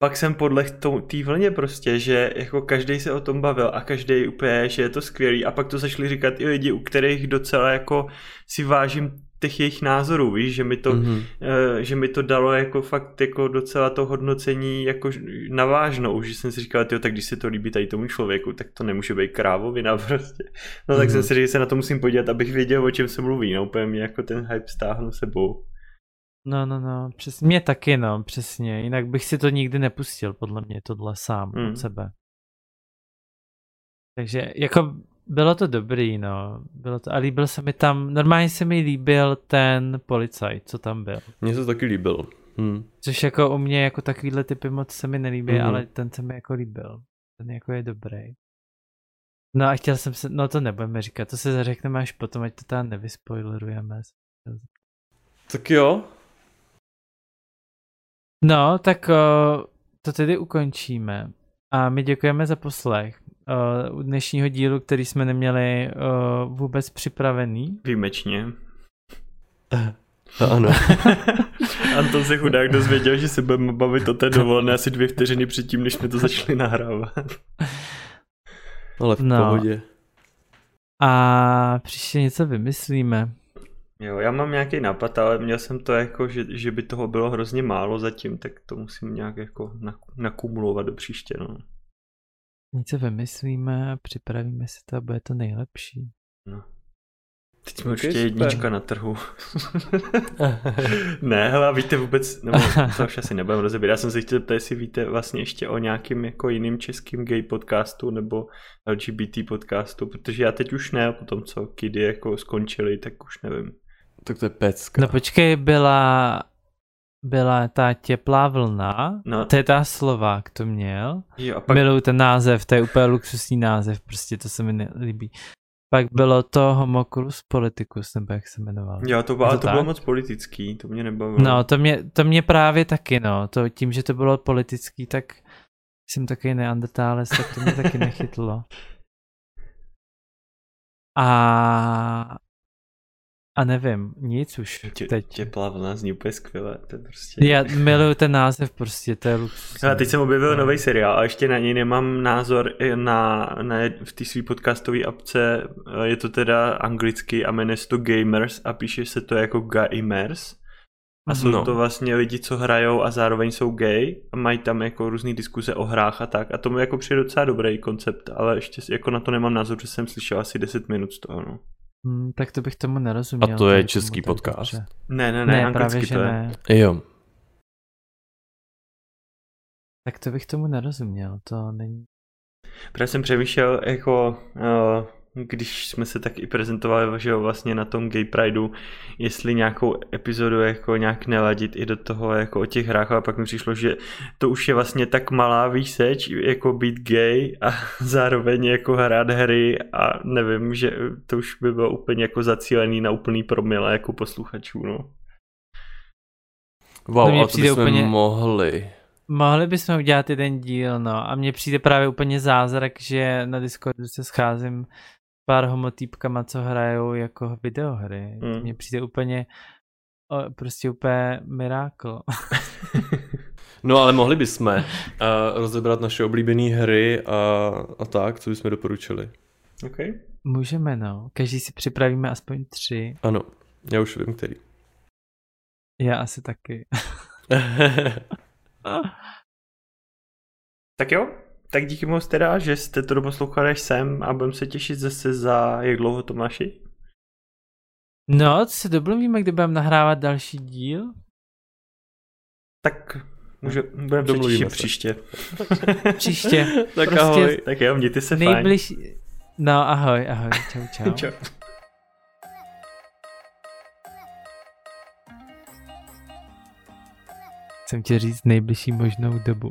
pak 0.04 0.16
jsem 0.16 0.34
podle 0.34 0.64
té 1.06 1.22
vlně 1.24 1.50
prostě, 1.50 1.98
že 1.98 2.32
jako 2.36 2.62
každý 2.62 3.00
se 3.00 3.12
o 3.12 3.20
tom 3.20 3.40
bavil 3.40 3.70
a 3.74 3.80
každý 3.80 4.28
úplně, 4.28 4.68
že 4.68 4.82
je 4.82 4.88
to 4.88 5.00
skvělý 5.00 5.44
a 5.44 5.50
pak 5.50 5.66
to 5.66 5.78
začali 5.78 6.08
říkat 6.08 6.40
i 6.40 6.46
lidi, 6.46 6.72
u 6.72 6.78
kterých 6.78 7.26
docela 7.26 7.70
jako 7.70 8.06
si 8.46 8.64
vážím 8.64 9.12
těch 9.40 9.60
jejich 9.60 9.82
názorů, 9.82 10.30
víš, 10.30 10.54
že 10.54 10.64
mi 10.64 10.76
to, 10.76 10.92
mm-hmm. 10.92 11.16
uh, 11.16 11.78
že 11.80 11.96
mi 11.96 12.08
to 12.08 12.22
dalo 12.22 12.52
jako 12.52 12.82
fakt 12.82 13.20
jako 13.20 13.48
docela 13.48 13.90
to 13.90 14.06
hodnocení 14.06 14.84
jako 14.84 15.10
navážnou, 15.50 16.22
že 16.22 16.34
jsem 16.34 16.52
si 16.52 16.60
říkal, 16.60 16.84
tyjo, 16.84 16.98
tak 16.98 17.12
když 17.12 17.24
se 17.24 17.36
to 17.36 17.48
líbí 17.48 17.70
tady 17.70 17.86
tomu 17.86 18.06
člověku, 18.06 18.52
tak 18.52 18.66
to 18.74 18.84
nemůže 18.84 19.14
být 19.14 19.32
krávovina 19.32 19.96
prostě. 20.08 20.44
No 20.88 20.96
tak 20.96 21.08
mm-hmm. 21.08 21.12
jsem 21.12 21.22
si 21.22 21.34
říkal, 21.34 21.46
že 21.46 21.48
se 21.48 21.58
na 21.58 21.66
to 21.66 21.76
musím 21.76 22.00
podívat, 22.00 22.28
abych 22.28 22.52
věděl, 22.52 22.84
o 22.84 22.90
čem 22.90 23.08
se 23.08 23.22
mluví, 23.22 23.52
no 23.52 23.64
úplně 23.64 23.86
mě 23.86 24.00
jako 24.00 24.22
ten 24.22 24.46
hype 24.52 24.68
stáhnu 24.68 25.12
sebou. 25.12 25.64
No, 26.46 26.66
no, 26.66 26.80
no, 26.80 27.10
přesně, 27.16 27.46
mě 27.46 27.60
taky, 27.60 27.96
no, 27.96 28.22
přesně, 28.22 28.80
jinak 28.80 29.06
bych 29.06 29.24
si 29.24 29.38
to 29.38 29.48
nikdy 29.48 29.78
nepustil, 29.78 30.34
podle 30.34 30.62
mě, 30.62 30.80
tohle 30.82 31.16
sám 31.16 31.52
mm. 31.54 31.68
od 31.68 31.76
sebe. 31.76 32.12
Takže 34.16 34.52
jako 34.56 34.94
bylo 35.26 35.54
to 35.54 35.66
dobrý, 35.66 36.18
no. 36.18 36.64
Bylo 36.74 37.00
to, 37.00 37.12
a 37.12 37.16
líbil 37.16 37.46
se 37.46 37.62
mi 37.62 37.72
tam, 37.72 38.14
normálně 38.14 38.48
se 38.48 38.64
mi 38.64 38.80
líbil 38.80 39.36
ten 39.36 40.00
policajt, 40.06 40.68
co 40.68 40.78
tam 40.78 41.04
byl. 41.04 41.18
Mně 41.40 41.54
se 41.54 41.66
taky 41.66 41.86
líbil. 41.86 42.28
Hm. 42.60 42.90
Což 43.00 43.22
jako 43.22 43.54
u 43.54 43.58
mě 43.58 43.84
jako 43.84 44.02
takovýhle 44.02 44.44
typy 44.44 44.70
moc 44.70 44.90
se 44.90 45.06
mi 45.06 45.18
nelíbí, 45.18 45.52
mm-hmm. 45.52 45.66
ale 45.66 45.86
ten 45.86 46.10
se 46.10 46.22
mi 46.22 46.34
jako 46.34 46.54
líbil. 46.54 47.02
Ten 47.38 47.50
jako 47.50 47.72
je 47.72 47.82
dobrý. 47.82 48.32
No 49.56 49.66
a 49.66 49.76
chtěl 49.76 49.96
jsem 49.96 50.14
se, 50.14 50.28
no 50.28 50.48
to 50.48 50.60
nebudeme 50.60 51.02
říkat, 51.02 51.30
to 51.30 51.36
se 51.36 51.52
zařekneme 51.52 52.00
až 52.00 52.12
potom, 52.12 52.42
ať 52.42 52.54
to 52.54 52.64
tam 52.64 52.88
nevyspoilerujeme. 52.88 54.00
Tak 55.52 55.70
jo. 55.70 56.04
No, 58.44 58.78
tak 58.78 59.08
uh, 59.08 59.64
to 60.02 60.12
tedy 60.12 60.38
ukončíme. 60.38 61.30
A 61.74 61.88
my 61.88 62.02
děkujeme 62.02 62.46
za 62.46 62.56
poslech 62.56 63.20
uh, 63.92 64.02
dnešního 64.02 64.48
dílu, 64.48 64.80
který 64.80 65.04
jsme 65.04 65.24
neměli 65.24 65.90
uh, 65.94 66.56
vůbec 66.56 66.90
připravený. 66.90 67.80
Výjimečně. 67.84 68.46
To 70.38 70.52
ano. 70.52 70.68
Anton 71.98 72.24
se 72.24 72.38
chudák 72.38 72.72
dozvěděl, 72.72 73.16
že 73.16 73.28
se 73.28 73.42
budeme 73.42 73.72
bavit 73.72 74.08
o 74.08 74.14
té 74.14 74.30
dovolené 74.30 74.72
asi 74.72 74.90
dvě 74.90 75.08
vteřiny 75.08 75.46
předtím, 75.46 75.84
než 75.84 75.94
jsme 75.94 76.08
to 76.08 76.18
začali 76.18 76.58
nahrávat. 76.58 77.14
Ale 79.00 79.16
v 79.16 79.20
no. 79.20 79.44
pohodě. 79.44 79.82
A 81.02 81.78
příště 81.78 82.22
něco 82.22 82.46
vymyslíme. 82.46 83.32
Jo, 84.04 84.18
já 84.18 84.30
mám 84.30 84.50
nějaký 84.50 84.80
nápad, 84.80 85.18
ale 85.18 85.38
měl 85.38 85.58
jsem 85.58 85.78
to 85.78 85.92
jako, 85.92 86.28
že, 86.28 86.44
že 86.48 86.70
by 86.70 86.82
toho 86.82 87.08
bylo 87.08 87.30
hrozně 87.30 87.62
málo 87.62 87.98
zatím, 87.98 88.38
tak 88.38 88.52
to 88.66 88.76
musím 88.76 89.14
nějak 89.14 89.36
jako 89.36 89.72
nakumulovat 90.16 90.86
do 90.86 90.92
příště, 90.92 91.34
no. 91.38 91.58
Něco 92.74 92.98
vymyslíme, 92.98 93.96
připravíme 94.02 94.68
si 94.68 94.78
to 94.86 94.96
a 94.96 95.00
bude 95.00 95.20
to 95.20 95.34
nejlepší. 95.34 96.10
No. 96.46 96.64
Teď 97.64 97.76
jsme 97.76 97.90
určitě 97.90 98.18
jednička 98.18 98.70
na 98.70 98.80
trhu. 98.80 99.16
ne, 101.22 101.48
hele, 101.50 101.74
víte 101.74 101.96
vůbec, 101.96 102.42
nebo 102.42 102.58
to 102.96 103.04
už 103.04 103.18
asi 103.18 103.34
nebudeme 103.34 103.62
rozebírat. 103.62 103.90
Já 103.90 103.96
jsem 103.96 104.10
se 104.10 104.20
chtěl 104.20 104.38
zeptat, 104.38 104.54
jestli 104.54 104.76
víte 104.76 105.04
vlastně 105.04 105.40
ještě 105.40 105.68
o 105.68 105.78
nějakým 105.78 106.24
jako 106.24 106.48
jiným 106.48 106.78
českým 106.78 107.24
gay 107.24 107.42
podcastu 107.42 108.10
nebo 108.10 108.46
LGBT 108.86 109.38
podcastu, 109.48 110.06
protože 110.06 110.42
já 110.42 110.52
teď 110.52 110.72
už 110.72 110.92
ne, 110.92 111.12
po 111.12 111.24
tom, 111.24 111.42
co 111.42 111.66
Kidy 111.66 112.02
jako 112.02 112.36
skončili, 112.36 112.98
tak 112.98 113.24
už 113.24 113.42
nevím. 113.42 113.72
Tak 114.24 114.38
to 114.38 114.46
je 114.46 114.50
pecka. 114.50 115.02
No 115.02 115.08
počkej, 115.08 115.56
byla 115.56 116.42
byla 117.24 117.68
ta 117.68 117.94
teplá 117.94 118.48
vlna, 118.48 119.22
no. 119.24 119.44
to 119.44 119.56
je 119.56 119.64
ta 119.64 119.84
Slovák 119.84 120.50
to 120.50 120.66
měl. 120.66 121.22
Jo, 121.38 121.60
pak... 121.60 121.74
Miluju 121.74 122.00
ten 122.00 122.16
název, 122.16 122.66
to 122.66 122.74
je 122.74 122.82
úplně 122.82 123.04
luxusní 123.04 123.56
název, 123.56 124.00
prostě 124.00 124.38
to 124.38 124.48
se 124.48 124.62
mi 124.62 124.72
nelíbí. 124.72 125.30
Pak 125.90 126.06
bylo 126.12 126.42
to 126.42 126.74
Homoculus 126.74 127.40
Politicus, 127.48 128.14
nebo 128.14 128.32
jak 128.32 128.48
se 128.48 128.62
jmenoval. 128.62 129.00
Jo, 129.06 129.22
to, 129.22 129.36
bylo, 129.36 129.50
to, 129.50 129.58
to 129.58 129.68
bylo 129.68 129.84
moc 129.84 130.00
politický, 130.00 130.74
to 130.74 130.88
mě 130.88 131.04
nebavilo. 131.04 131.38
No, 131.38 131.64
to 131.64 131.78
mě, 131.78 132.10
to 132.10 132.24
mě 132.24 132.42
právě 132.42 132.84
taky, 132.84 133.20
no. 133.20 133.48
To, 133.48 133.68
tím, 133.68 133.92
že 133.92 134.02
to 134.02 134.14
bylo 134.14 134.38
politický, 134.38 135.06
tak 135.06 135.24
jsem 136.10 136.26
taky 136.26 136.54
neandertálec, 136.54 137.28
tak 137.28 137.54
to 137.54 137.60
mě 137.60 137.72
taky 137.72 137.98
nechytlo. 137.98 138.64
A 141.18 142.36
a 143.56 143.64
nevím, 143.64 144.14
nic 144.20 144.58
už 144.58 144.86
Tě, 144.94 145.06
teď. 145.06 145.26
Těplá 145.28 145.68
vlna 145.68 145.96
zní 145.96 146.12
úplně 146.12 146.32
skvěle, 146.32 146.78
to 146.86 146.96
je 146.96 147.02
prostě... 147.02 147.46
Já 147.46 147.62
miluju 147.62 148.14
ten 148.14 148.32
název 148.32 148.70
prostě, 148.70 149.16
to 149.16 149.28
je 149.28 149.34
luxus. 149.34 149.84
A 149.84 149.94
teď 149.94 150.08
jsem 150.08 150.20
objevil 150.20 150.50
no. 150.50 150.56
nový 150.56 150.78
seriál 150.78 151.18
a 151.18 151.22
ještě 151.22 151.48
na 151.48 151.58
něj 151.58 151.74
nemám 151.74 152.22
názor 152.22 152.72
na, 152.94 153.50
na 153.62 153.76
v 154.04 154.12
té 154.12 154.24
své 154.24 154.42
podcastové 154.42 155.02
apce, 155.02 155.68
je 156.02 156.16
to 156.16 156.28
teda 156.28 156.70
anglicky 156.70 157.44
a 157.44 157.52
jmenuje 157.52 157.76
se 157.76 157.88
to 157.88 157.98
Gamers 157.98 158.60
a 158.64 158.72
píše 158.72 159.04
se 159.04 159.20
to 159.20 159.34
jako 159.34 159.60
Gamers. 159.60 160.56
A 161.28 161.34
jsou 161.34 161.48
no. 161.48 161.64
to 161.64 161.74
vlastně 161.74 162.14
lidi, 162.14 162.38
co 162.38 162.56
hrajou 162.56 163.02
a 163.02 163.10
zároveň 163.10 163.50
jsou 163.50 163.70
gay 163.70 164.22
a 164.32 164.36
mají 164.36 164.58
tam 164.58 164.82
jako 164.82 165.10
různé 165.10 165.34
diskuze 165.34 165.74
o 165.74 165.84
hrách 165.84 166.20
a 166.20 166.26
tak. 166.26 166.54
A 166.54 166.58
tomu 166.58 166.78
jako 166.78 166.98
přijde 166.98 167.22
docela 167.22 167.44
dobrý 167.44 167.78
koncept, 167.78 168.30
ale 168.34 168.56
ještě 168.56 168.82
jako 168.92 169.10
na 169.10 169.20
to 169.20 169.30
nemám 169.30 169.54
názor, 169.54 169.80
že 169.80 169.86
jsem 169.86 170.06
slyšel 170.06 170.40
asi 170.40 170.58
10 170.58 170.88
minut 170.88 171.12
z 171.12 171.18
toho. 171.18 171.42
No. 171.42 171.58
Hmm, 172.04 172.32
tak 172.32 172.52
to 172.52 172.60
bych 172.62 172.76
tomu 172.76 172.98
nerozuměl. 172.98 173.54
A 173.54 173.58
to 173.58 173.70
je 173.70 173.84
český 173.84 174.22
podcast? 174.22 174.74
Ne, 175.08 175.32
ne, 175.32 175.46
ne, 175.46 175.64
ne 175.64 175.72
právě, 175.72 176.00
že 176.00 176.14
to 176.14 176.20
je. 176.20 176.32
ne. 176.32 176.52
Jo. 176.68 177.02
Tak 180.06 180.18
to 180.18 180.30
bych 180.30 180.46
tomu 180.46 180.66
nerozuměl, 180.66 181.38
to 181.44 181.72
není... 181.72 182.04
Protože 182.92 183.06
jsem 183.06 183.22
přemýšlel, 183.22 183.80
jako, 183.86 184.38
uh, 184.56 185.06
když 185.34 185.86
jsme 185.88 186.06
se 186.06 186.20
tak 186.20 186.38
i 186.38 186.46
prezentovali, 186.46 187.20
že 187.20 187.30
jo, 187.30 187.40
vlastně 187.40 187.74
na 187.74 187.84
tom 187.84 188.08
Gay 188.08 188.24
Prideu, 188.24 188.70
jestli 189.18 189.54
nějakou 189.54 189.94
epizodu 190.14 190.60
jako 190.60 190.96
nějak 190.96 191.26
neladit 191.26 191.76
i 191.76 191.86
do 191.86 191.96
toho 191.96 192.34
jako 192.34 192.60
o 192.60 192.66
těch 192.66 192.86
hrách, 192.86 193.12
ale 193.12 193.22
pak 193.22 193.38
mi 193.38 193.44
přišlo, 193.44 193.74
že 193.74 193.96
to 194.38 194.50
už 194.50 194.68
je 194.68 194.74
vlastně 194.74 195.06
tak 195.06 195.30
malá 195.30 195.68
výseč, 195.68 196.28
jako 196.28 196.72
být 196.72 197.00
gay 197.00 197.56
a 197.60 197.70
zároveň 198.00 198.64
jako 198.64 198.92
hrát 198.92 199.30
hry 199.30 199.78
a 199.92 200.20
nevím, 200.24 200.74
že 200.74 200.92
to 201.26 201.38
už 201.38 201.56
by 201.62 201.72
bylo 201.72 201.90
úplně 201.90 202.24
jako 202.24 202.42
zacílený 202.42 203.00
na 203.00 203.10
úplný 203.10 203.42
promile 203.42 203.92
jako 203.92 204.12
posluchačů, 204.12 204.86
no. 204.86 204.98
Wow, 207.08 207.28
no, 207.28 207.38
ale 207.38 207.48
to 207.48 207.58
bychom 207.58 207.82
úplně... 207.82 208.02
mohli. 208.02 208.90
Mohli 209.28 209.66
bychom 209.66 209.96
udělat 209.96 210.30
jeden 210.30 210.60
díl, 210.60 211.00
no. 211.00 211.30
A 211.30 211.34
mně 211.34 211.52
přijde 211.52 211.78
právě 211.78 212.08
úplně 212.08 212.40
zázrak, 212.40 212.92
že 213.00 213.46
na 213.46 213.60
Discordu 213.60 214.04
se 214.06 214.24
scházím 214.24 214.86
pár 215.46 215.64
homotýpkama, 215.64 216.44
co 216.44 216.62
hrajou 216.62 217.14
jako 217.14 217.56
videohry. 217.62 218.38
Mm. 218.42 218.60
Mně 218.62 218.74
přijde 218.74 219.02
úplně 219.02 219.46
o, 220.30 220.50
prostě 220.50 220.90
úplně 220.90 221.40
mirákl. 221.44 222.20
no 223.82 223.96
ale 223.96 224.12
mohli 224.12 224.36
bychom 224.36 224.66
uh, 224.66 224.82
rozebrat 225.54 226.00
naše 226.00 226.24
oblíbené 226.24 226.62
hry 226.62 227.22
a, 227.24 227.68
a 227.98 228.04
tak, 228.04 228.40
co 228.40 228.50
bychom 228.50 228.70
doporučili. 228.70 229.30
Okay. 229.86 230.14
Můžeme, 230.44 230.96
no. 230.96 231.30
Každý 231.32 231.60
si 231.60 231.72
připravíme 231.72 232.30
aspoň 232.30 232.64
tři. 232.64 233.16
Ano, 233.22 233.40
já 233.92 234.00
už 234.00 234.16
vím, 234.16 234.34
který. 234.34 234.54
Já 236.00 236.16
asi 236.16 236.42
taky. 236.42 236.86
tak 240.96 241.12
jo, 241.12 241.43
tak 241.70 241.86
díky 241.86 242.06
moc 242.06 242.26
teda, 242.28 242.58
že 242.58 242.76
jste 242.76 243.02
to 243.02 243.14
doposlouchali 243.14 243.70
až 243.70 243.80
sem 243.80 244.22
a 244.22 244.32
budeme 244.32 244.52
se 244.52 244.66
těšit 244.66 244.98
zase 244.98 245.34
za 245.34 245.82
jak 245.82 245.96
dlouho 245.96 246.22
Tomáši? 246.22 246.80
No, 248.28 248.66
se 248.68 248.88
domluvíme, 248.88 249.40
kdy 249.40 249.52
budeme 249.52 249.72
nahrávat 249.72 250.18
další 250.18 250.58
díl. 250.58 251.12
Tak 252.82 253.18
může, 253.62 253.82
budeme 253.82 254.58
se 254.58 254.66
příště. 254.66 255.16
příště. 256.16 256.86
tak 256.94 257.08
prostě 257.08 257.22
ahoj. 257.22 257.58
Tak 257.64 257.80
jo, 257.80 257.94
mějte 257.94 258.20
se 258.20 258.36
nejbliž... 258.36 258.88
fajn. 258.88 259.14
No, 259.58 259.88
ahoj, 259.88 260.28
ahoj, 260.30 260.50
čau, 260.72 260.80
čau. 260.92 261.12
čau. 261.14 261.30
Chcem 267.84 268.02
ti 268.02 268.18
říct 268.18 268.44
nejbližší 268.44 268.92
možnou 268.92 269.38
dobu. 269.38 269.70